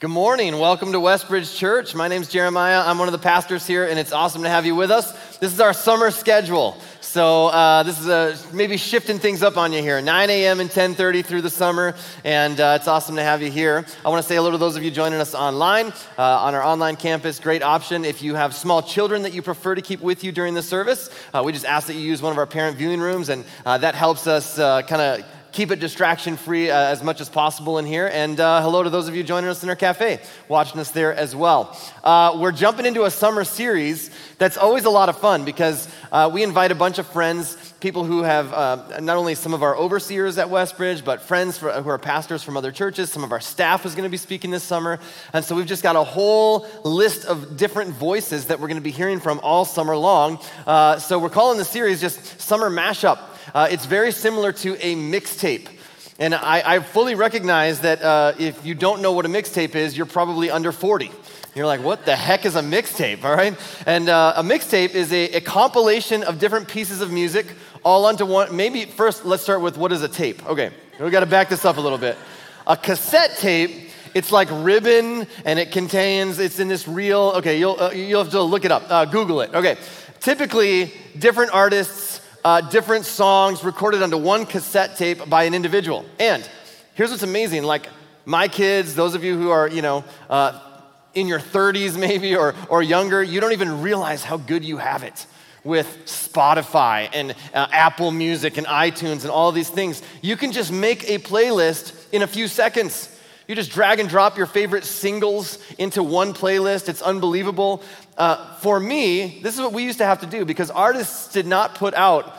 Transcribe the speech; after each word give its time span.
Good 0.00 0.08
morning. 0.08 0.58
Welcome 0.58 0.92
to 0.92 0.98
Westbridge 0.98 1.58
Church. 1.58 1.94
My 1.94 2.08
name's 2.08 2.26
Jeremiah. 2.30 2.80
I'm 2.86 2.96
one 2.98 3.06
of 3.08 3.12
the 3.12 3.18
pastors 3.18 3.66
here, 3.66 3.84
and 3.84 3.98
it's 3.98 4.12
awesome 4.12 4.44
to 4.44 4.48
have 4.48 4.64
you 4.64 4.74
with 4.74 4.90
us. 4.90 5.12
This 5.36 5.52
is 5.52 5.60
our 5.60 5.74
summer 5.74 6.10
schedule. 6.10 6.80
So 7.02 7.48
uh, 7.48 7.82
this 7.82 8.00
is 8.00 8.08
a, 8.08 8.34
maybe 8.50 8.78
shifting 8.78 9.18
things 9.18 9.42
up 9.42 9.58
on 9.58 9.74
you 9.74 9.82
here. 9.82 10.00
9 10.00 10.30
a.m. 10.30 10.60
and 10.60 10.70
10:30 10.70 11.22
through 11.22 11.42
the 11.42 11.50
summer, 11.50 11.94
and 12.24 12.58
uh, 12.58 12.78
it's 12.80 12.88
awesome 12.88 13.16
to 13.16 13.22
have 13.22 13.42
you 13.42 13.50
here. 13.50 13.84
I 14.02 14.08
want 14.08 14.22
to 14.22 14.26
say 14.26 14.36
hello 14.36 14.50
to 14.52 14.56
those 14.56 14.74
of 14.74 14.82
you 14.82 14.90
joining 14.90 15.20
us 15.20 15.34
online 15.34 15.88
uh, 16.16 16.22
on 16.22 16.54
our 16.54 16.62
online 16.62 16.96
campus. 16.96 17.38
Great 17.38 17.62
option 17.62 18.06
if 18.06 18.22
you 18.22 18.34
have 18.36 18.54
small 18.54 18.80
children 18.80 19.20
that 19.24 19.34
you 19.34 19.42
prefer 19.42 19.74
to 19.74 19.82
keep 19.82 20.00
with 20.00 20.24
you 20.24 20.32
during 20.32 20.54
the 20.54 20.62
service. 20.62 21.10
Uh, 21.34 21.42
we 21.44 21.52
just 21.52 21.66
ask 21.66 21.88
that 21.88 21.94
you 21.94 22.00
use 22.00 22.22
one 22.22 22.32
of 22.32 22.38
our 22.38 22.46
parent 22.46 22.78
viewing 22.78 23.00
rooms, 23.00 23.28
and 23.28 23.44
uh, 23.66 23.76
that 23.76 23.94
helps 23.94 24.26
us 24.26 24.58
uh, 24.58 24.80
kind 24.80 25.02
of 25.02 25.26
keep 25.52 25.70
it 25.70 25.80
distraction 25.80 26.36
free 26.36 26.70
uh, 26.70 26.76
as 26.76 27.02
much 27.02 27.20
as 27.20 27.28
possible 27.28 27.78
in 27.78 27.86
here. 27.86 28.08
And 28.12 28.38
uh, 28.38 28.62
hello 28.62 28.82
to 28.82 28.90
those 28.90 29.08
of 29.08 29.16
you 29.16 29.22
joining 29.22 29.50
us 29.50 29.62
in 29.62 29.68
our 29.68 29.76
cafe, 29.76 30.20
watching 30.48 30.80
us 30.80 30.90
there 30.90 31.14
as 31.14 31.34
well. 31.34 31.76
Uh, 32.04 32.36
we're 32.38 32.52
jumping 32.52 32.86
into 32.86 33.04
a 33.04 33.10
summer 33.10 33.44
series 33.44 34.10
that's 34.38 34.56
always 34.56 34.84
a 34.84 34.90
lot 34.90 35.08
of 35.08 35.18
fun 35.18 35.44
because 35.44 35.88
uh, 36.12 36.30
we 36.32 36.42
invite 36.42 36.70
a 36.70 36.74
bunch 36.74 36.98
of 36.98 37.06
friends, 37.06 37.56
people 37.80 38.04
who 38.04 38.22
have 38.22 38.52
uh, 38.52 39.00
not 39.00 39.16
only 39.16 39.34
some 39.34 39.52
of 39.52 39.62
our 39.62 39.76
overseers 39.76 40.38
at 40.38 40.48
Westbridge, 40.48 41.04
but 41.04 41.20
friends 41.20 41.58
for, 41.58 41.70
who 41.72 41.88
are 41.90 41.98
pastors 41.98 42.42
from 42.42 42.56
other 42.56 42.72
churches. 42.72 43.10
Some 43.10 43.24
of 43.24 43.32
our 43.32 43.40
staff 43.40 43.84
is 43.84 43.94
going 43.94 44.04
to 44.04 44.10
be 44.10 44.16
speaking 44.16 44.50
this 44.50 44.62
summer. 44.62 44.98
And 45.32 45.44
so 45.44 45.56
we've 45.56 45.66
just 45.66 45.82
got 45.82 45.96
a 45.96 46.04
whole 46.04 46.66
list 46.84 47.24
of 47.24 47.56
different 47.56 47.90
voices 47.90 48.46
that 48.46 48.60
we're 48.60 48.68
going 48.68 48.76
to 48.76 48.82
be 48.82 48.90
hearing 48.90 49.20
from 49.20 49.40
all 49.42 49.64
summer 49.64 49.96
long. 49.96 50.38
Uh, 50.66 50.98
so 50.98 51.18
we're 51.18 51.28
calling 51.28 51.58
the 51.58 51.64
series 51.64 52.00
just 52.00 52.40
Summer 52.40 52.70
Mashup. 52.70 53.29
Uh, 53.54 53.68
it's 53.70 53.86
very 53.86 54.12
similar 54.12 54.52
to 54.52 54.76
a 54.76 54.94
mixtape. 54.94 55.68
And 56.18 56.34
I, 56.34 56.62
I, 56.76 56.80
fully 56.80 57.14
recognize 57.14 57.80
that 57.80 58.02
uh, 58.02 58.34
if 58.38 58.66
you 58.66 58.74
don't 58.74 59.00
know 59.00 59.12
what 59.12 59.24
a 59.24 59.28
mixtape 59.28 59.74
is, 59.74 59.96
you're 59.96 60.04
probably 60.04 60.50
under 60.50 60.70
40. 60.70 61.10
You're 61.54 61.66
like, 61.66 61.82
what 61.82 62.04
the 62.04 62.14
heck 62.14 62.44
is 62.44 62.56
a 62.56 62.60
mixtape, 62.60 63.24
all 63.24 63.34
right? 63.34 63.56
And 63.86 64.08
uh, 64.08 64.34
a 64.36 64.42
mixtape 64.42 64.94
is 64.94 65.12
a, 65.12 65.32
a, 65.32 65.40
compilation 65.40 66.22
of 66.22 66.38
different 66.38 66.68
pieces 66.68 67.00
of 67.00 67.10
music 67.10 67.46
all 67.82 68.04
onto 68.04 68.26
one. 68.26 68.54
Maybe 68.54 68.84
first, 68.84 69.24
let's 69.24 69.42
start 69.42 69.62
with 69.62 69.78
what 69.78 69.92
is 69.92 70.02
a 70.02 70.08
tape? 70.08 70.46
Okay, 70.46 70.70
we 70.98 71.10
gotta 71.10 71.26
back 71.26 71.48
this 71.48 71.64
up 71.64 71.78
a 71.78 71.80
little 71.80 71.98
bit. 71.98 72.16
A 72.66 72.76
cassette 72.76 73.38
tape, 73.38 73.90
it's 74.12 74.30
like 74.30 74.48
ribbon 74.50 75.26
and 75.44 75.58
it 75.58 75.72
contains, 75.72 76.38
it's 76.38 76.58
in 76.58 76.68
this 76.68 76.86
reel. 76.86 77.32
okay, 77.36 77.58
you'll, 77.58 77.80
uh, 77.80 77.90
you'll 77.92 78.22
have 78.22 78.32
to 78.32 78.42
look 78.42 78.64
it 78.64 78.72
up, 78.72 78.82
uh, 78.90 79.06
Google 79.06 79.40
it. 79.40 79.54
Okay, 79.54 79.78
typically, 80.20 80.92
different 81.18 81.52
artists 81.52 82.09
uh, 82.44 82.60
different 82.62 83.04
songs 83.04 83.64
recorded 83.64 84.02
onto 84.02 84.16
one 84.16 84.46
cassette 84.46 84.96
tape 84.96 85.28
by 85.28 85.44
an 85.44 85.54
individual. 85.54 86.04
And 86.18 86.48
here's 86.94 87.10
what's 87.10 87.22
amazing 87.22 87.64
like, 87.64 87.86
my 88.24 88.48
kids, 88.48 88.94
those 88.94 89.14
of 89.14 89.24
you 89.24 89.36
who 89.36 89.50
are, 89.50 89.68
you 89.68 89.82
know, 89.82 90.04
uh, 90.28 90.60
in 91.14 91.26
your 91.26 91.40
30s 91.40 91.98
maybe 91.98 92.36
or, 92.36 92.54
or 92.68 92.82
younger, 92.82 93.22
you 93.22 93.40
don't 93.40 93.52
even 93.52 93.82
realize 93.82 94.22
how 94.22 94.36
good 94.36 94.64
you 94.64 94.76
have 94.76 95.02
it 95.02 95.26
with 95.64 95.86
Spotify 96.06 97.08
and 97.12 97.32
uh, 97.52 97.66
Apple 97.70 98.10
Music 98.10 98.56
and 98.56 98.66
iTunes 98.66 99.22
and 99.22 99.30
all 99.30 99.52
these 99.52 99.68
things. 99.68 100.02
You 100.22 100.36
can 100.36 100.52
just 100.52 100.72
make 100.72 101.08
a 101.08 101.18
playlist 101.18 101.94
in 102.12 102.22
a 102.22 102.26
few 102.26 102.48
seconds. 102.48 103.16
You 103.46 103.56
just 103.56 103.72
drag 103.72 103.98
and 103.98 104.08
drop 104.08 104.38
your 104.38 104.46
favorite 104.46 104.84
singles 104.84 105.58
into 105.76 106.02
one 106.02 106.34
playlist. 106.34 106.88
It's 106.88 107.02
unbelievable. 107.02 107.82
Uh, 108.20 108.36
for 108.56 108.78
me, 108.78 109.40
this 109.42 109.54
is 109.54 109.62
what 109.62 109.72
we 109.72 109.82
used 109.82 109.96
to 109.96 110.04
have 110.04 110.20
to 110.20 110.26
do 110.26 110.44
because 110.44 110.70
artists 110.70 111.32
did 111.32 111.46
not 111.46 111.74
put 111.74 111.94
out 111.94 112.36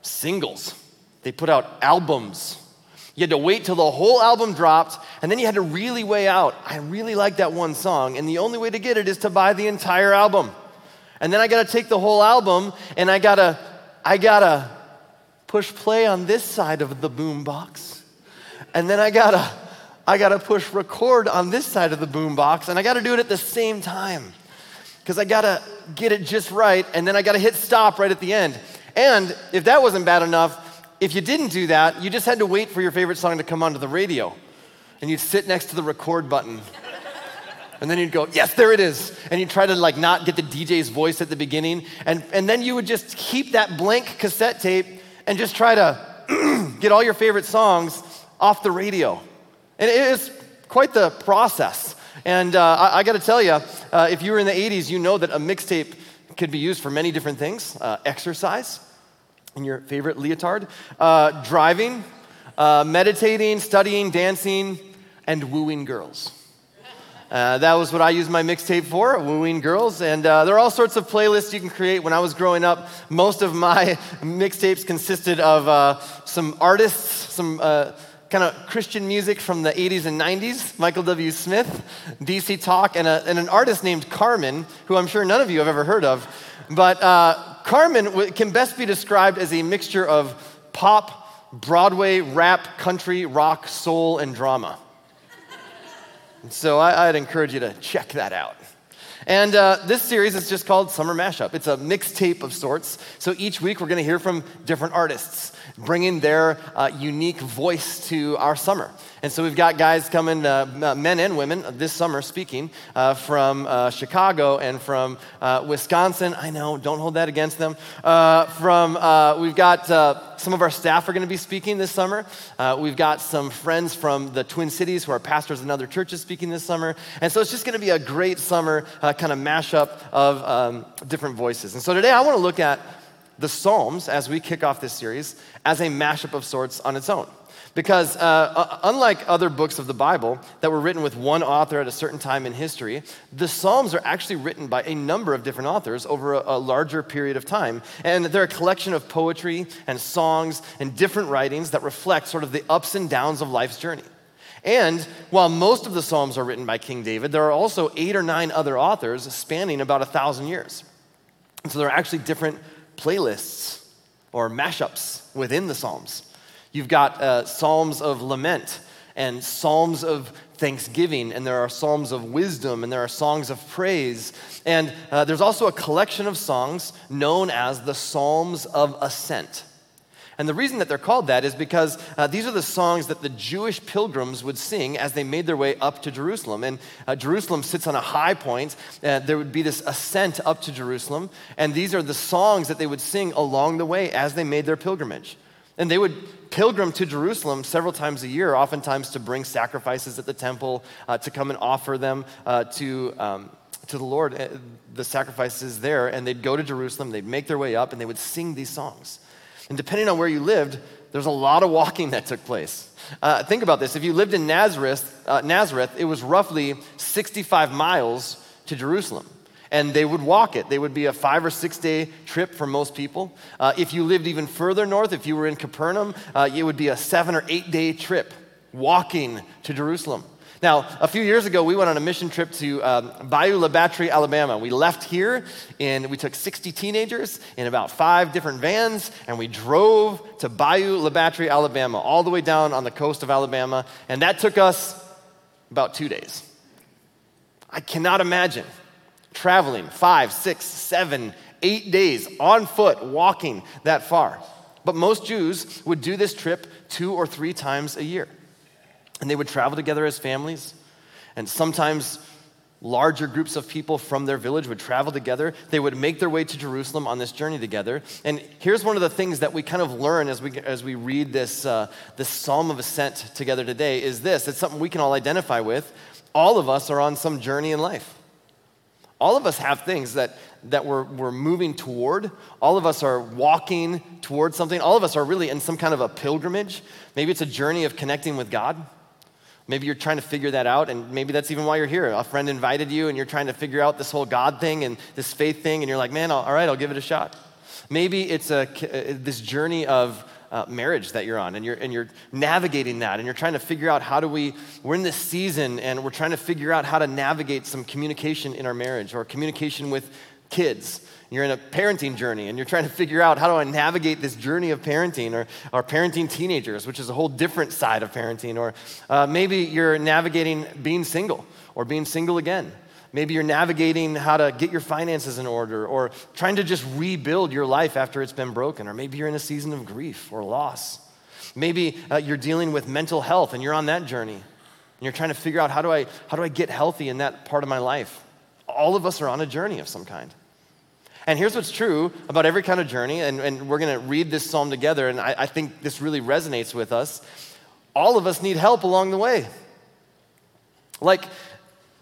singles, 0.00 0.76
they 1.22 1.32
put 1.32 1.50
out 1.50 1.66
albums. 1.82 2.56
You 3.16 3.22
had 3.22 3.30
to 3.30 3.38
wait 3.38 3.64
till 3.64 3.74
the 3.74 3.90
whole 3.90 4.22
album 4.22 4.54
dropped, 4.54 4.96
and 5.20 5.28
then 5.28 5.40
you 5.40 5.46
had 5.46 5.56
to 5.56 5.60
really 5.60 6.04
weigh 6.04 6.28
out, 6.28 6.54
I 6.64 6.76
really 6.76 7.16
like 7.16 7.38
that 7.38 7.52
one 7.52 7.74
song, 7.74 8.16
and 8.16 8.28
the 8.28 8.38
only 8.38 8.58
way 8.58 8.70
to 8.70 8.78
get 8.78 8.96
it 8.96 9.08
is 9.08 9.18
to 9.18 9.28
buy 9.28 9.54
the 9.54 9.66
entire 9.66 10.12
album. 10.12 10.52
And 11.20 11.32
then 11.32 11.40
I 11.40 11.48
gotta 11.48 11.68
take 11.68 11.88
the 11.88 11.98
whole 11.98 12.22
album, 12.22 12.72
and 12.96 13.10
I 13.10 13.18
gotta, 13.18 13.58
I 14.04 14.18
gotta 14.18 14.70
push 15.48 15.74
play 15.74 16.06
on 16.06 16.26
this 16.26 16.44
side 16.44 16.80
of 16.80 17.00
the 17.00 17.10
boombox. 17.10 18.02
And 18.72 18.88
then 18.88 19.00
I 19.00 19.10
gotta 19.10 19.50
I 20.06 20.16
got 20.16 20.30
to 20.30 20.38
push 20.38 20.72
record 20.72 21.28
on 21.28 21.50
this 21.50 21.66
side 21.66 21.92
of 21.92 22.00
the 22.00 22.06
boombox, 22.06 22.70
and 22.70 22.78
I 22.78 22.82
got 22.82 22.94
to 22.94 23.02
do 23.02 23.12
it 23.12 23.20
at 23.20 23.28
the 23.28 23.36
same 23.36 23.82
time 23.82 24.32
because 25.08 25.18
I 25.18 25.24
got 25.24 25.40
to 25.40 25.62
get 25.94 26.12
it 26.12 26.22
just 26.24 26.50
right, 26.50 26.84
and 26.92 27.08
then 27.08 27.16
I 27.16 27.22
got 27.22 27.32
to 27.32 27.38
hit 27.38 27.54
stop 27.54 27.98
right 27.98 28.10
at 28.10 28.20
the 28.20 28.34
end. 28.34 28.60
And 28.94 29.34
if 29.54 29.64
that 29.64 29.80
wasn't 29.80 30.04
bad 30.04 30.22
enough, 30.22 30.86
if 31.00 31.14
you 31.14 31.22
didn't 31.22 31.48
do 31.48 31.68
that, 31.68 32.02
you 32.02 32.10
just 32.10 32.26
had 32.26 32.40
to 32.40 32.46
wait 32.46 32.68
for 32.68 32.82
your 32.82 32.90
favorite 32.90 33.16
song 33.16 33.38
to 33.38 33.42
come 33.42 33.62
onto 33.62 33.78
the 33.78 33.88
radio, 33.88 34.34
and 35.00 35.10
you'd 35.10 35.20
sit 35.20 35.48
next 35.48 35.70
to 35.70 35.76
the 35.76 35.82
record 35.82 36.28
button. 36.28 36.60
And 37.80 37.90
then 37.90 37.96
you'd 37.96 38.12
go, 38.12 38.26
yes, 38.32 38.52
there 38.52 38.70
it 38.70 38.80
is. 38.80 39.18
And 39.30 39.40
you'd 39.40 39.48
try 39.48 39.64
to 39.64 39.74
like 39.74 39.96
not 39.96 40.26
get 40.26 40.36
the 40.36 40.42
DJ's 40.42 40.90
voice 40.90 41.22
at 41.22 41.30
the 41.30 41.36
beginning. 41.36 41.86
And, 42.04 42.22
and 42.34 42.46
then 42.46 42.60
you 42.60 42.74
would 42.74 42.86
just 42.86 43.16
keep 43.16 43.52
that 43.52 43.78
blank 43.78 44.18
cassette 44.18 44.60
tape 44.60 44.84
and 45.26 45.38
just 45.38 45.56
try 45.56 45.74
to 45.74 46.76
get 46.80 46.92
all 46.92 47.02
your 47.02 47.14
favorite 47.14 47.46
songs 47.46 48.02
off 48.38 48.62
the 48.62 48.72
radio. 48.72 49.18
And 49.78 49.88
it 49.88 49.96
is 49.96 50.30
quite 50.68 50.92
the 50.92 51.08
process. 51.10 51.94
And 52.24 52.56
uh, 52.56 52.76
I, 52.76 52.98
I 52.98 53.02
got 53.02 53.12
to 53.12 53.18
tell 53.18 53.42
you, 53.42 53.52
uh, 53.92 54.08
if 54.10 54.22
you 54.22 54.32
were 54.32 54.38
in 54.38 54.46
the 54.46 54.52
80s, 54.52 54.90
you 54.90 54.98
know 54.98 55.18
that 55.18 55.30
a 55.30 55.38
mixtape 55.38 55.94
could 56.36 56.50
be 56.50 56.58
used 56.58 56.82
for 56.82 56.90
many 56.90 57.10
different 57.10 57.38
things 57.38 57.76
uh, 57.80 57.98
exercise 58.04 58.80
in 59.56 59.64
your 59.64 59.80
favorite 59.80 60.16
leotard, 60.16 60.68
uh, 61.00 61.42
driving, 61.42 62.04
uh, 62.56 62.84
meditating, 62.86 63.58
studying, 63.60 64.10
dancing, 64.10 64.78
and 65.26 65.50
wooing 65.50 65.84
girls. 65.84 66.32
Uh, 67.30 67.58
that 67.58 67.74
was 67.74 67.92
what 67.92 68.00
I 68.00 68.08
used 68.08 68.30
my 68.30 68.42
mixtape 68.42 68.84
for, 68.84 69.18
wooing 69.18 69.60
girls. 69.60 70.00
And 70.00 70.24
uh, 70.24 70.46
there 70.46 70.54
are 70.54 70.58
all 70.58 70.70
sorts 70.70 70.96
of 70.96 71.08
playlists 71.10 71.52
you 71.52 71.60
can 71.60 71.68
create. 71.68 72.02
When 72.02 72.14
I 72.14 72.20
was 72.20 72.32
growing 72.32 72.64
up, 72.64 72.88
most 73.10 73.42
of 73.42 73.54
my 73.54 73.84
mixtapes 74.22 74.86
consisted 74.86 75.38
of 75.38 75.68
uh, 75.68 76.00
some 76.24 76.56
artists, 76.58 77.34
some 77.34 77.60
uh, 77.62 77.92
kind 78.30 78.44
of 78.44 78.54
Christian 78.66 79.08
music 79.08 79.40
from 79.40 79.62
the 79.62 79.72
80s 79.72 80.04
and 80.04 80.20
90s, 80.20 80.78
Michael 80.78 81.02
W. 81.04 81.30
Smith, 81.30 81.82
DC 82.20 82.62
Talk, 82.62 82.94
and, 82.94 83.08
a, 83.08 83.22
and 83.26 83.38
an 83.38 83.48
artist 83.48 83.82
named 83.82 84.08
Carmen, 84.10 84.66
who 84.86 84.96
I'm 84.96 85.06
sure 85.06 85.24
none 85.24 85.40
of 85.40 85.50
you 85.50 85.60
have 85.60 85.68
ever 85.68 85.84
heard 85.84 86.04
of. 86.04 86.26
But 86.70 87.02
uh, 87.02 87.56
Carmen 87.64 88.32
can 88.32 88.50
best 88.50 88.76
be 88.76 88.84
described 88.84 89.38
as 89.38 89.52
a 89.52 89.62
mixture 89.62 90.06
of 90.06 90.60
pop, 90.72 91.24
Broadway, 91.50 92.20
rap, 92.20 92.76
country, 92.76 93.24
rock, 93.24 93.66
soul, 93.66 94.18
and 94.18 94.34
drama. 94.34 94.78
and 96.42 96.52
so 96.52 96.78
I, 96.78 97.08
I'd 97.08 97.16
encourage 97.16 97.54
you 97.54 97.60
to 97.60 97.72
check 97.80 98.10
that 98.10 98.34
out. 98.34 98.56
And 99.26 99.54
uh, 99.54 99.78
this 99.86 100.02
series 100.02 100.34
is 100.34 100.50
just 100.50 100.66
called 100.66 100.90
Summer 100.90 101.14
Mashup. 101.14 101.54
It's 101.54 101.66
a 101.66 101.78
mixtape 101.78 102.42
of 102.42 102.52
sorts. 102.52 102.98
So 103.18 103.34
each 103.38 103.62
week 103.62 103.80
we're 103.80 103.86
going 103.86 103.98
to 103.98 104.04
hear 104.04 104.18
from 104.18 104.44
different 104.66 104.92
artists 104.92 105.52
bringing 105.78 106.20
their 106.20 106.58
uh, 106.74 106.90
unique 106.98 107.40
voice 107.40 108.08
to 108.08 108.36
our 108.38 108.56
summer. 108.56 108.90
And 109.22 109.32
so 109.32 109.42
we've 109.42 109.56
got 109.56 109.78
guys 109.78 110.08
coming, 110.08 110.46
uh, 110.46 110.94
men 110.96 111.18
and 111.18 111.36
women, 111.36 111.64
this 111.72 111.92
summer 111.92 112.22
speaking 112.22 112.70
uh, 112.94 113.14
from 113.14 113.66
uh, 113.66 113.90
Chicago 113.90 114.58
and 114.58 114.80
from 114.80 115.18
uh, 115.40 115.64
Wisconsin. 115.66 116.34
I 116.34 116.50
know, 116.50 116.78
don't 116.78 117.00
hold 117.00 117.14
that 117.14 117.28
against 117.28 117.58
them. 117.58 117.76
Uh, 118.04 118.46
from 118.46 118.94
we've 119.40 119.56
got 119.56 119.86
some 120.40 120.52
of 120.52 120.62
our 120.62 120.70
staff 120.70 121.08
are 121.08 121.12
going 121.12 121.26
to 121.26 121.28
be 121.28 121.36
speaking 121.36 121.78
this 121.78 121.90
summer. 121.90 122.26
we've 122.78 122.96
got 122.96 123.20
some 123.20 123.50
friends 123.50 123.94
from 123.94 124.32
the 124.32 124.44
Twin 124.44 124.70
Cities 124.70 125.04
who 125.04 125.12
are 125.12 125.18
pastors 125.18 125.62
in 125.62 125.70
other 125.70 125.86
churches 125.86 126.20
speaking 126.20 126.48
this 126.48 126.62
summer. 126.62 126.94
And 127.20 127.32
so 127.32 127.40
it's 127.40 127.50
just 127.50 127.64
going 127.64 127.74
to 127.78 127.84
be 127.84 127.90
a 127.90 127.98
great 127.98 128.38
summer 128.38 128.86
kind 129.00 129.32
of 129.32 129.38
mashup 129.38 129.90
of 130.12 130.42
um, 130.44 130.86
different 131.08 131.34
voices. 131.34 131.74
And 131.74 131.82
so 131.82 131.92
today 131.92 132.10
I 132.10 132.20
want 132.20 132.36
to 132.36 132.42
look 132.42 132.60
at 132.60 132.78
the 133.38 133.48
Psalms, 133.48 134.08
as 134.08 134.28
we 134.28 134.40
kick 134.40 134.64
off 134.64 134.80
this 134.80 134.92
series, 134.92 135.36
as 135.64 135.80
a 135.80 135.86
mashup 135.86 136.34
of 136.34 136.44
sorts 136.44 136.80
on 136.80 136.96
its 136.96 137.08
own. 137.08 137.26
Because 137.74 138.16
uh, 138.16 138.80
unlike 138.82 139.28
other 139.28 139.48
books 139.48 139.78
of 139.78 139.86
the 139.86 139.94
Bible 139.94 140.40
that 140.60 140.70
were 140.70 140.80
written 140.80 141.02
with 141.02 141.16
one 141.16 141.42
author 141.42 141.80
at 141.80 141.86
a 141.86 141.92
certain 141.92 142.18
time 142.18 142.46
in 142.46 142.52
history, 142.52 143.02
the 143.32 143.46
Psalms 143.46 143.94
are 143.94 144.00
actually 144.04 144.36
written 144.36 144.66
by 144.66 144.82
a 144.82 144.94
number 144.94 145.34
of 145.34 145.44
different 145.44 145.68
authors 145.68 146.04
over 146.06 146.34
a, 146.34 146.42
a 146.46 146.58
larger 146.58 147.02
period 147.02 147.36
of 147.36 147.44
time. 147.44 147.82
And 148.04 148.24
they're 148.26 148.44
a 148.44 148.48
collection 148.48 148.94
of 148.94 149.08
poetry 149.08 149.66
and 149.86 150.00
songs 150.00 150.62
and 150.80 150.96
different 150.96 151.28
writings 151.28 151.70
that 151.70 151.82
reflect 151.82 152.26
sort 152.26 152.42
of 152.42 152.50
the 152.50 152.64
ups 152.68 152.94
and 152.94 153.08
downs 153.08 153.42
of 153.42 153.50
life's 153.50 153.78
journey. 153.78 154.02
And 154.64 155.00
while 155.30 155.48
most 155.48 155.86
of 155.86 155.94
the 155.94 156.02
Psalms 156.02 156.36
are 156.36 156.44
written 156.44 156.66
by 156.66 156.78
King 156.78 157.04
David, 157.04 157.30
there 157.30 157.44
are 157.44 157.52
also 157.52 157.92
eight 157.96 158.16
or 158.16 158.22
nine 158.22 158.50
other 158.50 158.76
authors 158.76 159.32
spanning 159.32 159.80
about 159.80 160.02
a 160.02 160.06
thousand 160.06 160.48
years. 160.48 160.82
And 161.62 161.72
so 161.72 161.78
there 161.78 161.88
are 161.88 161.96
actually 161.96 162.20
different 162.20 162.58
playlists 162.98 163.86
or 164.32 164.50
mashups 164.50 165.34
within 165.34 165.66
the 165.66 165.74
Psalms. 165.74 166.22
You've 166.72 166.88
got 166.88 167.20
uh, 167.20 167.44
Psalms 167.46 168.02
of 168.02 168.20
lament 168.20 168.80
and 169.16 169.42
Psalms 169.42 170.04
of 170.04 170.32
thanksgiving, 170.58 171.32
and 171.32 171.46
there 171.46 171.60
are 171.60 171.68
Psalms 171.68 172.12
of 172.12 172.24
wisdom, 172.24 172.84
and 172.84 172.92
there 172.92 173.02
are 173.02 173.08
songs 173.08 173.50
of 173.50 173.66
praise. 173.68 174.32
And 174.66 174.92
uh, 175.10 175.24
there's 175.24 175.40
also 175.40 175.66
a 175.66 175.72
collection 175.72 176.26
of 176.26 176.36
songs 176.36 176.92
known 177.08 177.50
as 177.50 177.82
the 177.82 177.94
Psalms 177.94 178.66
of 178.66 178.96
Ascent. 179.00 179.64
And 180.38 180.48
the 180.48 180.54
reason 180.54 180.78
that 180.78 180.88
they're 180.88 180.98
called 180.98 181.26
that 181.26 181.44
is 181.44 181.56
because 181.56 181.98
uh, 182.16 182.28
these 182.28 182.46
are 182.46 182.52
the 182.52 182.62
songs 182.62 183.08
that 183.08 183.22
the 183.22 183.28
Jewish 183.28 183.84
pilgrims 183.84 184.44
would 184.44 184.56
sing 184.56 184.96
as 184.96 185.12
they 185.12 185.24
made 185.24 185.46
their 185.46 185.56
way 185.56 185.74
up 185.80 186.02
to 186.02 186.12
Jerusalem. 186.12 186.62
And 186.62 186.78
uh, 187.08 187.16
Jerusalem 187.16 187.64
sits 187.64 187.88
on 187.88 187.96
a 187.96 188.00
high 188.00 188.34
point. 188.34 188.76
Uh, 189.02 189.18
there 189.18 189.36
would 189.36 189.50
be 189.50 189.62
this 189.62 189.82
ascent 189.84 190.38
up 190.46 190.62
to 190.62 190.72
Jerusalem. 190.72 191.28
And 191.56 191.74
these 191.74 191.92
are 191.92 192.02
the 192.02 192.14
songs 192.14 192.68
that 192.68 192.78
they 192.78 192.86
would 192.86 193.00
sing 193.00 193.32
along 193.32 193.78
the 193.78 193.84
way 193.86 194.12
as 194.12 194.34
they 194.34 194.44
made 194.44 194.64
their 194.64 194.76
pilgrimage. 194.76 195.36
And 195.76 195.90
they 195.90 195.98
would 195.98 196.50
pilgrim 196.50 196.92
to 196.92 197.06
Jerusalem 197.06 197.64
several 197.64 197.92
times 197.92 198.22
a 198.22 198.28
year, 198.28 198.54
oftentimes 198.54 199.10
to 199.10 199.20
bring 199.20 199.42
sacrifices 199.42 200.20
at 200.20 200.26
the 200.26 200.32
temple, 200.34 200.84
uh, 201.08 201.18
to 201.18 201.32
come 201.32 201.50
and 201.50 201.58
offer 201.60 201.98
them 201.98 202.24
uh, 202.46 202.64
to. 202.64 203.14
Um, 203.18 203.50
to 203.88 203.96
the 203.96 204.04
Lord, 204.04 204.38
uh, 204.38 204.48
the 204.92 205.04
sacrifices 205.04 205.80
there, 205.80 206.08
and 206.08 206.26
they'd 206.26 206.42
go 206.42 206.58
to 206.58 206.62
Jerusalem, 206.62 207.10
they'd 207.10 207.24
make 207.24 207.46
their 207.46 207.56
way 207.56 207.74
up, 207.74 207.92
and 207.92 207.98
they 207.98 208.04
would 208.04 208.18
sing 208.18 208.54
these 208.54 208.68
songs. 208.68 209.18
And 209.68 209.76
depending 209.76 210.08
on 210.08 210.18
where 210.18 210.28
you 210.28 210.40
lived, 210.40 210.78
there's 211.12 211.26
a 211.26 211.30
lot 211.30 211.62
of 211.62 211.70
walking 211.70 212.10
that 212.10 212.26
took 212.26 212.44
place. 212.44 212.88
Uh, 213.22 213.42
think 213.42 213.62
about 213.62 213.80
this. 213.80 213.96
If 213.96 214.04
you 214.04 214.12
lived 214.12 214.34
in 214.34 214.46
Nazareth, 214.46 215.22
uh, 215.26 215.40
Nazareth, 215.42 215.94
it 215.98 216.04
was 216.04 216.22
roughly 216.22 216.74
65 216.96 217.72
miles 217.72 218.44
to 218.66 218.76
Jerusalem. 218.76 219.28
And 219.70 219.92
they 219.92 220.04
would 220.04 220.22
walk 220.22 220.56
it. 220.56 220.68
They 220.70 220.78
would 220.78 220.94
be 220.94 221.06
a 221.06 221.12
five 221.12 221.44
or 221.44 221.50
six 221.50 221.76
day 221.76 222.08
trip 222.24 222.54
for 222.54 222.66
most 222.66 222.94
people. 222.94 223.36
Uh, 223.60 223.74
if 223.76 223.92
you 223.92 224.04
lived 224.04 224.26
even 224.26 224.46
further 224.46 224.86
north, 224.86 225.12
if 225.12 225.26
you 225.26 225.36
were 225.36 225.46
in 225.46 225.56
Capernaum, 225.56 226.14
uh, 226.34 226.48
it 226.54 226.62
would 226.62 226.76
be 226.78 226.88
a 226.88 226.96
seven 226.96 227.34
or 227.34 227.44
eight 227.48 227.70
day 227.70 227.92
trip 227.92 228.32
walking 228.72 229.40
to 229.64 229.74
Jerusalem. 229.74 230.24
Now, 230.60 230.88
a 231.00 231.06
few 231.06 231.22
years 231.22 231.46
ago, 231.46 231.62
we 231.62 231.76
went 231.76 231.88
on 231.88 231.96
a 231.96 232.00
mission 232.00 232.30
trip 232.30 232.50
to 232.52 232.82
um, 232.82 233.28
Bayou 233.28 233.58
La 233.58 233.68
Batre, 233.68 234.10
Alabama. 234.10 234.58
We 234.58 234.70
left 234.70 235.04
here 235.04 235.44
and 235.78 236.10
we 236.10 236.16
took 236.16 236.34
60 236.34 236.72
teenagers 236.72 237.38
in 237.56 237.68
about 237.68 237.92
five 237.92 238.32
different 238.32 238.60
vans 238.60 239.12
and 239.28 239.38
we 239.38 239.46
drove 239.46 240.38
to 240.38 240.48
Bayou 240.48 240.96
La 240.96 241.10
Batre, 241.10 241.48
Alabama, 241.48 241.98
all 241.98 242.24
the 242.24 242.30
way 242.30 242.40
down 242.40 242.72
on 242.72 242.82
the 242.82 242.90
coast 242.90 243.22
of 243.22 243.30
Alabama. 243.30 243.86
And 244.08 244.22
that 244.22 244.40
took 244.40 244.58
us 244.58 245.00
about 245.70 245.94
two 245.94 246.08
days. 246.08 246.42
I 247.70 247.78
cannot 247.78 248.20
imagine 248.20 248.66
traveling 249.34 249.86
five, 249.86 250.32
six, 250.32 250.64
seven, 250.64 251.34
eight 251.62 251.92
days 251.92 252.28
on 252.40 252.66
foot, 252.66 253.04
walking 253.04 253.62
that 253.84 254.02
far. 254.02 254.42
But 254.84 254.96
most 254.96 255.24
Jews 255.24 255.84
would 255.86 256.00
do 256.00 256.16
this 256.16 256.34
trip 256.34 256.66
two 256.88 257.14
or 257.14 257.28
three 257.28 257.52
times 257.52 257.96
a 257.96 258.02
year. 258.02 258.26
And 259.20 259.28
they 259.28 259.36
would 259.36 259.48
travel 259.48 259.76
together 259.76 260.04
as 260.04 260.18
families. 260.18 260.74
And 261.36 261.48
sometimes 261.48 262.18
larger 262.80 263.26
groups 263.26 263.56
of 263.56 263.68
people 263.68 263.98
from 263.98 264.26
their 264.26 264.38
village 264.38 264.68
would 264.68 264.78
travel 264.78 265.10
together. 265.10 265.54
They 265.70 265.80
would 265.80 265.96
make 265.96 266.20
their 266.20 266.30
way 266.30 266.44
to 266.44 266.58
Jerusalem 266.58 267.06
on 267.06 267.18
this 267.18 267.32
journey 267.32 267.58
together. 267.58 268.02
And 268.24 268.40
here's 268.60 268.84
one 268.84 268.96
of 268.96 269.02
the 269.02 269.10
things 269.10 269.40
that 269.40 269.52
we 269.52 269.62
kind 269.62 269.82
of 269.82 269.92
learn 269.94 270.28
as 270.28 270.40
we, 270.40 270.58
as 270.60 270.84
we 270.84 270.94
read 270.94 271.32
this, 271.32 271.66
uh, 271.66 271.88
this 272.16 272.28
Psalm 272.28 272.70
of 272.70 272.78
Ascent 272.78 273.16
together 273.34 273.64
today 273.64 274.02
is 274.02 274.20
this. 274.20 274.46
It's 274.46 274.58
something 274.58 274.78
we 274.78 274.88
can 274.88 275.00
all 275.00 275.12
identify 275.12 275.60
with. 275.60 275.92
All 276.34 276.58
of 276.58 276.68
us 276.68 276.90
are 276.90 277.00
on 277.00 277.16
some 277.16 277.40
journey 277.40 277.72
in 277.72 277.80
life. 277.80 278.14
All 279.20 279.36
of 279.36 279.46
us 279.46 279.58
have 279.58 279.80
things 279.80 280.14
that, 280.14 280.38
that 280.64 280.86
we're, 280.86 281.02
we're 281.02 281.32
moving 281.32 281.74
toward. 281.74 282.30
All 282.60 282.76
of 282.76 282.86
us 282.86 283.02
are 283.02 283.20
walking 283.20 284.00
towards 284.22 284.56
something. 284.56 284.80
All 284.80 284.96
of 284.96 285.02
us 285.02 285.16
are 285.16 285.24
really 285.24 285.50
in 285.50 285.58
some 285.58 285.76
kind 285.76 285.92
of 285.92 286.00
a 286.00 286.08
pilgrimage. 286.08 286.82
Maybe 287.16 287.32
it's 287.32 287.40
a 287.40 287.46
journey 287.46 287.84
of 287.84 287.96
connecting 287.96 288.36
with 288.36 288.48
God. 288.50 288.86
Maybe 289.68 289.84
you're 289.84 289.94
trying 289.94 290.16
to 290.16 290.22
figure 290.22 290.50
that 290.50 290.66
out, 290.66 290.88
and 290.88 291.10
maybe 291.12 291.34
that's 291.34 291.50
even 291.50 291.66
why 291.66 291.76
you're 291.76 291.86
here. 291.86 292.06
A 292.08 292.24
friend 292.24 292.48
invited 292.48 292.90
you, 292.90 293.08
and 293.08 293.16
you're 293.16 293.26
trying 293.26 293.48
to 293.48 293.52
figure 293.52 293.82
out 293.82 293.98
this 293.98 294.10
whole 294.10 294.24
God 294.24 294.60
thing 294.60 294.84
and 294.84 294.96
this 295.14 295.34
faith 295.34 295.62
thing, 295.62 295.82
and 295.82 295.88
you're 295.90 295.98
like, 295.98 296.10
man, 296.10 296.30
all 296.30 296.52
right, 296.52 296.66
I'll 296.66 296.76
give 296.76 296.90
it 296.90 296.96
a 296.96 297.02
shot. 297.02 297.36
Maybe 297.90 298.30
it's 298.30 298.50
a, 298.50 298.62
uh, 298.62 299.14
this 299.20 299.42
journey 299.42 299.86
of 299.86 300.24
uh, 300.50 300.64
marriage 300.68 301.12
that 301.12 301.26
you're 301.26 301.38
on, 301.38 301.54
and 301.54 301.66
you're, 301.66 301.74
and 301.74 301.92
you're 301.92 302.08
navigating 302.32 303.00
that, 303.00 303.20
and 303.20 303.26
you're 303.26 303.34
trying 303.34 303.52
to 303.52 303.58
figure 303.58 303.90
out 303.90 304.00
how 304.00 304.20
do 304.20 304.28
we, 304.28 304.54
we're 304.82 304.94
in 304.94 305.02
this 305.02 305.16
season, 305.16 305.78
and 305.80 306.02
we're 306.02 306.10
trying 306.10 306.30
to 306.30 306.38
figure 306.38 306.72
out 306.72 306.86
how 306.86 306.98
to 306.98 307.06
navigate 307.06 307.66
some 307.66 307.84
communication 307.84 308.54
in 308.54 308.64
our 308.64 308.74
marriage 308.74 309.14
or 309.14 309.22
communication 309.22 309.90
with 309.90 310.10
kids 310.48 311.06
you're 311.30 311.44
in 311.44 311.50
a 311.50 311.58
parenting 311.58 312.16
journey 312.16 312.48
and 312.48 312.56
you're 312.56 312.64
trying 312.64 312.84
to 312.84 312.90
figure 312.90 313.20
out 313.20 313.38
how 313.38 313.48
do 313.48 313.54
I 313.54 313.64
navigate 313.64 314.22
this 314.22 314.34
journey 314.34 314.70
of 314.70 314.80
parenting 314.80 315.34
or, 315.34 315.46
or 315.72 315.82
parenting 315.82 316.30
teenagers, 316.30 316.86
which 316.86 316.98
is 316.98 317.10
a 317.10 317.14
whole 317.14 317.28
different 317.28 317.72
side 317.72 318.02
of 318.02 318.12
parenting. 318.12 318.58
Or 318.58 318.72
uh, 319.10 319.26
maybe 319.26 319.58
you're 319.58 319.98
navigating 319.98 320.64
being 320.82 321.04
single 321.04 321.44
or 321.74 321.84
being 321.84 322.06
single 322.06 322.38
again. 322.38 322.72
Maybe 323.12 323.34
you're 323.34 323.42
navigating 323.42 324.14
how 324.14 324.38
to 324.38 324.54
get 324.56 324.70
your 324.70 324.80
finances 324.80 325.38
in 325.38 325.46
order 325.46 325.86
or 325.86 326.10
trying 326.34 326.56
to 326.56 326.64
just 326.64 326.84
rebuild 326.96 327.52
your 327.52 327.66
life 327.66 327.96
after 327.96 328.22
it's 328.22 328.32
been 328.32 328.52
broken. 328.52 328.88
Or 328.88 328.94
maybe 328.94 329.18
you're 329.18 329.28
in 329.28 329.34
a 329.34 329.38
season 329.40 329.72
of 329.72 329.84
grief 329.84 330.32
or 330.32 330.42
loss. 330.42 330.98
Maybe 331.54 331.98
uh, 332.10 332.16
you're 332.16 332.36
dealing 332.36 332.72
with 332.72 332.88
mental 332.88 333.20
health 333.20 333.52
and 333.52 333.62
you're 333.62 333.74
on 333.74 333.86
that 333.86 334.06
journey. 334.06 334.34
And 334.34 334.42
you're 335.04 335.12
trying 335.12 335.30
to 335.30 335.34
figure 335.34 335.60
out 335.60 335.70
how 335.70 335.82
do, 335.82 335.92
I, 335.92 336.06
how 336.26 336.36
do 336.36 336.42
I 336.42 336.48
get 336.48 336.70
healthy 336.70 337.08
in 337.08 337.18
that 337.18 337.44
part 337.44 337.62
of 337.62 337.68
my 337.68 337.78
life? 337.78 338.22
All 338.66 338.96
of 338.96 339.06
us 339.06 339.20
are 339.20 339.28
on 339.28 339.40
a 339.40 339.46
journey 339.46 339.78
of 339.78 339.88
some 339.88 340.04
kind. 340.04 340.32
And 341.28 341.38
here's 341.38 341.54
what's 341.54 341.70
true 341.70 342.10
about 342.30 342.46
every 342.46 342.62
kind 342.62 342.80
of 342.80 342.88
journey, 342.88 343.20
and, 343.20 343.38
and 343.38 343.68
we're 343.68 343.78
going 343.78 343.92
to 343.92 343.98
read 343.98 344.30
this 344.30 344.48
psalm 344.48 344.70
together, 344.70 345.10
and 345.10 345.20
I, 345.20 345.34
I 345.40 345.44
think 345.44 345.82
this 345.82 346.00
really 346.00 346.22
resonates 346.22 346.72
with 346.72 346.90
us. 346.90 347.20
All 347.94 348.16
of 348.16 348.26
us 348.26 348.40
need 348.40 348.56
help 348.56 348.82
along 348.82 349.10
the 349.10 349.18
way. 349.18 349.46
Like, 351.02 351.26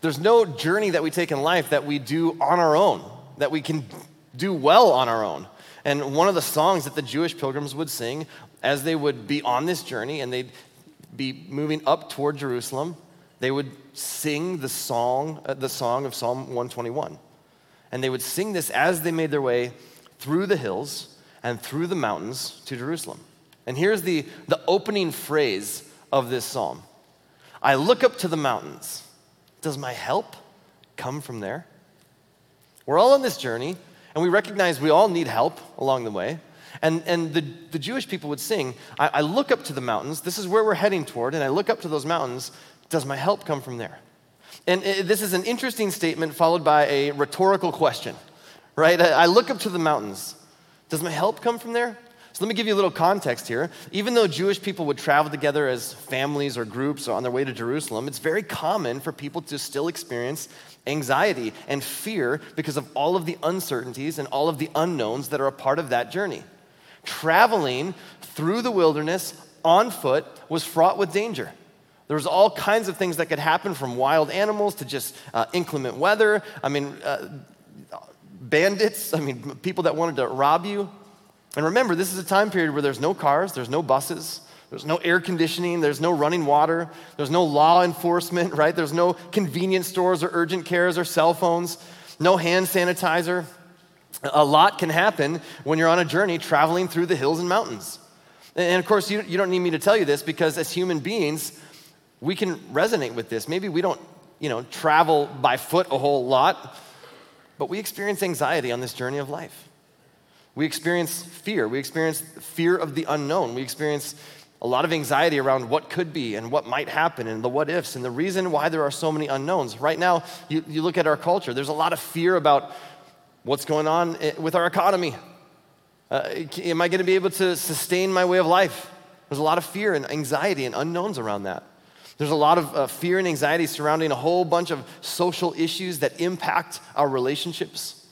there's 0.01 0.21
no 0.21 0.45
journey 0.45 0.91
that 0.91 1.03
we 1.03 1.11
take 1.11 1.33
in 1.33 1.43
life 1.43 1.71
that 1.71 1.85
we 1.85 1.99
do 1.99 2.41
on 2.41 2.61
our 2.61 2.77
own, 2.77 3.03
that 3.39 3.51
we 3.51 3.63
can 3.63 3.85
do 4.37 4.53
well 4.53 4.93
on 4.93 5.09
our 5.09 5.25
own. 5.25 5.49
And 5.85 6.15
one 6.15 6.29
of 6.29 6.37
the 6.37 6.41
songs 6.41 6.85
that 6.85 6.95
the 6.95 7.03
Jewish 7.03 7.37
pilgrims 7.37 7.75
would 7.75 7.91
sing 7.91 8.29
as 8.63 8.85
they 8.85 8.95
would 8.95 9.27
be 9.27 9.43
on 9.43 9.67
this 9.67 9.83
journey 9.83 10.21
and 10.21 10.33
they'd 10.33 10.53
be 11.17 11.47
moving 11.49 11.83
up 11.85 12.11
toward 12.11 12.37
Jerusalem, 12.37 12.95
they 13.41 13.51
would 13.51 13.73
sing 13.93 14.59
the 14.59 14.69
song, 14.69 15.41
uh, 15.47 15.55
the 15.55 15.69
song 15.69 16.07
of 16.07 16.15
Psalm 16.15 16.47
121. 16.55 17.19
And 17.93 18.03
they 18.03 18.11
would 18.11 18.23
sing 18.23 18.53
this 18.53 18.71
as 18.71 19.03
they 19.03 19.13
made 19.13 19.31
their 19.31 19.43
way 19.43 19.73
through 20.19 20.47
the 20.47 20.57
hills 20.57 21.17
and 21.43 21.61
through 21.61 21.87
the 21.87 21.95
mountains 21.95 22.61
to 22.67 22.77
Jerusalem. 22.77 23.21
And 23.67 23.77
here's 23.77 24.03
the, 24.03 24.25
the 24.49 24.61
opening 24.67 25.11
phrase 25.11 25.89
of 26.13 26.31
this 26.31 26.45
psalm 26.45 26.83
I 27.63 27.75
look 27.75 28.05
up 28.05 28.17
to 28.19 28.29
the 28.29 28.37
mountains. 28.37 29.03
Does 29.61 29.79
my 29.79 29.93
help 29.93 30.37
come 30.97 31.21
from 31.21 31.41
there? 31.41 31.67
We're 32.85 32.99
all 32.99 33.15
on 33.15 33.23
this 33.23 33.37
journey, 33.37 33.77
and 34.15 34.23
we 34.23 34.29
recognize 34.29 34.81
we 34.81 34.91
all 34.91 35.09
need 35.09 35.27
help 35.27 35.59
along 35.79 36.05
the 36.05 36.11
way. 36.11 36.39
And, 36.83 37.03
and 37.07 37.33
the, 37.33 37.41
the 37.71 37.79
Jewish 37.79 38.07
people 38.07 38.29
would 38.31 38.41
sing, 38.41 38.75
I, 38.99 39.11
I 39.15 39.21
look 39.23 39.51
up 39.51 39.65
to 39.65 39.73
the 39.73 39.81
mountains. 39.81 40.21
This 40.21 40.39
is 40.39 40.47
where 40.47 40.63
we're 40.63 40.75
heading 40.75 41.05
toward, 41.05 41.35
and 41.35 41.43
I 41.43 41.49
look 41.49 41.71
up 41.71 41.81
to 41.81 41.89
those 41.89 42.07
mountains. 42.07 42.53
Does 42.91 43.05
my 43.05 43.17
help 43.17 43.45
come 43.45 43.61
from 43.61 43.79
there? 43.79 43.99
And 44.67 44.83
uh, 44.83 45.03
this 45.03 45.23
is 45.23 45.33
an 45.33 45.45
interesting 45.45 45.91
statement 45.91 46.35
followed 46.35 46.65
by 46.65 46.87
a 46.87 47.11
rhetorical 47.13 47.73
question, 47.73 48.17
right? 48.75 49.01
I 49.01 49.27
look 49.27 49.51
up 49.51 49.61
to 49.61 49.69
the 49.69 49.79
mountains. 49.79 50.35
Does 50.89 51.03
my 51.03 51.11
help 51.11 51.41
come 51.41 51.59
from 51.59 51.73
there? 51.73 51.97
So 52.33 52.45
let 52.45 52.49
me 52.51 52.55
give 52.55 52.67
you 52.67 52.75
a 52.75 52.77
little 52.77 52.91
context 52.91 53.49
here. 53.49 53.71
Even 53.93 54.13
though 54.13 54.27
Jewish 54.27 54.61
people 54.61 54.85
would 54.87 54.99
travel 54.99 55.31
together 55.31 55.69
as 55.69 55.95
families 55.95 56.59
or 56.59 56.67
groups 56.67 57.09
on 57.09 57.23
their 57.23 57.33
way 57.33 57.45
to 57.45 57.53
Jerusalem, 57.53 58.09
it's 58.09 58.19
very 58.19 58.43
common 58.43 59.01
for 59.01 59.11
people 59.11 59.41
to 59.43 59.59
still 59.59 59.89
experience 59.89 60.51
anxiety 60.87 61.55
and 61.67 61.83
fear 61.83 62.43
because 62.55 62.77
of 62.77 62.89
all 62.95 63.17
of 63.17 63.25
the 63.25 63.39
uncertainties 63.43 64.19
and 64.19 64.29
all 64.29 64.51
of 64.51 64.59
the 64.59 64.69
unknowns 64.75 65.29
that 65.31 65.41
are 65.41 65.47
a 65.47 65.53
part 65.53 65.79
of 65.79 65.89
that 65.89 66.11
journey. 66.11 66.43
Traveling 67.05 67.95
through 68.21 68.61
the 68.61 68.71
wilderness 68.71 69.33
on 69.65 69.91
foot 69.91 70.27
was 70.51 70.63
fraught 70.63 70.99
with 70.99 71.15
danger. 71.15 71.51
There 72.09 72.17
was 72.17 72.27
all 72.27 72.51
kinds 72.51 72.89
of 72.89 72.97
things 72.97 73.17
that 73.17 73.27
could 73.27 73.39
happen 73.39 73.75
from 73.75 73.97
wild 73.97 74.31
animals 74.31 74.77
to 74.77 74.85
just 74.85 75.17
uh, 75.35 75.47
inclement 75.53 75.97
weather. 75.97 76.43
I 76.63 76.69
mean, 76.69 76.95
uh, 77.03 77.29
bandits, 78.41 79.13
I 79.13 79.21
mean, 79.21 79.57
people 79.57 79.85
that 79.85 79.97
wanted 79.97 80.17
to 80.17 80.29
rob 80.29 80.65
you. 80.67 80.89
And 81.57 81.65
remember, 81.65 81.95
this 81.95 82.13
is 82.13 82.19
a 82.19 82.25
time 82.25 82.51
period 82.51 82.73
where 82.73 82.83
there's 82.83 83.01
no 83.01 83.15
cars, 83.15 83.53
there's 83.53 83.71
no 83.71 83.83
buses, 83.83 84.41
there's 84.71 84.85
no 84.85 84.97
air 84.97 85.21
conditioning, 85.21 85.81
there's 85.81 86.01
no 86.01 86.13
running 86.13 86.47
water, 86.47 86.91
there's 87.17 87.31
no 87.31 87.45
law 87.45 87.83
enforcement, 87.83 88.55
right? 88.55 88.75
There's 88.75 88.93
no 88.93 89.15
convenience 89.33 89.89
stores 89.89 90.23
or 90.23 90.31
urgent 90.33 90.65
cares 90.67 90.99
or 90.99 91.05
cell 91.05 91.35
phones, 91.35 91.79
no 92.21 92.37
hand 92.37 92.67
sanitizer. 92.67 93.45
A 94.23 94.45
lot 94.45 94.79
can 94.79 94.91
happen 94.91 95.41
when 95.65 95.79
you're 95.79 95.89
on 95.89 95.99
a 95.99 96.05
journey 96.05 96.39
traveling 96.39 96.89
through 96.89 97.07
the 97.07 97.17
hills 97.17 97.41
and 97.41 97.49
mountains. 97.49 97.99
And 98.55 98.81
of 98.81 98.87
course, 98.87 99.11
you, 99.11 99.23
you 99.23 99.37
don't 99.37 99.51
need 99.51 99.59
me 99.59 99.71
to 99.71 99.79
tell 99.79 99.97
you 99.97 100.07
this 100.07 100.23
because 100.23 100.57
as 100.57 100.73
human 100.73 101.01
beings, 101.01 101.53
we 102.21 102.35
can 102.35 102.57
resonate 102.73 103.15
with 103.15 103.29
this. 103.29 103.49
Maybe 103.49 103.69
we 103.69 103.83
don't, 103.83 104.01
you 104.39 104.49
know, 104.49 104.63
travel 104.63 105.27
by 105.27 105.57
foot 105.57 105.89
a 105.91 105.99
whole 105.99 106.27
lot, 106.27 106.77
but 107.59 107.69
we 107.69 107.79
experience 107.79 108.23
anxiety 108.23 108.73
on 108.73 108.81
this 108.81 108.95
journey 108.95 109.19
of 109.19 109.29
life. 109.29 109.69
We 110.55 110.65
experience 110.65 111.23
fear. 111.23 111.69
We 111.69 111.79
experience 111.79 112.21
fear 112.21 112.77
of 112.77 112.95
the 112.95 113.05
unknown. 113.09 113.55
We 113.55 113.63
experience 113.63 114.15
a 114.63 114.67
lot 114.67 114.87
of 114.87 114.93
anxiety 114.93 115.39
around 115.39 115.69
what 115.69 115.91
could 115.91 116.13
be 116.15 116.35
and 116.35 116.51
what 116.51 116.67
might 116.67 116.89
happen 116.89 117.27
and 117.27 117.45
the 117.45 117.49
what 117.49 117.69
ifs 117.69 117.95
and 117.95 118.05
the 118.05 118.11
reason 118.11 118.51
why 118.51 118.71
there 118.71 118.83
are 118.83 118.91
so 118.91 119.13
many 119.13 119.27
unknowns. 119.27 119.79
Right 119.79 119.99
now, 119.99 120.25
you, 120.49 120.65
you 120.67 120.81
look 120.81 120.97
at 120.97 121.07
our 121.07 121.17
culture, 121.17 121.53
there's 121.53 121.69
a 121.69 121.75
lot 121.75 121.93
of 121.93 122.01
fear 122.01 122.37
about 122.37 122.73
what's 123.43 123.67
going 123.67 123.87
on 123.87 124.17
with 124.39 124.55
our 124.55 124.67
economy. 124.67 125.15
Uh, 126.11 126.45
am 126.59 126.81
I 126.81 126.89
going 126.89 126.99
to 126.99 127.05
be 127.05 127.17
able 127.17 127.31
to 127.31 127.57
sustain 127.57 128.13
my 128.13 128.25
way 128.25 128.39
of 128.39 128.47
life? 128.47 128.91
There's 129.29 129.39
a 129.39 129.43
lot 129.43 129.59
of 129.59 129.65
fear 129.65 129.93
and 129.93 130.11
anxiety 130.11 130.65
and 130.65 130.75
unknowns 130.75 131.19
around 131.19 131.43
that. 131.43 131.63
There's 132.19 132.31
a 132.31 132.35
lot 132.35 132.59
of 132.59 132.75
uh, 132.75 132.87
fear 132.87 133.19
and 133.19 133.29
anxiety 133.29 133.67
surrounding 133.67 134.11
a 134.11 134.15
whole 134.17 134.45
bunch 134.45 134.71
of 134.71 134.87
social 135.01 135.55
issues 135.57 135.99
that 135.99 136.21
impact 136.21 136.81
our 136.95 137.09
relationships. 137.09 138.07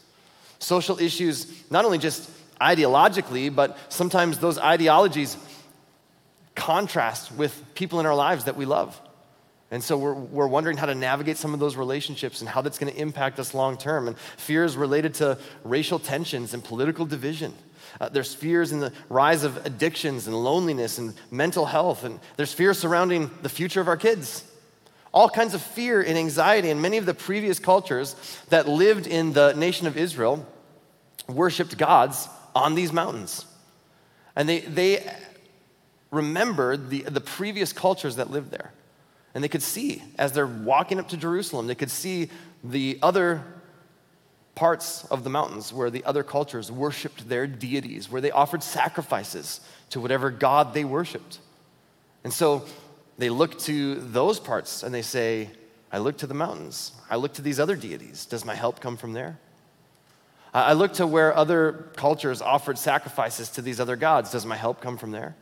Social 0.59 1.01
issues, 1.01 1.71
not 1.71 1.85
only 1.85 1.99
just 1.99 2.31
ideologically, 2.61 3.55
but 3.55 3.79
sometimes 3.89 4.39
those 4.39 4.59
ideologies 4.59 5.37
contrast 6.55 7.33
with 7.33 7.63
people 7.75 7.99
in 8.01 8.07
our 8.07 8.15
lives 8.15 8.45
that 8.45 8.57
we 8.57 8.65
love. 8.65 9.01
And 9.71 9.83
so 9.83 9.97
we're, 9.97 10.15
we're 10.15 10.47
wondering 10.47 10.77
how 10.77 10.87
to 10.87 10.95
navigate 10.95 11.37
some 11.37 11.53
of 11.53 11.59
those 11.59 11.75
relationships 11.75 12.41
and 12.41 12.49
how 12.49 12.61
that's 12.63 12.79
going 12.79 12.93
to 12.93 13.01
impact 13.01 13.41
us 13.41 13.55
long 13.55 13.77
term. 13.77 14.07
And 14.07 14.17
fear 14.37 14.65
is 14.65 14.77
related 14.77 15.15
to 15.15 15.39
racial 15.65 15.99
tensions 15.99 16.55
and 16.55 16.63
political 16.63 17.07
division. 17.07 17.55
Uh, 18.01 18.09
there's 18.09 18.35
fears 18.35 18.73
in 18.73 18.81
the 18.81 18.93
rise 19.09 19.45
of 19.45 19.65
addictions 19.65 20.27
and 20.27 20.37
loneliness 20.37 20.99
and 20.99 21.15
mental 21.31 21.67
health. 21.67 22.05
And 22.05 22.21
there's 22.37 22.53
fear 22.53 22.75
surrounding 22.75 23.31
the 23.43 23.49
future 23.49 23.81
of 23.81 23.89
our 23.89 23.97
kids. 23.97 24.45
All 25.13 25.29
kinds 25.29 25.55
of 25.55 25.63
fear 25.63 26.01
and 26.01 26.19
anxiety. 26.19 26.71
And 26.71 26.83
many 26.83 26.97
of 26.97 27.07
the 27.07 27.15
previous 27.15 27.59
cultures 27.59 28.17
that 28.49 28.69
lived 28.69 29.07
in 29.07 29.33
the 29.33 29.53
nation 29.53 29.87
of 29.87 29.97
Israel 29.97 30.47
worshiped 31.29 31.79
gods 31.79 32.29
on 32.55 32.75
these 32.75 32.93
mountains. 32.93 33.45
And 34.37 34.49
they, 34.49 34.61
they 34.61 35.11
remembered 36.11 36.91
the, 36.91 37.03
the 37.03 37.21
previous 37.21 37.73
cultures 37.73 38.17
that 38.17 38.31
lived 38.31 38.51
there. 38.51 38.73
And 39.35 39.43
they 39.43 39.49
could 39.49 39.63
see, 39.63 40.03
as 40.19 40.33
they're 40.33 40.47
walking 40.47 40.99
up 41.01 41.09
to 41.09 41.17
Jerusalem, 41.17 41.67
they 41.67 41.75
could 41.75 41.91
see 41.91 42.31
the 42.63 42.99
other 43.03 43.43
parts 44.55 45.05
of 45.07 45.25
the 45.25 45.31
mountains 45.31 45.73
where 45.73 45.91
the 45.91 46.05
other 46.05 46.23
cultures 46.23 46.71
worshiped 46.71 47.29
their 47.29 47.47
deities, 47.47 48.11
where 48.11 48.21
they 48.21 48.31
offered 48.31 48.63
sacrifices 48.63 49.61
to 49.91 50.01
whatever 50.01 50.31
god 50.31 50.75
they 50.75 50.85
worshiped. 50.85 51.39
And 52.23 52.33
so 52.33 52.65
they 53.19 53.31
look 53.31 53.59
to 53.61 53.97
those 53.97 54.39
parts 54.39 54.83
and 54.83 54.95
they 54.95 55.03
say, 55.03 55.51
I 55.93 55.99
look 55.99 56.19
to 56.19 56.27
the 56.27 56.35
mountains. 56.35 56.93
I 57.11 57.17
look 57.17 57.35
to 57.35 57.43
these 57.43 57.61
other 57.61 57.77
deities. 57.77 58.27
Does 58.27 58.45
my 58.45 58.55
help 58.55 58.81
come 58.81 58.97
from 58.97 59.13
there? 59.13 59.39
I 60.53 60.75
look 60.75 60.95
to 60.95 61.07
where 61.07 61.37
other 61.37 61.91
cultures 61.97 62.41
offered 62.41 62.79
sacrifices 62.79 63.49
to 63.51 63.63
these 63.63 63.81
other 63.81 63.97
gods. 63.97 64.31
Does 64.31 64.47
my 64.47 64.57
help 64.57 64.81
come 64.81 64.97
from 64.97 65.11
there? 65.11 65.35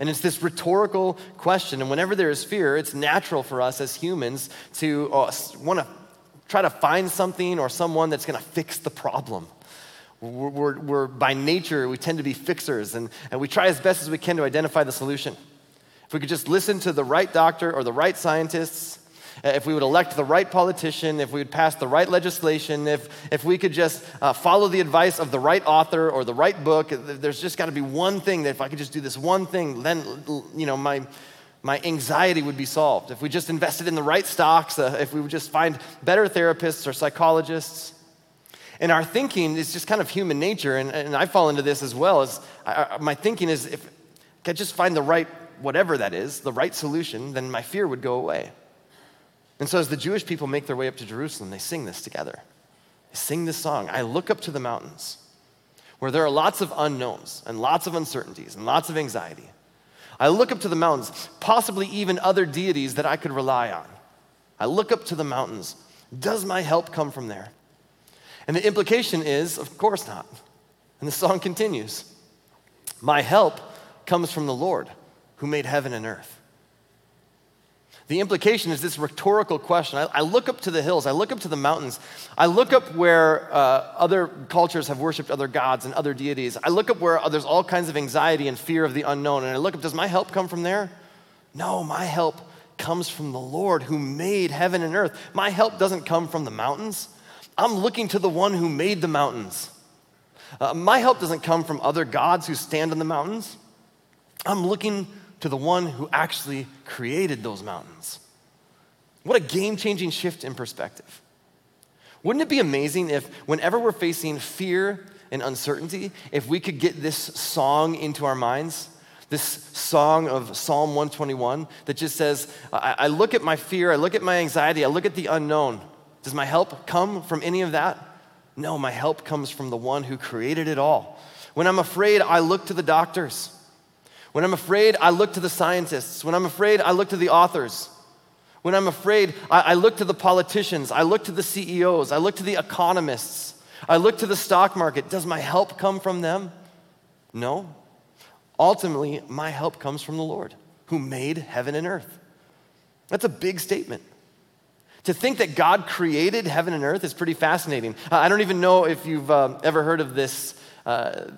And 0.00 0.08
it's 0.08 0.20
this 0.20 0.42
rhetorical 0.42 1.18
question. 1.36 1.80
And 1.80 1.90
whenever 1.90 2.16
there 2.16 2.30
is 2.30 2.42
fear, 2.42 2.76
it's 2.76 2.94
natural 2.94 3.44
for 3.44 3.62
us 3.62 3.80
as 3.80 3.94
humans 3.94 4.50
to 4.74 5.08
uh, 5.12 5.30
want 5.60 5.78
to 5.78 5.86
try 6.50 6.62
to 6.62 6.70
find 6.70 7.08
something 7.08 7.60
or 7.60 7.68
someone 7.68 8.10
that's 8.10 8.26
going 8.26 8.38
to 8.38 8.44
fix 8.44 8.78
the 8.78 8.90
problem. 8.90 9.46
We're, 10.20 10.48
we're, 10.48 10.78
we're, 10.80 11.06
by 11.06 11.32
nature, 11.32 11.88
we 11.88 11.96
tend 11.96 12.18
to 12.18 12.24
be 12.24 12.34
fixers, 12.34 12.94
and, 12.94 13.08
and 13.30 13.40
we 13.40 13.46
try 13.48 13.68
as 13.68 13.80
best 13.80 14.02
as 14.02 14.10
we 14.10 14.18
can 14.18 14.36
to 14.36 14.42
identify 14.42 14.82
the 14.82 14.92
solution. 14.92 15.36
If 16.06 16.12
we 16.12 16.18
could 16.18 16.28
just 16.28 16.48
listen 16.48 16.80
to 16.80 16.92
the 16.92 17.04
right 17.04 17.32
doctor 17.32 17.72
or 17.72 17.84
the 17.84 17.92
right 17.92 18.16
scientists, 18.16 18.98
uh, 19.44 19.50
if 19.50 19.64
we 19.64 19.72
would 19.72 19.84
elect 19.84 20.16
the 20.16 20.24
right 20.24 20.50
politician, 20.50 21.20
if 21.20 21.30
we 21.30 21.38
would 21.40 21.52
pass 21.52 21.76
the 21.76 21.86
right 21.86 22.08
legislation, 22.08 22.88
if, 22.88 23.32
if 23.32 23.44
we 23.44 23.56
could 23.56 23.72
just 23.72 24.04
uh, 24.20 24.32
follow 24.32 24.66
the 24.66 24.80
advice 24.80 25.20
of 25.20 25.30
the 25.30 25.38
right 25.38 25.62
author 25.64 26.10
or 26.10 26.24
the 26.24 26.34
right 26.34 26.64
book, 26.64 26.88
there's 26.90 27.40
just 27.40 27.56
got 27.56 27.66
to 27.66 27.72
be 27.72 27.80
one 27.80 28.20
thing 28.20 28.42
that 28.42 28.50
if 28.50 28.60
I 28.60 28.68
could 28.68 28.78
just 28.78 28.92
do 28.92 29.00
this 29.00 29.16
one 29.16 29.46
thing, 29.46 29.84
then, 29.84 30.02
you 30.56 30.66
know, 30.66 30.76
my, 30.76 31.06
my 31.62 31.80
anxiety 31.84 32.42
would 32.42 32.56
be 32.56 32.64
solved. 32.64 33.10
If 33.10 33.20
we 33.20 33.28
just 33.28 33.50
invested 33.50 33.86
in 33.86 33.94
the 33.94 34.02
right 34.02 34.26
stocks, 34.26 34.78
uh, 34.78 34.96
if 35.00 35.12
we 35.12 35.20
would 35.20 35.30
just 35.30 35.50
find 35.50 35.78
better 36.02 36.26
therapists 36.26 36.86
or 36.86 36.92
psychologists. 36.92 37.94
And 38.80 38.90
our 38.90 39.04
thinking 39.04 39.56
is 39.56 39.72
just 39.72 39.86
kind 39.86 40.00
of 40.00 40.08
human 40.08 40.38
nature, 40.38 40.78
and, 40.78 40.90
and 40.90 41.14
I 41.14 41.26
fall 41.26 41.50
into 41.50 41.60
this 41.60 41.82
as 41.82 41.94
well. 41.94 42.22
As 42.22 42.40
I, 42.64 42.96
my 42.98 43.14
thinking 43.14 43.50
is 43.50 43.66
if 43.66 43.90
I 44.46 44.54
just 44.54 44.74
find 44.74 44.96
the 44.96 45.02
right, 45.02 45.28
whatever 45.60 45.98
that 45.98 46.14
is, 46.14 46.40
the 46.40 46.52
right 46.52 46.74
solution, 46.74 47.34
then 47.34 47.50
my 47.50 47.60
fear 47.60 47.86
would 47.86 48.00
go 48.00 48.14
away. 48.14 48.52
And 49.58 49.68
so, 49.68 49.78
as 49.78 49.90
the 49.90 49.98
Jewish 49.98 50.24
people 50.24 50.46
make 50.46 50.66
their 50.66 50.76
way 50.76 50.88
up 50.88 50.96
to 50.96 51.04
Jerusalem, 51.04 51.50
they 51.50 51.58
sing 51.58 51.84
this 51.84 52.00
together. 52.00 52.40
They 53.10 53.16
sing 53.16 53.44
this 53.44 53.58
song 53.58 53.90
I 53.90 54.00
look 54.00 54.30
up 54.30 54.40
to 54.42 54.50
the 54.50 54.60
mountains, 54.60 55.18
where 55.98 56.10
there 56.10 56.24
are 56.24 56.30
lots 56.30 56.62
of 56.62 56.72
unknowns 56.74 57.42
and 57.46 57.60
lots 57.60 57.86
of 57.86 57.94
uncertainties 57.94 58.56
and 58.56 58.64
lots 58.64 58.88
of 58.88 58.96
anxiety. 58.96 59.50
I 60.20 60.28
look 60.28 60.52
up 60.52 60.60
to 60.60 60.68
the 60.68 60.76
mountains, 60.76 61.30
possibly 61.40 61.86
even 61.86 62.18
other 62.18 62.44
deities 62.44 62.96
that 62.96 63.06
I 63.06 63.16
could 63.16 63.32
rely 63.32 63.72
on. 63.72 63.88
I 64.58 64.66
look 64.66 64.92
up 64.92 65.06
to 65.06 65.16
the 65.16 65.24
mountains. 65.24 65.74
Does 66.16 66.44
my 66.44 66.60
help 66.60 66.92
come 66.92 67.10
from 67.10 67.28
there? 67.28 67.48
And 68.46 68.54
the 68.54 68.66
implication 68.66 69.22
is, 69.22 69.58
of 69.58 69.78
course 69.78 70.06
not. 70.06 70.26
And 71.00 71.08
the 71.08 71.12
song 71.12 71.40
continues 71.40 72.04
My 73.00 73.22
help 73.22 73.58
comes 74.04 74.30
from 74.30 74.46
the 74.46 74.54
Lord 74.54 74.90
who 75.36 75.46
made 75.46 75.64
heaven 75.64 75.94
and 75.94 76.04
earth. 76.04 76.39
The 78.10 78.18
implication 78.18 78.72
is 78.72 78.82
this 78.82 78.98
rhetorical 78.98 79.60
question. 79.60 80.00
I, 80.00 80.08
I, 80.12 80.22
look 80.22 80.48
up 80.48 80.62
to 80.62 80.72
the 80.72 80.82
hills, 80.82 81.06
I 81.06 81.12
look 81.12 81.30
up 81.30 81.38
to 81.42 81.48
the 81.48 81.54
mountains, 81.54 82.00
I 82.36 82.46
look 82.46 82.72
up 82.72 82.92
where 82.96 83.48
uh, 83.54 83.94
other 83.96 84.26
cultures 84.48 84.88
have 84.88 84.98
worshiped 84.98 85.30
other 85.30 85.46
gods 85.46 85.84
and 85.84 85.94
other 85.94 86.12
deities. 86.12 86.58
I 86.60 86.70
look 86.70 86.90
up 86.90 86.98
where 86.98 87.20
there's 87.30 87.44
all 87.44 87.62
kinds 87.62 87.88
of 87.88 87.96
anxiety 87.96 88.48
and 88.48 88.58
fear 88.58 88.84
of 88.84 88.94
the 88.94 89.02
unknown, 89.02 89.44
and 89.44 89.52
I 89.52 89.58
look 89.58 89.76
up, 89.76 89.80
does 89.80 89.94
my 89.94 90.08
help 90.08 90.32
come 90.32 90.48
from 90.48 90.64
there? 90.64 90.90
No, 91.54 91.84
my 91.84 92.04
help 92.04 92.40
comes 92.78 93.08
from 93.08 93.30
the 93.30 93.38
Lord 93.38 93.84
who 93.84 93.96
made 93.96 94.50
heaven 94.50 94.82
and 94.82 94.96
earth. 94.96 95.16
My 95.32 95.50
help 95.50 95.78
doesn't 95.78 96.04
come 96.04 96.26
from 96.26 96.44
the 96.44 96.50
mountains. 96.50 97.10
I'm 97.56 97.74
looking 97.74 98.08
to 98.08 98.18
the 98.18 98.28
one 98.28 98.54
who 98.54 98.68
made 98.68 99.02
the 99.02 99.06
mountains. 99.06 99.70
Uh, 100.60 100.74
my 100.74 100.98
help 100.98 101.20
doesn't 101.20 101.44
come 101.44 101.62
from 101.62 101.80
other 101.80 102.04
gods 102.04 102.48
who 102.48 102.56
stand 102.56 102.90
on 102.90 102.98
the 102.98 103.04
mountains. 103.04 103.56
I'm 104.44 104.66
looking 104.66 105.06
to 105.40 105.48
the 105.48 105.56
one 105.56 105.86
who 105.86 106.08
actually 106.12 106.66
created 106.84 107.42
those 107.42 107.62
mountains. 107.62 108.20
What 109.22 109.36
a 109.36 109.40
game 109.40 109.76
changing 109.76 110.10
shift 110.10 110.44
in 110.44 110.54
perspective. 110.54 111.20
Wouldn't 112.22 112.42
it 112.42 112.48
be 112.48 112.58
amazing 112.58 113.10
if, 113.10 113.26
whenever 113.46 113.78
we're 113.78 113.92
facing 113.92 114.38
fear 114.38 115.06
and 115.30 115.42
uncertainty, 115.42 116.12
if 116.32 116.46
we 116.46 116.60
could 116.60 116.78
get 116.78 117.00
this 117.00 117.16
song 117.16 117.94
into 117.94 118.24
our 118.24 118.34
minds? 118.34 118.88
This 119.30 119.42
song 119.42 120.28
of 120.28 120.56
Psalm 120.56 120.90
121 120.90 121.68
that 121.84 121.96
just 121.96 122.16
says, 122.16 122.52
I, 122.72 122.96
I 122.98 123.06
look 123.06 123.32
at 123.32 123.42
my 123.42 123.56
fear, 123.56 123.92
I 123.92 123.96
look 123.96 124.14
at 124.14 124.22
my 124.22 124.38
anxiety, 124.38 124.84
I 124.84 124.88
look 124.88 125.06
at 125.06 125.14
the 125.14 125.26
unknown. 125.26 125.80
Does 126.22 126.34
my 126.34 126.44
help 126.44 126.86
come 126.86 127.22
from 127.22 127.40
any 127.42 127.62
of 127.62 127.72
that? 127.72 127.98
No, 128.56 128.76
my 128.76 128.90
help 128.90 129.24
comes 129.24 129.48
from 129.48 129.70
the 129.70 129.76
one 129.76 130.02
who 130.02 130.16
created 130.16 130.68
it 130.68 130.78
all. 130.78 131.18
When 131.54 131.66
I'm 131.66 131.78
afraid, 131.78 132.20
I 132.20 132.40
look 132.40 132.66
to 132.66 132.74
the 132.74 132.82
doctors. 132.82 133.56
When 134.32 134.44
I'm 134.44 134.52
afraid, 134.52 134.96
I 135.00 135.10
look 135.10 135.32
to 135.34 135.40
the 135.40 135.48
scientists. 135.48 136.24
When 136.24 136.34
I'm 136.34 136.46
afraid, 136.46 136.80
I 136.80 136.92
look 136.92 137.08
to 137.10 137.16
the 137.16 137.30
authors. 137.30 137.88
When 138.62 138.74
I'm 138.74 138.86
afraid, 138.86 139.34
I, 139.50 139.60
I, 139.60 139.74
look 139.74 139.96
to 139.96 140.04
the 140.04 140.14
politicians. 140.14 140.92
I 140.92 141.02
look 141.02 141.24
to 141.24 141.32
the 141.32 141.42
CEOs. 141.42 142.12
I 142.12 142.18
look 142.18 142.36
to 142.36 142.42
the 142.42 142.54
economists. 142.54 143.54
I 143.88 143.96
look 143.96 144.18
to 144.18 144.26
the 144.26 144.36
stock 144.36 144.76
market. 144.76 145.08
Does 145.08 145.24
my 145.24 145.40
help 145.40 145.78
come 145.78 145.98
from 145.98 146.20
them? 146.20 146.52
No. 147.32 147.74
Ultimately, 148.58 149.22
my 149.28 149.50
help 149.50 149.78
comes 149.78 150.02
from 150.02 150.16
the 150.16 150.22
Lord 150.22 150.54
who 150.86 150.98
made 150.98 151.38
heaven 151.38 151.74
and 151.74 151.86
earth. 151.86 152.18
That's 153.08 153.24
a 153.24 153.28
big 153.28 153.60
statement. 153.60 154.02
To 155.04 155.14
think 155.14 155.38
that 155.38 155.54
God 155.54 155.86
created 155.86 156.46
heaven 156.46 156.74
and 156.74 156.84
earth 156.84 157.02
is 157.04 157.14
pretty 157.14 157.32
fascinating. 157.34 157.94
I 158.10 158.28
don't 158.28 158.42
even 158.42 158.60
know 158.60 158.84
if 158.84 159.06
you've 159.06 159.30
uh, 159.30 159.58
ever 159.64 159.82
heard 159.82 160.00
of 160.00 160.14
this 160.14 160.54
uh, 160.84 161.30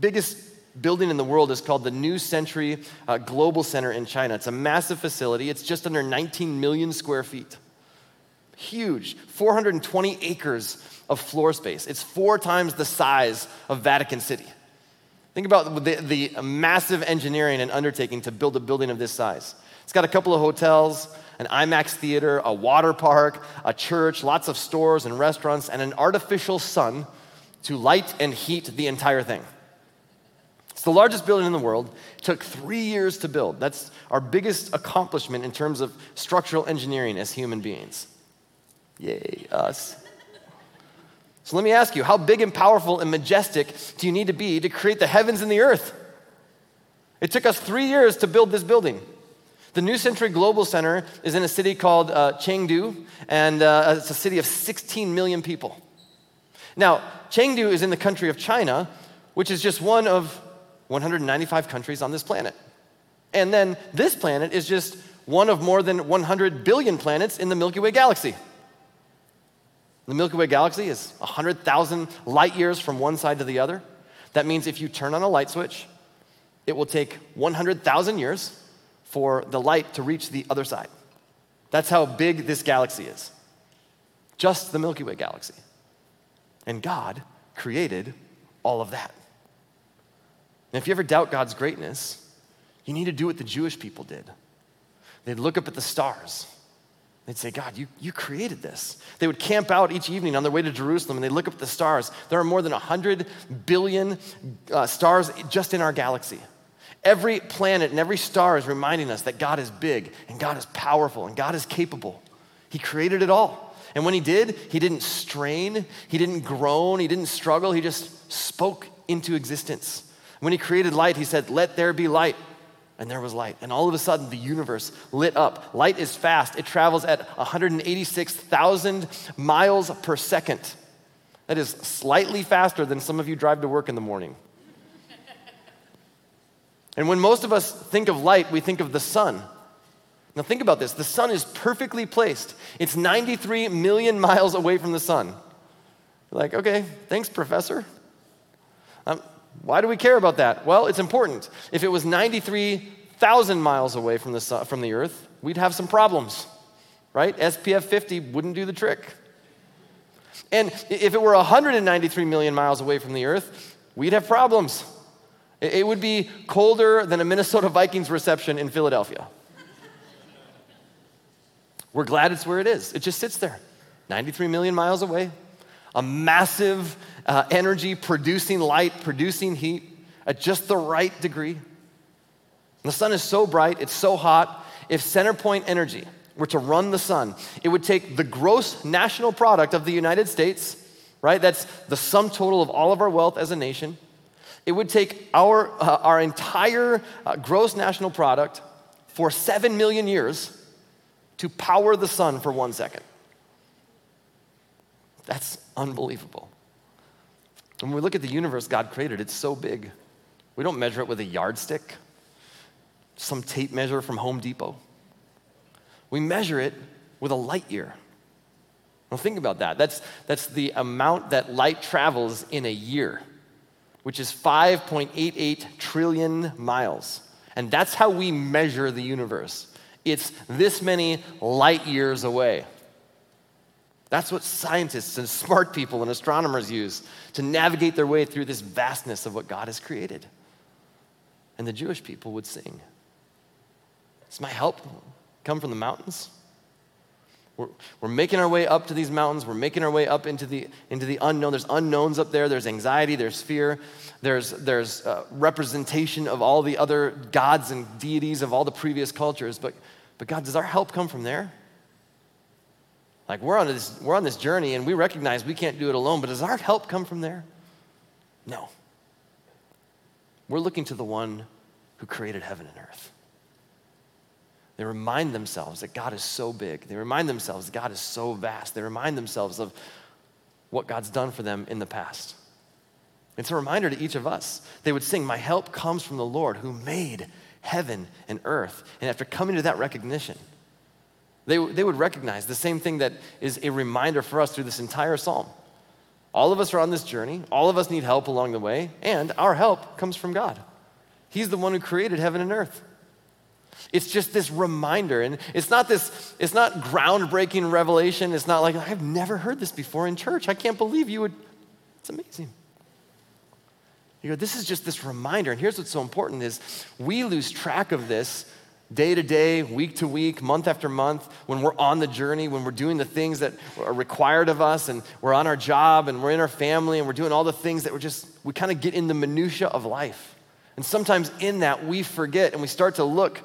biggest 0.00 0.36
building 0.78 1.10
in 1.10 1.16
the 1.16 1.24
world 1.24 1.50
is 1.50 1.60
called 1.60 1.84
the 1.84 1.90
New 1.90 2.18
Century 2.18 2.78
uh, 3.08 3.18
Global 3.18 3.62
Center 3.62 3.92
in 3.92 4.06
China. 4.06 4.34
It's 4.34 4.46
a 4.46 4.52
massive 4.52 4.98
facility, 4.98 5.50
it's 5.50 5.62
just 5.62 5.86
under 5.86 6.02
19 6.02 6.60
million 6.60 6.92
square 6.92 7.22
feet. 7.22 7.56
Huge, 8.56 9.16
420 9.16 10.18
acres 10.22 10.84
of 11.08 11.18
floor 11.18 11.52
space. 11.52 11.86
It's 11.86 12.02
four 12.02 12.38
times 12.38 12.74
the 12.74 12.84
size 12.84 13.48
of 13.68 13.80
Vatican 13.80 14.20
City. 14.20 14.44
Think 15.34 15.46
about 15.46 15.84
the, 15.84 15.94
the 15.96 16.42
massive 16.42 17.02
engineering 17.02 17.60
and 17.60 17.70
undertaking 17.70 18.20
to 18.22 18.32
build 18.32 18.56
a 18.56 18.60
building 18.60 18.90
of 18.90 18.98
this 18.98 19.12
size. 19.12 19.54
It's 19.84 19.92
got 19.92 20.04
a 20.04 20.08
couple 20.08 20.34
of 20.34 20.40
hotels, 20.40 21.08
an 21.38 21.46
IMAX 21.46 21.92
theater, 21.92 22.42
a 22.44 22.52
water 22.52 22.92
park, 22.92 23.42
a 23.64 23.72
church, 23.72 24.22
lots 24.22 24.48
of 24.48 24.56
stores 24.56 25.06
and 25.06 25.18
restaurants, 25.18 25.68
and 25.68 25.80
an 25.80 25.94
artificial 25.94 26.58
sun 26.58 27.06
to 27.62 27.76
light 27.76 28.14
and 28.20 28.34
heat 28.34 28.66
the 28.76 28.88
entire 28.88 29.22
thing. 29.22 29.42
It's 30.80 30.84
the 30.86 30.92
largest 30.92 31.26
building 31.26 31.44
in 31.44 31.52
the 31.52 31.58
world. 31.58 31.94
It 32.16 32.24
took 32.24 32.42
three 32.42 32.80
years 32.80 33.18
to 33.18 33.28
build. 33.28 33.60
That's 33.60 33.90
our 34.10 34.18
biggest 34.18 34.74
accomplishment 34.74 35.44
in 35.44 35.52
terms 35.52 35.82
of 35.82 35.92
structural 36.14 36.64
engineering 36.64 37.18
as 37.18 37.30
human 37.30 37.60
beings. 37.60 38.06
Yay, 38.98 39.46
us. 39.52 39.94
So 41.44 41.56
let 41.56 41.64
me 41.64 41.72
ask 41.72 41.94
you 41.96 42.02
how 42.02 42.16
big 42.16 42.40
and 42.40 42.54
powerful 42.54 42.98
and 42.98 43.10
majestic 43.10 43.74
do 43.98 44.06
you 44.06 44.12
need 44.14 44.28
to 44.28 44.32
be 44.32 44.58
to 44.58 44.70
create 44.70 44.98
the 44.98 45.06
heavens 45.06 45.42
and 45.42 45.52
the 45.52 45.60
earth? 45.60 45.92
It 47.20 47.30
took 47.30 47.44
us 47.44 47.60
three 47.60 47.88
years 47.88 48.16
to 48.16 48.26
build 48.26 48.50
this 48.50 48.62
building. 48.62 49.02
The 49.74 49.82
New 49.82 49.98
Century 49.98 50.30
Global 50.30 50.64
Center 50.64 51.04
is 51.22 51.34
in 51.34 51.42
a 51.42 51.48
city 51.48 51.74
called 51.74 52.10
uh, 52.10 52.38
Chengdu, 52.40 53.04
and 53.28 53.60
uh, 53.60 53.96
it's 53.98 54.08
a 54.08 54.14
city 54.14 54.38
of 54.38 54.46
16 54.46 55.14
million 55.14 55.42
people. 55.42 55.76
Now, 56.74 57.02
Chengdu 57.28 57.70
is 57.70 57.82
in 57.82 57.90
the 57.90 57.98
country 57.98 58.30
of 58.30 58.38
China, 58.38 58.88
which 59.34 59.50
is 59.50 59.60
just 59.60 59.82
one 59.82 60.08
of 60.08 60.40
195 60.90 61.68
countries 61.68 62.02
on 62.02 62.10
this 62.10 62.24
planet. 62.24 62.54
And 63.32 63.54
then 63.54 63.76
this 63.94 64.16
planet 64.16 64.52
is 64.52 64.66
just 64.66 64.96
one 65.24 65.48
of 65.48 65.62
more 65.62 65.84
than 65.84 66.08
100 66.08 66.64
billion 66.64 66.98
planets 66.98 67.38
in 67.38 67.48
the 67.48 67.54
Milky 67.54 67.78
Way 67.78 67.92
galaxy. 67.92 68.34
The 70.06 70.14
Milky 70.14 70.36
Way 70.36 70.48
galaxy 70.48 70.88
is 70.88 71.12
100,000 71.18 72.08
light 72.26 72.56
years 72.56 72.80
from 72.80 72.98
one 72.98 73.16
side 73.16 73.38
to 73.38 73.44
the 73.44 73.60
other. 73.60 73.82
That 74.32 74.46
means 74.46 74.66
if 74.66 74.80
you 74.80 74.88
turn 74.88 75.14
on 75.14 75.22
a 75.22 75.28
light 75.28 75.48
switch, 75.48 75.86
it 76.66 76.76
will 76.76 76.86
take 76.86 77.14
100,000 77.34 78.18
years 78.18 78.60
for 79.04 79.44
the 79.48 79.60
light 79.60 79.94
to 79.94 80.02
reach 80.02 80.30
the 80.30 80.44
other 80.50 80.64
side. 80.64 80.88
That's 81.70 81.88
how 81.88 82.04
big 82.04 82.46
this 82.46 82.64
galaxy 82.64 83.04
is. 83.04 83.30
Just 84.38 84.72
the 84.72 84.80
Milky 84.80 85.04
Way 85.04 85.14
galaxy. 85.14 85.54
And 86.66 86.82
God 86.82 87.22
created 87.54 88.12
all 88.64 88.80
of 88.80 88.90
that. 88.90 89.14
And 90.72 90.80
if 90.80 90.86
you 90.86 90.92
ever 90.92 91.02
doubt 91.02 91.30
God's 91.30 91.54
greatness, 91.54 92.24
you 92.84 92.94
need 92.94 93.06
to 93.06 93.12
do 93.12 93.26
what 93.26 93.38
the 93.38 93.44
Jewish 93.44 93.78
people 93.78 94.04
did. 94.04 94.24
They'd 95.24 95.38
look 95.38 95.58
up 95.58 95.68
at 95.68 95.74
the 95.74 95.80
stars. 95.80 96.46
They'd 97.26 97.36
say, 97.36 97.50
God, 97.50 97.76
you, 97.76 97.86
you 98.00 98.12
created 98.12 98.62
this. 98.62 98.96
They 99.18 99.26
would 99.26 99.38
camp 99.38 99.70
out 99.70 99.92
each 99.92 100.10
evening 100.10 100.34
on 100.34 100.42
their 100.42 100.50
way 100.50 100.62
to 100.62 100.72
Jerusalem 100.72 101.18
and 101.18 101.24
they'd 101.24 101.32
look 101.32 101.46
up 101.46 101.54
at 101.54 101.60
the 101.60 101.66
stars. 101.66 102.10
There 102.28 102.40
are 102.40 102.44
more 102.44 102.62
than 102.62 102.72
100 102.72 103.26
billion 103.66 104.18
uh, 104.72 104.86
stars 104.86 105.30
just 105.48 105.74
in 105.74 105.80
our 105.80 105.92
galaxy. 105.92 106.38
Every 107.04 107.40
planet 107.40 107.90
and 107.90 108.00
every 108.00 108.16
star 108.16 108.58
is 108.58 108.66
reminding 108.66 109.10
us 109.10 109.22
that 109.22 109.38
God 109.38 109.58
is 109.58 109.70
big 109.70 110.12
and 110.28 110.38
God 110.38 110.58
is 110.58 110.66
powerful 110.66 111.26
and 111.26 111.36
God 111.36 111.54
is 111.54 111.64
capable. 111.66 112.22
He 112.68 112.78
created 112.78 113.22
it 113.22 113.30
all. 113.30 113.76
And 113.94 114.04
when 114.04 114.14
He 114.14 114.20
did, 114.20 114.56
He 114.70 114.78
didn't 114.78 115.02
strain, 115.02 115.84
He 116.08 116.18
didn't 116.18 116.40
groan, 116.40 117.00
He 117.00 117.08
didn't 117.08 117.26
struggle, 117.26 117.72
He 117.72 117.80
just 117.80 118.30
spoke 118.30 118.86
into 119.08 119.34
existence. 119.34 120.09
When 120.40 120.52
He 120.52 120.58
created 120.58 120.92
light, 120.92 121.16
He 121.16 121.24
said, 121.24 121.50
Let 121.50 121.76
there 121.76 121.92
be 121.92 122.08
light. 122.08 122.36
And 122.98 123.10
there 123.10 123.20
was 123.20 123.32
light. 123.32 123.56
And 123.62 123.72
all 123.72 123.88
of 123.88 123.94
a 123.94 123.98
sudden, 123.98 124.28
the 124.28 124.36
universe 124.36 124.92
lit 125.10 125.34
up. 125.34 125.72
Light 125.74 125.98
is 125.98 126.14
fast, 126.14 126.58
it 126.58 126.66
travels 126.66 127.04
at 127.04 127.20
186,000 127.38 129.08
miles 129.38 129.90
per 130.02 130.16
second. 130.16 130.74
That 131.46 131.56
is 131.56 131.70
slightly 131.70 132.42
faster 132.42 132.84
than 132.84 133.00
some 133.00 133.18
of 133.18 133.28
you 133.28 133.36
drive 133.36 133.62
to 133.62 133.68
work 133.68 133.88
in 133.88 133.94
the 133.94 134.00
morning. 134.02 134.36
And 136.96 137.08
when 137.08 137.18
most 137.18 137.44
of 137.44 137.52
us 137.52 137.72
think 137.72 138.08
of 138.08 138.22
light, 138.22 138.52
we 138.52 138.60
think 138.60 138.80
of 138.80 138.92
the 138.92 139.00
sun. 139.00 139.42
Now, 140.36 140.42
think 140.42 140.62
about 140.62 140.78
this 140.78 140.92
the 140.92 141.04
sun 141.04 141.30
is 141.30 141.44
perfectly 141.44 142.06
placed, 142.06 142.54
it's 142.78 142.96
93 142.96 143.68
million 143.68 144.20
miles 144.20 144.54
away 144.54 144.78
from 144.78 144.92
the 144.92 145.00
sun. 145.00 145.28
You're 146.30 146.40
like, 146.40 146.54
okay, 146.54 146.84
thanks, 147.08 147.28
professor. 147.28 147.84
Why 149.62 149.80
do 149.80 149.88
we 149.88 149.96
care 149.96 150.16
about 150.16 150.38
that? 150.38 150.64
Well, 150.64 150.86
it's 150.86 150.98
important. 150.98 151.50
If 151.72 151.82
it 151.82 151.88
was 151.88 152.04
93,000 152.04 153.60
miles 153.60 153.94
away 153.94 154.16
from 154.16 154.32
the, 154.32 154.40
sun, 154.40 154.64
from 154.64 154.80
the 154.80 154.92
earth, 154.94 155.28
we'd 155.42 155.58
have 155.58 155.74
some 155.74 155.86
problems, 155.86 156.46
right? 157.12 157.36
SPF 157.36 157.84
50 157.84 158.20
wouldn't 158.20 158.54
do 158.54 158.64
the 158.64 158.72
trick. 158.72 159.14
And 160.52 160.70
if 160.88 161.14
it 161.14 161.20
were 161.20 161.34
193 161.34 162.24
million 162.24 162.54
miles 162.54 162.80
away 162.80 162.98
from 162.98 163.12
the 163.12 163.26
earth, 163.26 163.76
we'd 163.94 164.12
have 164.12 164.26
problems. 164.26 164.84
It 165.60 165.86
would 165.86 166.00
be 166.00 166.30
colder 166.46 167.04
than 167.04 167.20
a 167.20 167.24
Minnesota 167.24 167.68
Vikings 167.80 168.10
reception 168.10 168.58
in 168.58 168.70
Philadelphia. 168.70 169.26
We're 171.92 172.04
glad 172.04 172.32
it's 172.32 172.46
where 172.46 172.60
it 172.60 172.66
is. 172.66 172.92
It 172.92 173.00
just 173.00 173.18
sits 173.18 173.36
there, 173.36 173.58
93 174.08 174.46
million 174.46 174.74
miles 174.74 175.02
away, 175.02 175.30
a 175.94 176.02
massive 176.02 176.96
uh, 177.26 177.44
energy 177.50 177.94
producing 177.94 178.60
light, 178.60 178.92
producing 179.02 179.54
heat 179.54 179.82
at 180.26 180.40
just 180.40 180.68
the 180.68 180.76
right 180.76 181.18
degree. 181.20 181.58
The 182.82 182.92
sun 182.92 183.12
is 183.12 183.22
so 183.22 183.46
bright, 183.46 183.80
it's 183.80 183.92
so 183.92 184.16
hot. 184.16 184.64
If 184.88 185.02
CenterPoint 185.02 185.64
Energy 185.66 186.04
were 186.36 186.46
to 186.46 186.58
run 186.58 186.90
the 186.90 186.98
sun, 186.98 187.34
it 187.62 187.68
would 187.68 187.82
take 187.82 188.16
the 188.16 188.24
gross 188.24 188.84
national 188.84 189.32
product 189.32 189.74
of 189.74 189.84
the 189.84 189.92
United 189.92 190.28
States, 190.28 190.76
right? 191.22 191.40
That's 191.40 191.64
the 191.88 191.96
sum 191.96 192.30
total 192.30 192.62
of 192.62 192.70
all 192.70 192.92
of 192.92 193.00
our 193.00 193.10
wealth 193.10 193.36
as 193.36 193.50
a 193.50 193.56
nation 193.56 193.98
it 194.66 194.72
would 194.72 194.88
take 194.88 195.28
our, 195.34 195.70
uh, 195.82 195.96
our 196.02 196.20
entire 196.20 197.02
uh, 197.24 197.36
gross 197.36 197.74
national 197.74 198.10
product 198.10 198.62
for 199.08 199.30
seven 199.30 199.76
million 199.76 200.06
years 200.06 200.56
to 201.38 201.48
power 201.48 201.96
the 201.96 202.08
sun 202.08 202.40
for 202.40 202.52
one 202.52 202.72
second. 202.72 203.02
That's 205.26 205.58
unbelievable. 205.76 206.50
When 207.80 207.92
we 207.92 208.00
look 208.00 208.14
at 208.14 208.22
the 208.22 208.28
universe 208.28 208.68
God 208.68 208.90
created, 208.90 209.20
it's 209.20 209.32
so 209.32 209.56
big. 209.56 209.90
We 210.56 210.64
don't 210.64 210.78
measure 210.78 211.00
it 211.00 211.08
with 211.08 211.20
a 211.20 211.24
yardstick, 211.24 211.94
some 213.16 213.42
tape 213.42 213.72
measure 213.72 214.02
from 214.02 214.16
Home 214.18 214.40
Depot. 214.40 214.76
We 216.10 216.20
measure 216.20 216.60
it 216.60 216.74
with 217.20 217.32
a 217.32 217.36
light 217.36 217.70
year. 217.70 217.94
Well, 219.08 219.18
think 219.18 219.38
about 219.38 219.58
that. 219.58 219.78
That's, 219.78 220.02
that's 220.26 220.46
the 220.46 220.72
amount 220.76 221.30
that 221.30 221.52
light 221.52 221.82
travels 221.82 222.44
in 222.50 222.66
a 222.66 222.72
year 222.72 223.22
which 224.02 224.20
is 224.20 224.32
5.88 224.32 225.64
trillion 225.78 226.52
miles. 226.56 227.20
And 227.56 227.70
that's 227.70 227.94
how 227.94 228.10
we 228.10 228.32
measure 228.32 228.90
the 228.90 229.02
universe. 229.02 229.66
It's 230.04 230.32
this 230.48 230.80
many 230.80 231.22
light 231.40 231.86
years 231.86 232.24
away. 232.24 232.64
That's 234.10 234.32
what 234.32 234.42
scientists 234.42 235.18
and 235.18 235.28
smart 235.28 235.72
people 235.72 236.02
and 236.02 236.10
astronomers 236.10 236.70
use 236.70 237.02
to 237.34 237.42
navigate 237.42 237.94
their 237.94 238.06
way 238.06 238.24
through 238.24 238.44
this 238.44 238.60
vastness 238.60 239.24
of 239.24 239.34
what 239.34 239.46
God 239.46 239.68
has 239.68 239.78
created. 239.78 240.26
And 241.56 241.66
the 241.66 241.72
Jewish 241.72 242.02
people 242.02 242.32
would 242.32 242.46
sing 242.46 242.80
Does 244.28 244.40
my 244.40 244.48
help 244.48 244.80
come 245.44 245.60
from 245.60 245.70
the 245.70 245.76
mountains? 245.76 246.28
We're, 247.56 247.68
we're 248.00 248.08
making 248.08 248.40
our 248.40 248.48
way 248.48 248.66
up 248.66 248.86
to 248.86 248.94
these 248.94 249.10
mountains. 249.10 249.44
We're 249.44 249.52
making 249.52 249.84
our 249.84 249.90
way 249.90 250.08
up 250.08 250.26
into 250.26 250.46
the, 250.46 250.68
into 250.88 251.04
the 251.04 251.18
unknown. 251.20 251.52
There's 251.52 251.66
unknowns 251.68 252.18
up 252.18 252.32
there. 252.32 252.48
There's 252.48 252.66
anxiety. 252.66 253.16
There's 253.16 253.42
fear. 253.42 253.78
There's, 254.22 254.50
there's 254.52 255.04
uh, 255.04 255.26
representation 255.30 256.26
of 256.26 256.40
all 256.40 256.62
the 256.62 256.78
other 256.78 257.10
gods 257.32 257.70
and 257.70 257.86
deities 257.98 258.40
of 258.40 258.54
all 258.54 258.64
the 258.64 258.72
previous 258.72 259.12
cultures. 259.12 259.58
But, 259.58 259.74
but 260.16 260.26
God, 260.26 260.46
does 260.46 260.56
our 260.56 260.62
help 260.62 260.92
come 260.92 261.06
from 261.06 261.22
there? 261.22 261.52
Like 263.30 263.42
we're 263.42 263.58
on, 263.58 263.68
this, 263.68 263.96
we're 264.02 264.16
on 264.16 264.24
this 264.24 264.34
journey 264.34 264.74
and 264.74 264.84
we 264.84 264.92
recognize 264.92 265.44
we 265.44 265.54
can't 265.54 265.78
do 265.78 265.88
it 265.88 265.94
alone, 265.94 266.20
but 266.20 266.30
does 266.30 266.42
our 266.42 266.56
help 266.56 266.88
come 266.88 267.04
from 267.04 267.20
there? 267.20 267.44
No. 268.44 268.68
We're 270.48 270.58
looking 270.58 270.82
to 270.86 270.94
the 270.94 271.04
one 271.04 271.44
who 271.98 272.06
created 272.06 272.42
heaven 272.42 272.66
and 272.66 272.76
earth. 272.76 273.12
They 274.78 274.84
remind 274.84 275.32
themselves 275.32 275.82
that 275.82 275.94
God 275.94 276.12
is 276.12 276.24
so 276.24 276.52
big. 276.52 276.88
They 276.88 276.96
remind 276.96 277.28
themselves 277.28 277.70
God 277.70 277.92
is 277.92 278.00
so 278.00 278.32
vast. 278.32 278.74
They 278.74 278.82
remind 278.82 279.16
themselves 279.16 279.60
of 279.60 279.72
what 280.70 280.88
God's 280.88 281.08
done 281.08 281.30
for 281.30 281.44
them 281.44 281.66
in 281.70 281.78
the 281.78 281.86
past. 281.86 282.34
It's 283.38 283.52
a 283.52 283.54
reminder 283.54 283.90
to 283.90 284.02
each 284.02 284.16
of 284.16 284.26
us. 284.26 284.60
They 284.82 284.90
would 284.90 285.04
sing, 285.04 285.24
My 285.24 285.36
help 285.36 285.70
comes 285.70 286.02
from 286.02 286.16
the 286.16 286.26
Lord 286.26 286.56
who 286.56 286.72
made 286.72 287.28
heaven 287.60 288.08
and 288.26 288.40
earth. 288.44 288.82
And 289.00 289.08
after 289.08 289.24
coming 289.24 289.54
to 289.54 289.62
that 289.62 289.78
recognition, 289.78 290.36
they, 291.50 291.58
they 291.58 291.84
would 291.84 291.98
recognize 291.98 292.46
the 292.46 292.54
same 292.54 292.80
thing 292.80 292.98
that 292.98 293.12
is 293.40 293.58
a 293.62 293.70
reminder 293.70 294.22
for 294.22 294.40
us 294.40 294.54
through 294.54 294.64
this 294.64 294.80
entire 294.80 295.16
psalm. 295.16 295.46
All 296.32 296.52
of 296.52 296.60
us 296.60 296.72
are 296.74 296.78
on 296.78 296.90
this 296.90 297.02
journey, 297.02 297.42
all 297.50 297.68
of 297.68 297.76
us 297.76 297.90
need 297.90 298.04
help 298.04 298.28
along 298.28 298.52
the 298.52 298.60
way, 298.60 298.90
and 299.02 299.32
our 299.36 299.54
help 299.54 299.98
comes 299.98 300.16
from 300.16 300.32
God. 300.32 300.60
He's 301.28 301.48
the 301.48 301.56
one 301.56 301.72
who 301.72 301.80
created 301.80 302.18
heaven 302.18 302.40
and 302.40 302.52
earth. 302.52 302.82
It's 303.92 304.10
just 304.10 304.32
this 304.32 304.50
reminder. 304.50 305.22
And 305.22 305.38
it's 305.54 305.70
not 305.70 305.88
this, 305.88 306.34
it's 306.38 306.54
not 306.54 306.72
groundbreaking 306.74 307.70
revelation. 307.70 308.32
It's 308.32 308.46
not 308.46 308.60
like, 308.60 308.76
I've 308.76 309.02
never 309.02 309.36
heard 309.36 309.60
this 309.60 309.72
before 309.72 310.06
in 310.06 310.16
church. 310.16 310.48
I 310.48 310.54
can't 310.54 310.78
believe 310.78 311.08
you 311.08 311.22
would. 311.22 311.32
It's 312.00 312.10
amazing. 312.10 312.50
You 314.22 314.30
go, 314.30 314.36
this 314.36 314.54
is 314.54 314.64
just 314.64 314.84
this 314.84 315.04
reminder. 315.04 315.52
And 315.52 315.60
here's 315.60 315.78
what's 315.78 315.90
so 315.90 316.02
important 316.02 316.42
is 316.42 316.60
we 316.98 317.24
lose 317.24 317.50
track 317.50 317.92
of 317.92 318.06
this 318.08 318.44
day 318.92 319.14
to 319.14 319.22
day, 319.22 319.62
week 319.62 319.96
to 319.96 320.08
week, 320.08 320.42
month 320.42 320.66
after 320.66 320.88
month, 320.88 321.30
when 321.46 321.62
we're 321.62 321.76
on 321.76 322.00
the 322.00 322.06
journey, 322.06 322.48
when 322.48 322.64
we're 322.64 322.70
doing 322.70 322.96
the 322.96 323.04
things 323.04 323.40
that 323.40 323.52
are 323.78 323.92
required 323.92 324.48
of 324.48 324.60
us, 324.60 324.88
and 324.88 325.02
we're 325.20 325.34
on 325.34 325.46
our 325.46 325.56
job, 325.56 326.08
and 326.08 326.22
we're 326.22 326.32
in 326.32 326.40
our 326.40 326.48
family, 326.48 326.98
and 326.98 327.06
we're 327.06 327.12
doing 327.12 327.32
all 327.32 327.44
the 327.44 327.52
things 327.52 327.84
that 327.84 327.92
we're 327.92 327.98
just, 328.00 328.26
we 328.42 328.52
kind 328.52 328.72
of 328.72 328.80
get 328.80 328.94
in 328.94 329.06
the 329.06 329.14
minutia 329.14 329.68
of 329.68 329.84
life. 329.84 330.34
And 330.76 330.84
sometimes 330.84 331.30
in 331.40 331.60
that, 331.60 331.86
we 331.86 332.02
forget 332.02 332.52
and 332.52 332.62
we 332.62 332.68
start 332.68 332.94
to 332.94 333.04
look 333.04 333.40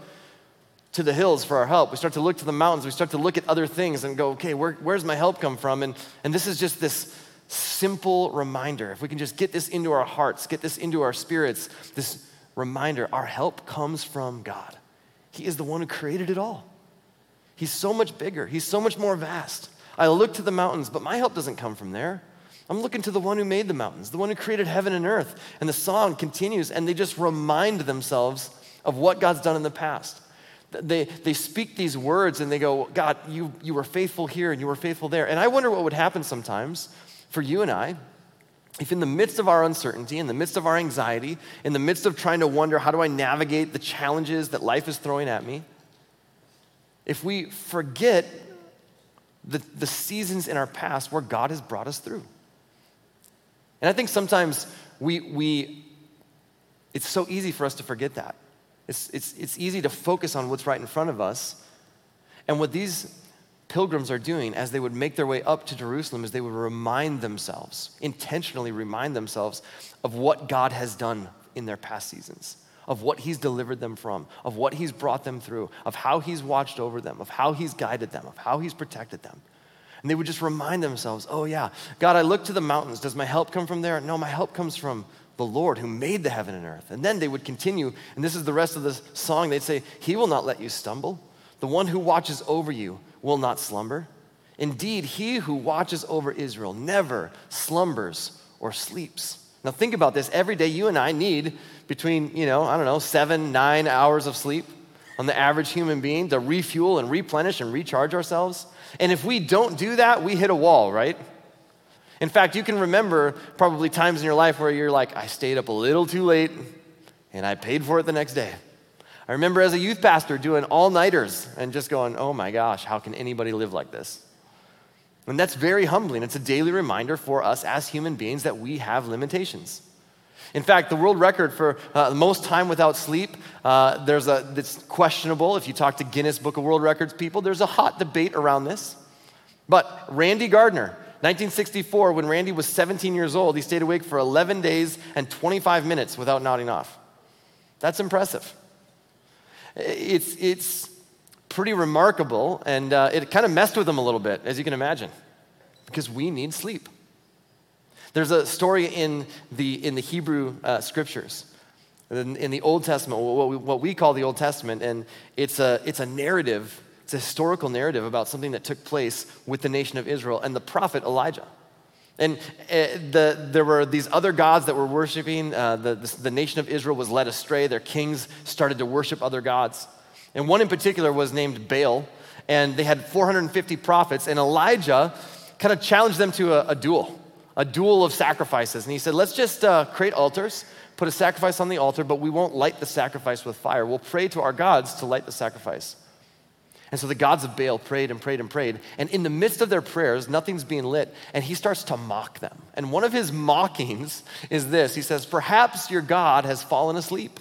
to 0.94 1.04
the 1.04 1.14
hills 1.14 1.44
for 1.44 1.58
our 1.58 1.68
help. 1.68 1.92
We 1.92 1.98
start 1.98 2.14
to 2.14 2.22
look 2.22 2.38
to 2.38 2.46
the 2.46 2.54
mountains. 2.54 2.86
We 2.86 2.92
start 2.92 3.12
to 3.12 3.18
look 3.18 3.38
at 3.38 3.48
other 3.50 3.68
things 3.68 4.06
and 4.06 4.16
go, 4.16 4.30
okay, 4.32 4.54
where, 4.54 4.74
where's 4.74 5.04
my 5.04 5.16
help 5.16 5.42
come 5.42 5.58
from? 5.58 5.84
And, 5.84 5.96
and 6.24 6.34
this 6.34 6.48
is 6.48 6.58
just 6.58 6.80
this 6.80 7.14
simple 7.50 8.32
reminder. 8.32 8.92
If 8.92 9.02
we 9.02 9.10
can 9.10 9.18
just 9.18 9.36
get 9.36 9.52
this 9.52 9.68
into 9.68 9.92
our 9.92 10.06
hearts, 10.06 10.48
get 10.48 10.62
this 10.62 10.78
into 10.78 11.02
our 11.02 11.12
spirits, 11.12 11.68
this 11.96 12.26
reminder 12.56 13.10
our 13.12 13.26
help 13.26 13.66
comes 13.66 14.04
from 14.04 14.42
God. 14.42 14.78
He 15.36 15.46
is 15.46 15.58
the 15.58 15.64
one 15.64 15.82
who 15.82 15.88
created 15.88 16.30
it 16.30 16.38
all. 16.38 16.66
He's 17.56 17.72
so 17.72 17.94
much 17.94 18.18
bigger, 18.18 18.48
He's 18.48 18.64
so 18.64 18.80
much 18.80 18.98
more 18.98 19.16
vast. 19.16 19.70
I 19.98 20.08
look 20.08 20.34
to 20.36 20.42
the 20.42 20.52
mountains, 20.52 20.90
but 20.90 21.02
my 21.02 21.18
help 21.18 21.36
doesn't 21.36 21.56
come 21.56 21.76
from 21.76 21.92
there. 21.92 22.22
I'm 22.70 22.82
looking 22.82 23.02
to 23.04 23.12
the 23.12 23.20
one 23.20 23.38
who 23.38 23.46
made 23.46 23.68
the 23.68 23.74
mountains, 23.74 24.10
the 24.10 24.18
one 24.18 24.30
who 24.30 24.36
created 24.36 24.68
heaven 24.68 24.94
and 24.94 25.06
earth. 25.06 25.40
And 25.60 25.70
the 25.70 25.74
song 25.74 26.16
continues, 26.16 26.72
and 26.72 26.88
they 26.88 26.94
just 26.94 27.18
remind 27.18 27.82
themselves 27.82 28.50
of 28.84 28.98
what 28.98 29.20
God's 29.20 29.42
done 29.42 29.56
in 29.56 29.64
the 29.64 29.72
past. 29.72 30.20
They, 30.72 31.06
they 31.06 31.34
speak 31.34 31.76
these 31.76 31.98
words 31.98 32.42
and 32.42 32.52
they 32.52 32.60
go, 32.60 32.90
God, 32.94 33.18
you, 33.30 33.54
you 33.62 33.74
were 33.74 33.84
faithful 33.84 34.28
here 34.28 34.52
and 34.52 34.60
you 34.60 34.68
were 34.68 34.76
faithful 34.76 35.08
there. 35.08 35.28
And 35.28 35.40
I 35.40 35.48
wonder 35.48 35.70
what 35.70 35.84
would 35.84 35.94
happen 35.94 36.24
sometimes 36.24 36.90
for 37.30 37.42
you 37.42 37.62
and 37.62 37.72
I 37.72 37.96
if, 38.80 38.92
in 38.92 39.00
the 39.00 39.06
midst 39.06 39.40
of 39.40 39.48
our 39.48 39.64
uncertainty, 39.64 40.18
in 40.18 40.28
the 40.28 40.34
midst 40.34 40.58
of 40.58 40.68
our 40.68 40.78
anxiety, 40.78 41.38
in 41.64 41.74
the 41.74 41.80
midst 41.80 42.06
of 42.06 42.18
trying 42.18 42.42
to 42.42 42.48
wonder, 42.48 42.78
how 42.78 42.92
do 42.92 43.02
I 43.02 43.08
navigate 43.08 43.72
the 43.72 43.80
challenges 43.80 44.50
that 44.50 44.62
life 44.62 44.88
is 44.88 44.98
throwing 44.98 45.30
at 45.30 45.46
me, 45.46 45.64
if 47.06 47.24
we 47.24 47.46
forget 47.46 48.26
the, 49.48 49.60
the 49.78 49.88
seasons 49.88 50.48
in 50.48 50.58
our 50.58 50.68
past 50.68 51.12
where 51.12 51.22
God 51.22 51.52
has 51.52 51.62
brought 51.62 51.88
us 51.88 52.00
through. 52.00 52.24
And 53.82 53.90
I 53.90 53.94
think 53.94 54.10
sometimes 54.10 54.68
we, 55.00 55.20
we 55.20 55.86
it's 56.94 57.08
so 57.08 57.26
easy 57.30 57.52
for 57.52 57.66
us 57.66 57.76
to 57.76 57.84
forget 57.84 58.16
that. 58.16 58.36
It's, 58.88 59.10
it's, 59.10 59.34
it's 59.38 59.58
easy 59.60 59.82
to 59.82 59.90
focus 59.90 60.36
on 60.36 60.50
what's 60.50 60.66
right 60.66 60.80
in 60.80 60.88
front 60.88 61.10
of 61.10 61.20
us. 61.20 61.62
And 62.48 62.60
what 62.60 62.72
these 62.72 63.14
pilgrims 63.68 64.12
are 64.12 64.20
doing 64.20 64.54
as 64.54 64.72
they 64.72 64.80
would 64.80 64.94
make 64.94 65.16
their 65.16 65.28
way 65.28 65.42
up 65.44 65.66
to 65.68 65.76
Jerusalem 65.76 66.24
is 66.24 66.32
they 66.32 66.42
would 66.42 66.54
remind 66.54 67.22
themselves, 67.22 67.98
intentionally 68.02 68.72
remind 68.72 69.16
themselves 69.16 69.62
of 70.04 70.16
what 70.16 70.48
God 70.48 70.72
has 70.72 70.96
done 70.96 71.30
in 71.56 71.66
their 71.66 71.78
past 71.78 72.10
seasons, 72.10 72.58
of 72.88 73.02
what 73.02 73.20
He's 73.20 73.38
delivered 73.38 73.80
them 73.80 73.96
from, 73.96 74.28
of 74.44 74.56
what 74.56 74.74
He's 74.74 74.92
brought 74.92 75.24
them 75.24 75.40
through, 75.40 75.70
of 75.86 75.96
how 75.96 76.20
He's 76.20 76.44
watched 76.44 76.80
over 76.80 77.02
them, 77.02 77.20
of 77.20 77.30
how 77.30 77.54
He's 77.54 77.74
guided 77.74 78.12
them, 78.12 78.26
of 78.28 78.38
how 78.38 78.60
He's 78.60 78.74
protected 78.74 79.24
them. 79.24 79.42
And 80.02 80.10
they 80.10 80.16
would 80.16 80.28
just 80.28 80.42
remind 80.42 80.84
themselves, 80.84 81.26
oh, 81.30 81.46
yeah, 81.46 81.70
God, 81.98 82.16
I 82.16 82.22
look 82.22 82.46
to 82.46 82.54
the 82.54 82.62
mountains. 82.62 83.00
Does 83.00 83.16
my 83.16 83.26
help 83.26 83.52
come 83.52 83.66
from 83.66 83.82
there? 83.82 84.00
No, 84.00 84.20
my 84.20 84.28
help 84.28 84.54
comes 84.54 84.76
from 84.76 85.04
the 85.38 85.46
Lord 85.46 85.80
who 85.80 85.88
made 85.88 86.22
the 86.22 86.30
heaven 86.30 86.54
and 86.54 86.66
earth. 86.66 86.92
And 86.92 87.04
then 87.04 87.18
they 87.18 87.28
would 87.28 87.44
continue, 87.44 87.92
and 88.16 88.24
this 88.24 88.36
is 88.36 88.44
the 88.44 88.54
rest 88.54 88.76
of 88.76 88.84
the 88.84 88.94
song. 89.14 89.50
They'd 89.50 89.64
say, 89.64 89.82
He 90.00 90.16
will 90.16 90.28
not 90.28 90.46
let 90.46 90.62
you 90.62 90.70
stumble. 90.70 91.20
The 91.60 91.68
one 91.68 91.88
who 91.88 91.98
watches 91.98 92.44
over 92.48 92.72
you 92.72 93.00
will 93.26 93.38
not 93.40 93.60
slumber. 93.60 94.08
Indeed, 94.60 95.04
he 95.04 95.38
who 95.38 95.56
watches 95.56 96.06
over 96.08 96.32
Israel 96.32 96.76
never 96.76 97.32
slumbers 97.50 98.40
or 98.60 98.72
sleeps. 98.72 99.44
Now, 99.64 99.72
think 99.72 99.96
about 99.96 100.14
this. 100.14 100.30
Every 100.32 100.56
day, 100.56 100.68
you 100.68 100.88
and 100.88 100.96
I 100.98 101.12
need 101.12 101.58
between, 101.88 102.38
you 102.38 102.46
know, 102.46 102.62
I 102.62 102.78
don't 102.78 102.86
know, 102.86 103.00
seven, 103.00 103.52
nine 103.52 103.88
hours 103.88 104.28
of 104.28 104.36
sleep 104.36 104.66
on 105.18 105.26
the 105.26 105.36
average 105.36 105.72
human 105.72 106.02
being 106.02 106.30
to 106.30 106.40
refuel 106.40 107.00
and 107.00 107.10
replenish 107.10 107.62
and 107.62 107.74
recharge 107.74 108.14
ourselves. 108.14 108.68
And 109.00 109.12
if 109.12 109.26
we 109.26 109.40
don't 109.40 109.76
do 109.76 109.96
that, 109.96 110.22
we 110.22 110.36
hit 110.36 110.52
a 110.52 110.56
wall, 110.56 110.92
right? 110.92 111.18
In 112.22 112.30
fact, 112.30 112.56
you 112.56 112.62
can 112.62 112.78
remember 112.78 113.32
probably 113.58 113.90
times 113.90 114.20
in 114.20 114.26
your 114.26 114.36
life 114.36 114.60
where 114.60 114.70
you're 114.70 114.92
like, 114.92 115.18
I 115.18 115.26
stayed 115.26 115.58
up 115.58 115.68
a 115.70 115.72
little 115.72 116.06
too 116.06 116.24
late 116.24 116.52
and 117.34 117.44
I 117.44 117.56
paid 117.56 117.84
for 117.84 117.98
it 118.00 118.06
the 118.06 118.14
next 118.14 118.36
day. 118.36 118.54
I 119.28 119.32
remember 119.34 119.62
as 119.62 119.74
a 119.74 119.80
youth 119.80 120.02
pastor 120.02 120.38
doing 120.38 120.66
all 120.66 120.90
nighters 120.90 121.48
and 121.58 121.74
just 121.74 121.90
going, 121.90 122.16
oh 122.16 122.32
my 122.32 122.52
gosh, 122.52 122.86
how 122.86 123.00
can 123.00 123.16
anybody 123.16 123.52
live 123.54 123.74
like 123.74 123.92
this? 123.92 124.24
And 125.28 125.40
that's 125.40 125.56
very 125.56 125.86
humbling. 125.86 126.22
It's 126.22 126.36
a 126.36 126.40
daily 126.40 126.72
reminder 126.72 127.18
for 127.18 127.44
us 127.44 127.64
as 127.64 127.88
human 127.88 128.16
beings 128.16 128.44
that 128.44 128.58
we 128.60 128.78
have 128.78 129.08
limitations. 129.08 129.82
In 130.54 130.62
fact, 130.62 130.90
the 130.90 130.96
world 130.96 131.20
record 131.20 131.54
for 131.54 131.78
uh, 131.96 132.12
most 132.12 132.44
time 132.44 132.70
without 132.70 132.96
sleep, 132.96 133.36
uh, 133.64 134.06
there's 134.06 134.28
a, 134.28 134.54
it's 134.56 134.78
questionable. 134.84 135.58
If 135.58 135.68
you 135.68 135.74
talk 135.74 135.98
to 135.98 136.04
Guinness 136.04 136.38
Book 136.38 136.58
of 136.58 136.64
World 136.64 136.84
Records 136.84 137.12
people, 137.12 137.42
there's 137.42 137.62
a 137.62 137.66
hot 137.66 137.98
debate 137.98 138.36
around 138.36 138.66
this. 138.66 138.96
But 139.68 140.06
Randy 140.08 140.48
Gardner, 140.48 140.90
1964, 141.22 142.14
when 142.14 142.28
Randy 142.28 142.52
was 142.52 142.68
17 142.68 143.16
years 143.16 143.36
old, 143.36 143.56
he 143.56 143.64
stayed 143.64 143.82
awake 143.82 144.04
for 144.04 144.20
11 144.20 144.62
days 144.62 145.00
and 145.16 145.28
25 145.28 145.86
minutes 145.86 146.18
without 146.18 146.44
nodding 146.44 146.70
off. 146.70 147.00
That's 147.80 148.00
impressive. 148.00 148.54
It's, 149.76 150.36
it's 150.38 150.90
pretty 151.50 151.74
remarkable, 151.74 152.64
and 152.66 152.94
uh, 152.94 153.10
it 153.14 153.32
kind 153.32 153.46
of 153.46 153.52
messed 153.52 153.78
with 153.78 153.86
them 153.86 153.98
a 153.98 154.02
little 154.02 154.20
bit, 154.20 154.42
as 154.46 154.58
you 154.58 154.64
can 154.64 154.74
imagine, 154.74 155.12
because 155.86 156.10
we 156.10 156.32
need 156.32 156.54
sleep. 156.54 156.90
There's 158.14 158.32
a 158.32 158.46
story 158.46 158.86
in 158.86 159.26
the, 159.52 159.86
in 159.86 159.96
the 159.96 160.02
Hebrew 160.02 160.56
uh, 160.64 160.80
scriptures, 160.80 161.46
in, 162.10 162.36
in, 162.38 162.52
the 162.52 162.62
Old 162.62 162.84
Testament, 162.84 163.22
what 163.22 163.50
we, 163.50 163.58
what 163.58 163.82
we 163.82 163.94
call 163.94 164.14
the 164.14 164.24
Old 164.24 164.38
Testament, 164.38 164.82
and 164.82 165.06
it's 165.36 165.60
a, 165.60 165.82
it's 165.86 166.00
a 166.00 166.06
narrative 166.06 166.82
it's 167.06 167.14
a 167.14 167.18
historical 167.18 167.70
narrative 167.70 168.04
about 168.04 168.28
something 168.28 168.54
that 168.54 168.64
took 168.64 168.84
place 168.84 169.28
with 169.46 169.62
the 169.62 169.70
nation 169.70 170.00
of 170.00 170.08
Israel 170.08 170.42
and 170.42 170.56
the 170.56 170.60
prophet 170.60 171.04
Elijah. 171.04 171.46
And 172.18 172.38
uh, 172.38 172.98
the, 173.12 173.50
there 173.52 173.66
were 173.66 173.86
these 173.86 174.08
other 174.12 174.32
gods 174.32 174.68
that 174.68 174.76
were 174.76 174.86
worshiping. 174.86 175.54
Uh, 175.54 175.76
the, 175.76 175.96
the, 175.96 176.16
the, 176.24 176.32
nation 176.32 176.60
of 176.60 176.70
Israel 176.70 176.96
was 176.96 177.10
led 177.10 177.28
astray. 177.28 177.68
Their 177.68 177.82
kings 177.82 178.30
started 178.46 178.78
to 178.78 178.86
worship 178.86 179.22
other 179.22 179.42
gods. 179.42 179.88
And 180.34 180.48
one 180.48 180.62
in 180.62 180.70
particular 180.70 181.12
was 181.12 181.34
named 181.34 181.68
Baal. 181.68 182.08
And 182.48 182.78
they 182.78 182.84
had 182.84 183.04
450 183.06 183.76
prophets. 183.78 184.28
And 184.28 184.40
Elijah 184.40 185.14
kind 185.60 185.74
of 185.74 185.82
challenged 185.82 186.18
them 186.18 186.32
to 186.34 186.54
a, 186.54 186.70
a 186.70 186.76
duel, 186.76 187.20
a 187.58 187.66
duel 187.66 188.06
of 188.06 188.14
sacrifices. 188.14 188.86
And 188.86 188.94
he 188.94 189.00
said, 189.00 189.14
Let's 189.14 189.36
just 189.36 189.66
uh, 189.66 189.86
create 189.86 190.14
altars, 190.14 190.64
put 190.96 191.10
a 191.10 191.12
sacrifice 191.12 191.60
on 191.60 191.68
the 191.68 191.80
altar, 191.80 192.06
but 192.06 192.22
we 192.22 192.30
won't 192.30 192.56
light 192.56 192.80
the 192.80 192.86
sacrifice 192.86 193.44
with 193.44 193.58
fire. 193.58 193.86
We'll 193.86 194.00
pray 194.00 194.30
to 194.30 194.42
our 194.42 194.54
gods 194.54 194.96
to 194.96 195.06
light 195.06 195.26
the 195.26 195.32
sacrifice. 195.34 195.98
And 196.92 197.00
so 197.00 197.08
the 197.08 197.16
gods 197.16 197.44
of 197.44 197.58
Baal 197.58 197.80
prayed 197.80 198.12
and 198.12 198.22
prayed 198.22 198.40
and 198.40 198.50
prayed. 198.50 198.80
And 198.98 199.10
in 199.10 199.24
the 199.24 199.30
midst 199.30 199.62
of 199.62 199.70
their 199.70 199.82
prayers, 199.82 200.30
nothing's 200.30 200.64
being 200.64 200.84
lit. 200.84 201.14
And 201.34 201.44
he 201.44 201.56
starts 201.56 201.84
to 201.86 201.98
mock 201.98 202.40
them. 202.40 202.62
And 202.76 202.92
one 202.92 203.04
of 203.04 203.12
his 203.12 203.32
mockings 203.32 204.24
is 204.50 204.70
this 204.70 204.96
He 204.96 205.02
says, 205.02 205.26
Perhaps 205.26 205.90
your 205.90 206.02
God 206.02 206.46
has 206.46 206.62
fallen 206.62 206.96
asleep. 206.96 207.40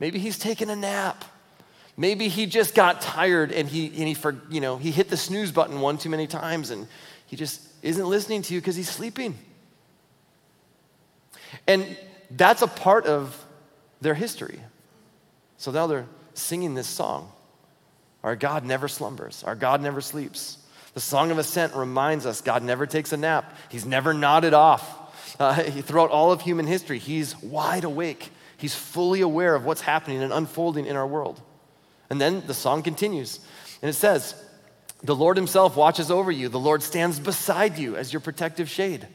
Maybe 0.00 0.18
he's 0.18 0.38
taken 0.38 0.70
a 0.70 0.76
nap. 0.76 1.24
Maybe 1.96 2.28
he 2.28 2.46
just 2.46 2.76
got 2.76 3.00
tired 3.00 3.50
and 3.50 3.68
he, 3.68 3.86
and 3.86 4.06
he, 4.06 4.14
for, 4.14 4.40
you 4.48 4.60
know, 4.60 4.76
he 4.76 4.92
hit 4.92 5.08
the 5.08 5.16
snooze 5.16 5.50
button 5.50 5.80
one 5.80 5.98
too 5.98 6.08
many 6.08 6.28
times 6.28 6.70
and 6.70 6.86
he 7.26 7.34
just 7.34 7.60
isn't 7.82 8.06
listening 8.08 8.42
to 8.42 8.54
you 8.54 8.60
because 8.60 8.76
he's 8.76 8.88
sleeping. 8.88 9.36
And 11.66 11.84
that's 12.30 12.62
a 12.62 12.68
part 12.68 13.06
of 13.06 13.44
their 14.00 14.14
history. 14.14 14.60
So 15.56 15.72
now 15.72 15.88
they're 15.88 16.06
singing 16.34 16.74
this 16.74 16.86
song. 16.86 17.32
Our 18.22 18.36
God 18.36 18.64
never 18.64 18.88
slumbers, 18.88 19.44
our 19.44 19.54
God 19.54 19.80
never 19.80 20.00
sleeps. 20.00 20.58
The 20.94 21.00
Song 21.00 21.30
of 21.30 21.38
Ascent 21.38 21.74
reminds 21.74 22.26
us 22.26 22.40
God 22.40 22.62
never 22.62 22.86
takes 22.86 23.12
a 23.12 23.16
nap, 23.16 23.56
He's 23.68 23.86
never 23.86 24.12
nodded 24.12 24.54
off. 24.54 24.96
Uh, 25.38 25.62
throughout 25.62 26.10
all 26.10 26.32
of 26.32 26.40
human 26.40 26.66
history, 26.66 26.98
He's 26.98 27.40
wide 27.42 27.84
awake. 27.84 28.30
He's 28.56 28.74
fully 28.74 29.20
aware 29.20 29.54
of 29.54 29.64
what's 29.64 29.80
happening 29.80 30.22
and 30.22 30.32
unfolding 30.32 30.86
in 30.86 30.96
our 30.96 31.06
world. 31.06 31.40
And 32.10 32.20
then 32.20 32.42
the 32.46 32.54
song 32.54 32.82
continues, 32.82 33.38
and 33.82 33.88
it 33.88 33.94
says, 33.94 34.34
The 35.04 35.14
Lord 35.14 35.36
Himself 35.36 35.76
watches 35.76 36.10
over 36.10 36.32
you, 36.32 36.48
the 36.48 36.58
Lord 36.58 36.82
stands 36.82 37.20
beside 37.20 37.78
you 37.78 37.96
as 37.96 38.12
your 38.12 38.20
protective 38.20 38.68
shade. 38.68 39.06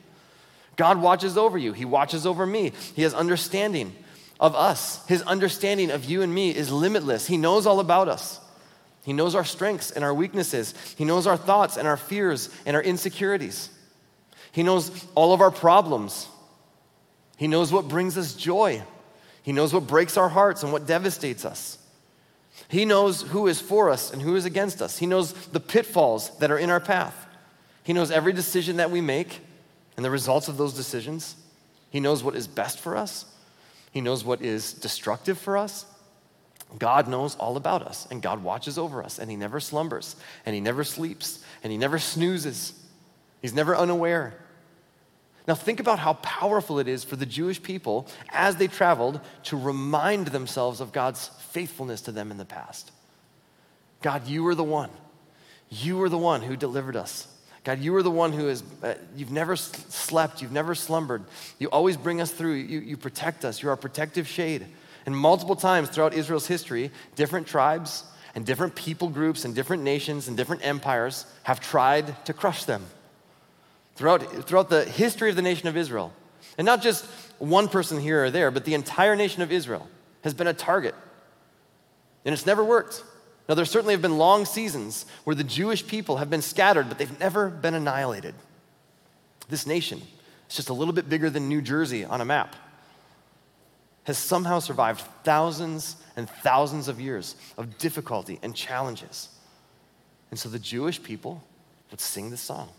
God 0.76 1.02
watches 1.02 1.38
over 1.38 1.58
you, 1.58 1.74
He 1.74 1.86
watches 1.86 2.26
over 2.26 2.46
me. 2.46 2.72
He 2.96 3.02
has 3.02 3.14
understanding 3.14 3.94
of 4.40 4.56
us. 4.56 5.06
His 5.08 5.22
understanding 5.24 5.92
of 5.92 6.06
you 6.06 6.22
and 6.22 6.34
me 6.34 6.56
is 6.56 6.72
limitless. 6.72 7.28
He 7.28 7.38
knows 7.38 7.66
all 7.66 7.80
about 7.80 8.08
us. 8.08 8.40
He 9.04 9.14
knows 9.14 9.36
our 9.36 9.44
strengths 9.44 9.92
and 9.92 10.04
our 10.04 10.14
weaknesses. 10.14 10.74
He 10.98 11.06
knows 11.06 11.28
our 11.28 11.38
thoughts 11.38 11.78
and 11.78 11.88
our 11.88 11.98
fears 11.98 12.50
and 12.66 12.76
our 12.76 12.82
insecurities. 12.82 13.70
He 14.52 14.64
knows 14.64 15.06
all 15.14 15.34
of 15.34 15.42
our 15.42 15.52
problems. 15.52 16.28
He 17.38 17.48
knows 17.48 17.72
what 17.72 17.88
brings 17.88 18.18
us 18.18 18.34
joy. 18.34 18.82
He 19.42 19.52
knows 19.52 19.74
what 19.74 19.88
breaks 19.88 20.16
our 20.16 20.30
hearts 20.30 20.64
and 20.64 20.72
what 20.72 20.88
devastates 20.88 21.44
us. 21.44 21.78
He 22.70 22.86
knows 22.86 23.24
who 23.24 23.48
is 23.48 23.60
for 23.60 23.90
us 23.90 24.14
and 24.14 24.22
who 24.22 24.36
is 24.36 24.46
against 24.46 24.82
us. 24.82 24.98
He 24.98 25.06
knows 25.06 25.34
the 25.48 25.60
pitfalls 25.60 26.36
that 26.38 26.52
are 26.52 26.58
in 26.58 26.70
our 26.70 26.80
path. 26.80 27.28
He 27.84 27.94
knows 27.94 28.10
every 28.10 28.32
decision 28.32 28.78
that 28.78 28.92
we 28.92 29.02
make 29.02 29.42
and 29.98 30.06
the 30.06 30.10
results 30.10 30.48
of 30.48 30.58
those 30.58 30.74
decisions. 30.74 31.36
He 31.90 32.00
knows 32.00 32.24
what 32.24 32.36
is 32.36 32.48
best 32.48 32.80
for 32.80 32.96
us. 32.96 33.26
He 33.92 34.02
knows 34.02 34.24
what 34.24 34.42
is 34.42 34.74
destructive 34.74 35.38
for 35.38 35.58
us. 35.58 35.86
God 36.80 37.08
knows 37.08 37.36
all 37.36 37.58
about 37.58 37.84
us, 37.84 38.08
and 38.10 38.22
God 38.22 38.44
watches 38.44 38.78
over 38.78 39.04
us, 39.04 39.20
and 39.20 39.30
He 39.30 39.38
never 39.38 39.60
slumbers, 39.60 40.16
and 40.46 40.56
He 40.56 40.62
never 40.62 40.84
sleeps, 40.84 41.44
and 41.64 41.72
He 41.72 41.78
never 41.78 42.00
snoozes. 42.00 42.74
He's 43.42 43.54
never 43.54 43.76
unaware. 43.76 44.34
Now, 45.48 45.56
think 45.56 45.80
about 45.80 46.00
how 46.00 46.14
powerful 46.14 46.80
it 46.80 46.88
is 46.88 47.04
for 47.04 47.18
the 47.18 47.26
Jewish 47.26 47.62
people 47.62 48.08
as 48.30 48.56
they 48.56 48.68
traveled 48.68 49.20
to 49.44 49.58
remind 49.58 50.28
themselves 50.28 50.80
of 50.80 50.94
God's 50.94 51.28
faithfulness 51.52 52.02
to 52.02 52.12
them 52.12 52.32
in 52.32 52.38
the 52.38 52.46
past. 52.46 52.92
God, 54.02 54.28
you 54.28 54.48
are 54.48 54.56
the 54.56 54.64
one. 54.64 54.90
You 55.70 56.02
are 56.04 56.10
the 56.10 56.18
one 56.18 56.42
who 56.42 56.56
delivered 56.56 56.96
us. 56.96 57.28
God, 57.64 57.80
you 57.80 57.96
are 57.96 58.04
the 58.04 58.12
one 58.12 58.34
who 58.34 58.50
is, 58.50 58.64
uh, 58.84 58.96
you've 59.16 59.32
never 59.32 59.56
slept, 59.56 60.42
you've 60.42 60.52
never 60.52 60.76
slumbered. 60.76 61.24
You 61.60 61.70
always 61.70 61.96
bring 61.96 62.20
us 62.20 62.32
through, 62.32 62.54
you, 62.54 62.80
you 62.80 62.98
protect 62.98 63.46
us, 63.46 63.62
you're 63.62 63.72
our 63.72 63.78
protective 63.78 64.28
shade. 64.28 64.68
And 65.06 65.16
multiple 65.16 65.56
times 65.56 65.90
throughout 65.90 66.14
Israel's 66.14 66.48
history, 66.48 66.92
different 67.16 67.48
tribes 67.48 68.04
and 68.36 68.46
different 68.46 68.76
people 68.76 69.10
groups 69.10 69.46
and 69.46 69.54
different 69.54 69.84
nations 69.84 70.28
and 70.28 70.38
different 70.38 70.66
empires 70.66 71.26
have 71.44 71.60
tried 71.60 72.26
to 72.26 72.34
crush 72.34 72.66
them. 72.66 72.86
throughout, 73.96 74.48
throughout 74.48 74.70
the 74.70 74.86
history 74.86 75.30
of 75.30 75.36
the 75.36 75.42
nation 75.42 75.68
of 75.68 75.78
Israel. 75.78 76.14
And 76.58 76.66
not 76.66 76.82
just 76.82 77.06
one 77.40 77.68
person 77.68 78.00
here 78.00 78.26
or 78.26 78.32
there, 78.32 78.52
but 78.52 78.66
the 78.66 78.74
entire 78.74 79.16
nation 79.16 79.42
of 79.42 79.52
Israel 79.52 79.88
has 80.24 80.34
been 80.34 80.48
a 80.48 80.54
target. 80.54 80.96
And 82.26 82.34
it's 82.34 82.46
never 82.46 82.64
worked. 82.64 83.04
Now, 83.48 83.56
there 83.56 83.66
certainly 83.66 83.94
have 83.94 84.02
been 84.02 84.18
long 84.18 84.46
seasons 84.46 85.06
where 85.26 85.36
the 85.36 85.44
Jewish 85.44 85.86
people 85.86 86.18
have 86.18 86.30
been 86.30 86.42
scattered, 86.42 86.88
but 86.88 86.98
they've 86.98 87.20
never 87.20 87.50
been 87.50 87.74
annihilated. 87.74 88.36
This 89.50 89.68
nation, 89.68 90.02
is 90.50 90.56
just 90.56 90.70
a 90.70 90.74
little 90.74 90.94
bit 90.94 91.10
bigger 91.10 91.30
than 91.30 91.50
New 91.50 91.62
Jersey 91.62 92.06
on 92.06 92.22
a 92.22 92.26
map, 92.26 92.56
has 94.06 94.18
somehow 94.18 94.60
survived 94.60 95.02
thousands 95.24 95.98
and 96.16 96.30
thousands 96.30 96.88
of 96.88 97.00
years 97.00 97.36
of 97.58 97.78
difficulty 97.78 98.40
and 98.44 98.56
challenges. 98.56 99.30
And 100.30 100.40
so 100.40 100.50
the 100.50 100.60
Jewish 100.60 101.02
people 101.02 101.44
would 101.92 102.02
sing 102.02 102.30
this 102.30 102.42
song. 102.42 102.70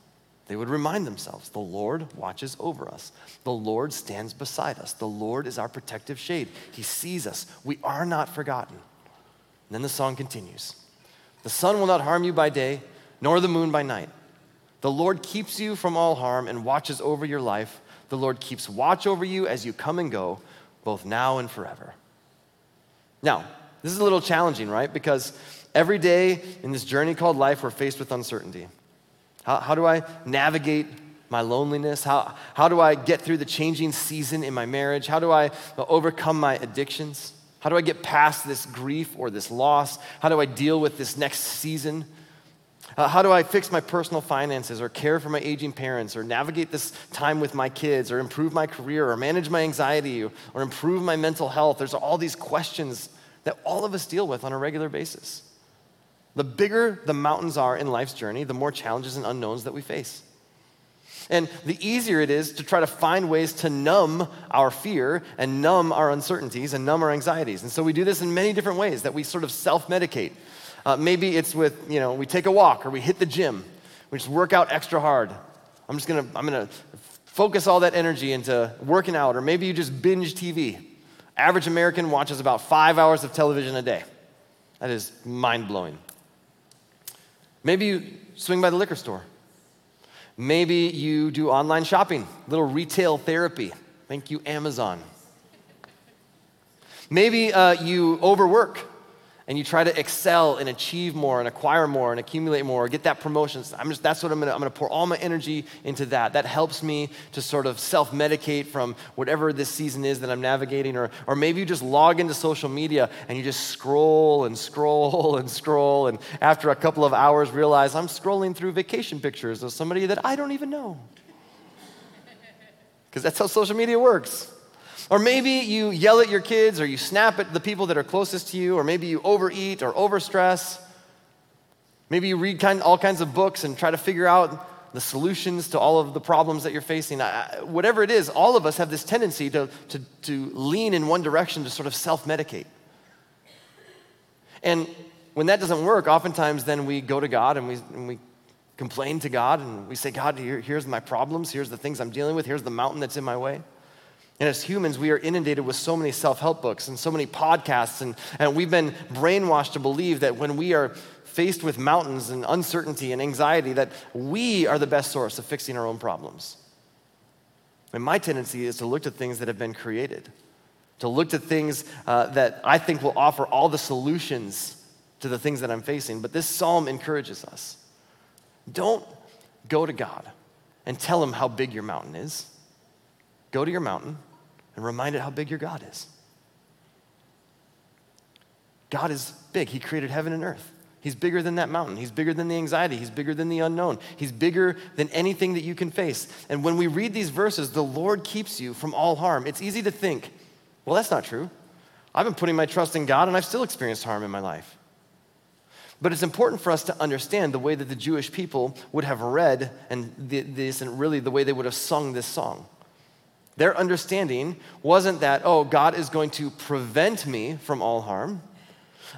They 0.47 0.57
would 0.57 0.69
remind 0.69 1.07
themselves 1.07 1.49
the 1.49 1.59
Lord 1.59 2.13
watches 2.15 2.57
over 2.61 2.89
us. 2.89 3.13
The 3.45 3.53
Lord 3.53 3.93
stands 3.93 4.35
beside 4.35 4.79
us. 4.79 4.93
The 4.93 5.07
Lord 5.07 5.47
is 5.47 5.59
our 5.59 5.69
protective 5.69 6.19
shade. 6.19 6.49
He 6.73 6.83
sees 6.83 7.27
us. 7.27 7.47
We 7.65 7.79
are 7.83 8.05
not 8.05 8.29
forgotten. 8.29 8.77
And 8.77 9.75
then 9.75 9.83
the 9.83 9.89
song 9.89 10.17
continues 10.17 10.77
The 11.43 11.49
sun 11.51 11.79
will 11.79 11.87
not 11.87 12.03
harm 12.03 12.25
you 12.25 12.33
by 12.33 12.51
day, 12.51 12.83
nor 13.21 13.41
the 13.41 13.49
moon 13.49 13.71
by 13.71 13.83
night. 13.83 14.11
The 14.83 14.91
Lord 14.91 15.23
keeps 15.23 15.59
you 15.59 15.77
from 15.77 15.97
all 15.97 16.15
harm 16.15 16.47
and 16.47 16.65
watches 16.65 17.01
over 17.01 17.25
your 17.25 17.41
life. 17.41 17.81
The 18.11 18.19
Lord 18.19 18.39
keeps 18.39 18.69
watch 18.69 19.07
over 19.07 19.25
you 19.25 19.47
as 19.47 19.65
you 19.65 19.73
come 19.73 19.99
and 19.99 20.13
go, 20.13 20.41
both 20.85 21.05
now 21.05 21.39
and 21.39 21.51
forever. 21.51 21.95
Now, 23.23 23.45
this 23.83 23.93
is 23.93 23.99
a 23.99 24.05
little 24.05 24.21
challenging, 24.21 24.69
right? 24.69 24.93
Because 24.93 25.33
every 25.75 25.99
day 25.99 26.43
in 26.63 26.73
this 26.73 26.85
journey 26.85 27.15
called 27.15 27.37
life, 27.37 27.63
we're 27.63 27.71
faced 27.71 27.99
with 27.99 28.13
uncertainty. 28.13 28.69
How, 29.43 29.61
how 29.61 29.75
do 29.75 29.87
I 29.87 30.03
navigate 30.25 30.87
my 31.31 31.41
loneliness? 31.41 32.05
How, 32.05 32.35
how 32.55 32.69
do 32.69 32.81
I 32.81 32.95
get 32.95 33.21
through 33.21 33.39
the 33.39 33.45
changing 33.45 33.93
season 33.93 34.45
in 34.45 34.55
my 34.55 34.67
marriage? 34.67 35.07
How 35.07 35.21
do 35.21 35.31
I 35.31 35.51
overcome 35.77 36.39
my 36.39 36.57
addictions? 36.57 37.33
How 37.61 37.71
do 37.71 37.77
I 37.77 37.81
get 37.81 38.03
past 38.03 38.47
this 38.47 38.67
grief 38.67 39.15
or 39.19 39.31
this 39.31 39.51
loss? 39.51 39.99
How 40.21 40.29
do 40.29 40.41
I 40.41 40.45
deal 40.45 40.79
with 40.79 40.99
this 40.99 41.17
next 41.17 41.41
season? 41.41 42.05
Uh, 42.97 43.09
how 43.09 43.23
do 43.23 43.33
I 43.33 43.43
fix 43.43 43.73
my 43.73 43.81
personal 43.81 44.21
finances 44.21 44.81
or 44.81 44.89
care 44.89 45.19
for 45.19 45.29
my 45.29 45.41
aging 45.41 45.73
parents 45.73 46.17
or 46.17 46.23
navigate 46.23 46.71
this 46.71 46.93
time 47.13 47.41
with 47.41 47.55
my 47.55 47.69
kids 47.69 48.13
or 48.13 48.21
improve 48.21 48.53
my 48.53 48.67
career 48.67 49.11
or 49.11 49.17
manage 49.17 49.51
my 49.51 49.63
anxiety 49.63 50.23
or, 50.23 50.31
or 50.55 50.63
improve 50.63 51.03
my 51.03 51.17
mental 51.17 51.49
health? 51.49 51.79
There's 51.79 51.95
all 51.95 52.19
these 52.19 52.37
questions 52.37 53.09
that 53.43 53.59
all 53.65 53.85
of 53.85 53.95
us 53.95 54.07
deal 54.07 54.29
with 54.29 54.45
on 54.45 54.53
a 54.53 54.59
regular 54.59 54.89
basis. 54.89 55.43
The 56.37 56.45
bigger 56.45 57.01
the 57.05 57.15
mountains 57.15 57.57
are 57.57 57.77
in 57.77 57.89
life's 57.89 58.15
journey, 58.15 58.45
the 58.45 58.55
more 58.55 58.73
challenges 58.73 59.17
and 59.17 59.27
unknowns 59.27 59.65
that 59.65 59.75
we 59.75 59.83
face. 59.83 60.23
And 61.31 61.49
the 61.65 61.79
easier 61.87 62.21
it 62.21 62.31
is 62.31 62.55
to 62.55 62.63
try 62.63 62.81
to 62.81 62.87
find 62.87 63.31
ways 63.31 63.55
to 63.55 63.71
numb 63.71 64.29
our 64.51 64.71
fear 64.71 65.23
and 65.39 65.63
numb 65.63 65.93
our 65.93 66.11
uncertainties 66.11 66.75
and 66.75 66.85
numb 66.85 67.03
our 67.03 67.11
anxieties. 67.11 67.63
And 67.63 67.71
so 67.71 67.83
we 67.83 67.93
do 67.93 68.05
this 68.05 68.21
in 68.21 68.35
many 68.35 68.53
different 68.53 68.79
ways 68.79 69.03
that 69.03 69.15
we 69.15 69.23
sort 69.23 69.45
of 69.45 69.51
self 69.51 69.89
medicate. 69.89 70.33
Uh, 70.85 70.97
maybe 70.97 71.37
it's 71.37 71.55
with, 71.55 71.91
you 71.91 71.99
know, 71.99 72.15
we 72.15 72.27
take 72.27 72.47
a 72.47 72.53
walk 72.53 72.85
or 72.85 72.91
we 72.91 73.01
hit 73.01 73.19
the 73.19 73.27
gym. 73.27 73.65
We 74.11 74.19
just 74.19 74.31
work 74.31 74.53
out 74.53 74.71
extra 74.71 75.01
hard. 75.01 75.31
I'm 75.89 75.97
just 75.97 76.07
gonna, 76.07 76.27
I'm 76.35 76.45
gonna 76.45 76.69
focus 77.27 77.67
all 77.67 77.81
that 77.81 77.95
energy 77.95 78.33
into 78.33 78.73
working 78.85 79.17
out. 79.17 79.37
Or 79.37 79.41
maybe 79.41 79.67
you 79.67 79.73
just 79.73 80.03
binge 80.03 80.35
TV. 80.35 80.83
Average 81.37 81.67
American 81.67 82.11
watches 82.11 82.39
about 82.39 82.61
five 82.61 82.99
hours 82.99 83.25
of 83.25 83.33
television 83.33 83.75
a 83.77 83.83
day. 83.83 84.05
That 84.79 84.91
is 84.91 85.11
mind 85.25 85.69
blowing. 85.69 85.99
Maybe 87.63 87.87
you 87.87 88.03
swing 88.37 88.61
by 88.61 88.71
the 88.71 88.77
liquor 88.77 88.95
store. 88.95 89.23
Maybe 90.37 90.89
you 90.89 91.31
do 91.31 91.49
online 91.49 91.85
shopping, 91.85 92.27
little 92.49 92.67
retail 92.67 93.19
therapy. 93.19 93.73
Thank 94.09 94.31
you, 94.31 94.43
Amazon. 94.45 95.01
Maybe 97.09 97.53
uh, 97.53 97.73
you 97.83 98.19
overwork 98.23 98.81
and 99.47 99.59
you 99.59 99.65
try 99.65 99.85
to 99.85 99.99
excel 99.99 100.57
and 100.57 100.71
achieve 100.71 101.15
more 101.15 101.39
and 101.39 101.47
acquire 101.47 101.87
more 101.87 102.13
and 102.13 102.19
accumulate 102.19 102.65
more, 102.65 102.89
get 102.89 103.03
that 103.03 103.21
promotion. 103.21 103.63
I'm 103.79 103.91
just, 103.91 104.03
that's 104.03 104.23
what 104.23 104.33
I'm 104.33 104.41
gonna, 104.41 104.53
I'm 104.53 104.59
gonna 104.59 104.71
pour 104.71 104.89
all 104.89 105.07
my 105.07 105.19
energy 105.19 105.67
into 105.85 106.07
that. 106.07 106.33
That 106.33 106.47
helps 106.47 106.83
me 106.83 107.11
to 107.33 107.43
sort 107.43 107.67
of 107.67 107.79
self 107.79 108.11
medicate 108.11 108.67
from 108.67 108.97
whatever 109.17 109.53
this 109.53 109.69
season 109.69 110.05
is 110.07 110.21
that 110.21 110.31
I'm 110.31 110.41
navigating. 110.41 110.97
Or, 110.97 111.11
or 111.27 111.37
maybe 111.37 111.61
you 111.61 111.67
just 111.67 111.83
log 111.83 112.21
into 112.21 112.33
social 112.33 112.71
media 112.71 113.11
and 113.29 113.37
you 113.37 113.45
just 113.45 113.69
scroll 113.69 114.47
and 114.47 114.57
scroll 114.57 115.37
and 115.37 115.51
scroll. 115.51 116.07
And 116.07 116.19
after 116.41 116.71
a 116.71 116.77
couple 116.77 117.05
of 117.05 117.13
hours, 117.13 117.51
realize 117.51 117.95
I'm 117.95 118.07
scrolling 118.07 118.57
through 118.57 118.73
vacation 118.73 119.21
pictures 119.21 119.63
of 119.63 119.73
somebody 119.73 120.07
that 120.07 120.25
I 120.25 120.37
don't 120.37 120.53
even 120.53 120.71
know. 120.71 120.99
Because 123.11 123.23
that's 123.23 123.39
how 123.39 123.47
social 123.47 123.77
media 123.77 123.99
works. 123.99 124.54
Or 125.11 125.19
maybe 125.19 125.51
you 125.51 125.91
yell 125.91 126.21
at 126.21 126.29
your 126.29 126.41
kids 126.41 126.81
or 126.81 126.87
you 126.87 126.97
snap 126.97 127.39
at 127.39 127.53
the 127.53 127.61
people 127.61 127.87
that 127.87 127.99
are 127.99 128.05
closest 128.05 128.49
to 128.49 128.57
you, 128.57 128.77
or 128.77 128.85
maybe 128.85 129.07
you 129.07 129.21
overeat 129.23 129.83
or 129.83 129.93
overstress. 129.93 130.81
Maybe 132.09 132.29
you 132.29 132.37
read 132.37 132.61
kind, 132.61 132.81
all 132.83 132.99
kinds 132.99 133.21
of 133.21 133.35
books 133.35 133.65
and 133.65 133.77
try 133.77 133.91
to 133.91 133.99
figure 133.99 134.27
out 134.27 134.93
the 134.95 135.01
solutions 135.01 135.69
to 135.71 135.79
all 135.79 135.99
of 135.99 136.15
the 136.15 136.21
problems 136.21 136.63
that 136.63 136.73
you're 136.73 136.81
facing. 136.81 137.21
I, 137.21 137.63
whatever 137.63 138.03
it 138.03 138.11
is, 138.11 138.29
all 138.29 138.57
of 138.57 138.65
us 138.65 138.77
have 138.77 138.91
this 138.91 139.03
tendency 139.03 139.51
to, 139.51 139.69
to, 139.89 139.99
to 140.23 140.51
lean 140.55 140.95
in 140.95 141.09
one 141.09 141.23
direction 141.23 141.65
to 141.65 141.71
sort 141.71 141.87
of 141.87 141.95
self 141.95 142.25
medicate. 142.25 142.67
And 144.63 144.89
when 145.35 145.47
that 145.47 145.61
doesn't 145.61 145.85
work, 145.85 146.07
oftentimes 146.07 146.65
then 146.65 146.87
we 146.87 147.01
go 147.01 147.19
to 147.19 147.29
God 147.29 147.57
and 147.57 147.67
we, 147.67 147.75
and 147.93 148.07
we 148.07 148.19
complain 148.77 149.19
to 149.21 149.29
God 149.29 149.61
and 149.61 149.89
we 149.89 149.97
say, 149.97 150.13
God, 150.13 150.39
here, 150.39 150.61
here's 150.61 150.87
my 150.87 151.01
problems, 151.01 151.51
here's 151.51 151.71
the 151.71 151.77
things 151.77 152.01
I'm 152.01 152.11
dealing 152.11 152.37
with, 152.37 152.47
here's 152.47 152.63
the 152.63 152.71
mountain 152.71 153.01
that's 153.01 153.17
in 153.17 153.25
my 153.25 153.37
way. 153.37 153.63
And 154.41 154.49
as 154.49 154.63
humans, 154.63 154.99
we 154.99 155.11
are 155.11 155.19
inundated 155.19 155.65
with 155.65 155.77
so 155.77 155.97
many 155.97 156.11
self 156.11 156.41
help 156.41 156.61
books 156.61 156.89
and 156.89 156.99
so 156.99 157.11
many 157.11 157.27
podcasts, 157.27 158.01
and, 158.03 158.17
and 158.39 158.57
we've 158.57 158.71
been 158.71 158.91
brainwashed 159.13 159.73
to 159.73 159.79
believe 159.79 160.21
that 160.21 160.37
when 160.37 160.57
we 160.57 160.75
are 160.75 160.91
faced 161.25 161.63
with 161.63 161.79
mountains 161.79 162.31
and 162.31 162.45
uncertainty 162.49 163.13
and 163.13 163.23
anxiety, 163.23 163.73
that 163.73 163.91
we 164.13 164.67
are 164.67 164.79
the 164.79 164.87
best 164.87 165.11
source 165.13 165.39
of 165.39 165.45
fixing 165.45 165.77
our 165.77 165.87
own 165.87 165.99
problems. 165.99 166.57
And 167.93 168.03
my 168.03 168.19
tendency 168.19 168.67
is 168.67 168.79
to 168.79 168.87
look 168.87 169.03
to 169.03 169.11
things 169.11 169.39
that 169.39 169.49
have 169.49 169.59
been 169.59 169.75
created, 169.75 170.31
to 170.99 171.09
look 171.09 171.29
to 171.31 171.39
things 171.39 171.85
uh, 172.07 172.27
that 172.27 172.61
I 172.65 172.79
think 172.79 173.03
will 173.03 173.17
offer 173.17 173.47
all 173.47 173.69
the 173.69 173.79
solutions 173.79 174.81
to 175.21 175.29
the 175.29 175.39
things 175.39 175.61
that 175.61 175.71
I'm 175.71 175.83
facing. 175.83 176.21
But 176.21 176.33
this 176.33 176.47
psalm 176.47 176.89
encourages 176.89 177.45
us 177.45 177.77
don't 178.73 179.05
go 179.69 179.85
to 179.87 179.93
God 179.93 180.29
and 180.87 180.99
tell 180.99 181.23
him 181.23 181.33
how 181.33 181.49
big 181.49 181.73
your 181.73 181.83
mountain 181.83 182.17
is. 182.17 182.47
Go 183.55 183.65
to 183.65 183.71
your 183.71 183.81
mountain 183.81 184.19
and 184.75 184.85
remind 184.85 185.15
it 185.15 185.21
how 185.21 185.31
big 185.31 185.49
your 185.49 185.61
God 185.61 185.87
is. 185.89 186.09
God 188.91 189.13
is 189.13 189.33
big. 189.53 189.69
He 189.69 189.79
created 189.79 190.11
heaven 190.11 190.33
and 190.33 190.43
earth. 190.43 190.73
He's 191.01 191.15
bigger 191.15 191.41
than 191.41 191.55
that 191.55 191.69
mountain. 191.69 191.97
He's 191.97 192.11
bigger 192.11 192.35
than 192.35 192.49
the 192.49 192.57
anxiety. 192.57 192.97
He's 192.97 193.11
bigger 193.11 193.33
than 193.33 193.49
the 193.49 193.61
unknown. 193.61 194.01
He's 194.17 194.33
bigger 194.33 194.77
than 194.97 195.09
anything 195.11 195.55
that 195.55 195.61
you 195.63 195.77
can 195.77 195.93
face. 195.93 196.27
And 196.49 196.65
when 196.65 196.77
we 196.77 196.89
read 196.89 197.15
these 197.15 197.31
verses, 197.31 197.71
the 197.71 197.85
Lord 197.85 198.25
keeps 198.25 198.61
you 198.61 198.75
from 198.75 198.93
all 198.93 199.15
harm. 199.15 199.47
It's 199.47 199.63
easy 199.63 199.83
to 199.83 199.93
think, 199.93 200.33
well, 200.85 200.97
that's 200.97 201.13
not 201.13 201.23
true. 201.23 201.49
I've 202.13 202.27
been 202.27 202.35
putting 202.35 202.57
my 202.57 202.67
trust 202.67 202.97
in 202.97 203.07
God 203.07 203.29
and 203.29 203.37
I've 203.37 203.45
still 203.45 203.63
experienced 203.63 204.03
harm 204.03 204.25
in 204.25 204.33
my 204.33 204.41
life. 204.41 204.77
But 206.03 206.11
it's 206.11 206.25
important 206.25 206.61
for 206.61 206.73
us 206.73 206.83
to 206.85 207.01
understand 207.01 207.55
the 207.55 207.61
way 207.61 207.77
that 207.77 207.89
the 207.89 207.95
Jewish 207.95 208.33
people 208.33 208.77
would 208.91 209.05
have 209.05 209.21
read 209.21 209.71
and 209.91 210.13
this, 210.19 210.81
and 210.81 210.99
really 210.99 211.21
the 211.21 211.31
way 211.31 211.45
they 211.45 211.53
would 211.53 211.67
have 211.67 211.75
sung 211.75 212.15
this 212.15 212.27
song. 212.27 212.67
Their 213.57 213.77
understanding 213.77 214.57
wasn't 214.83 215.21
that, 215.21 215.43
oh, 215.45 215.65
God 215.65 215.95
is 215.95 216.09
going 216.09 216.31
to 216.31 216.51
prevent 216.51 217.27
me 217.27 217.57
from 217.57 217.83
all 217.83 218.01
harm. 218.01 218.43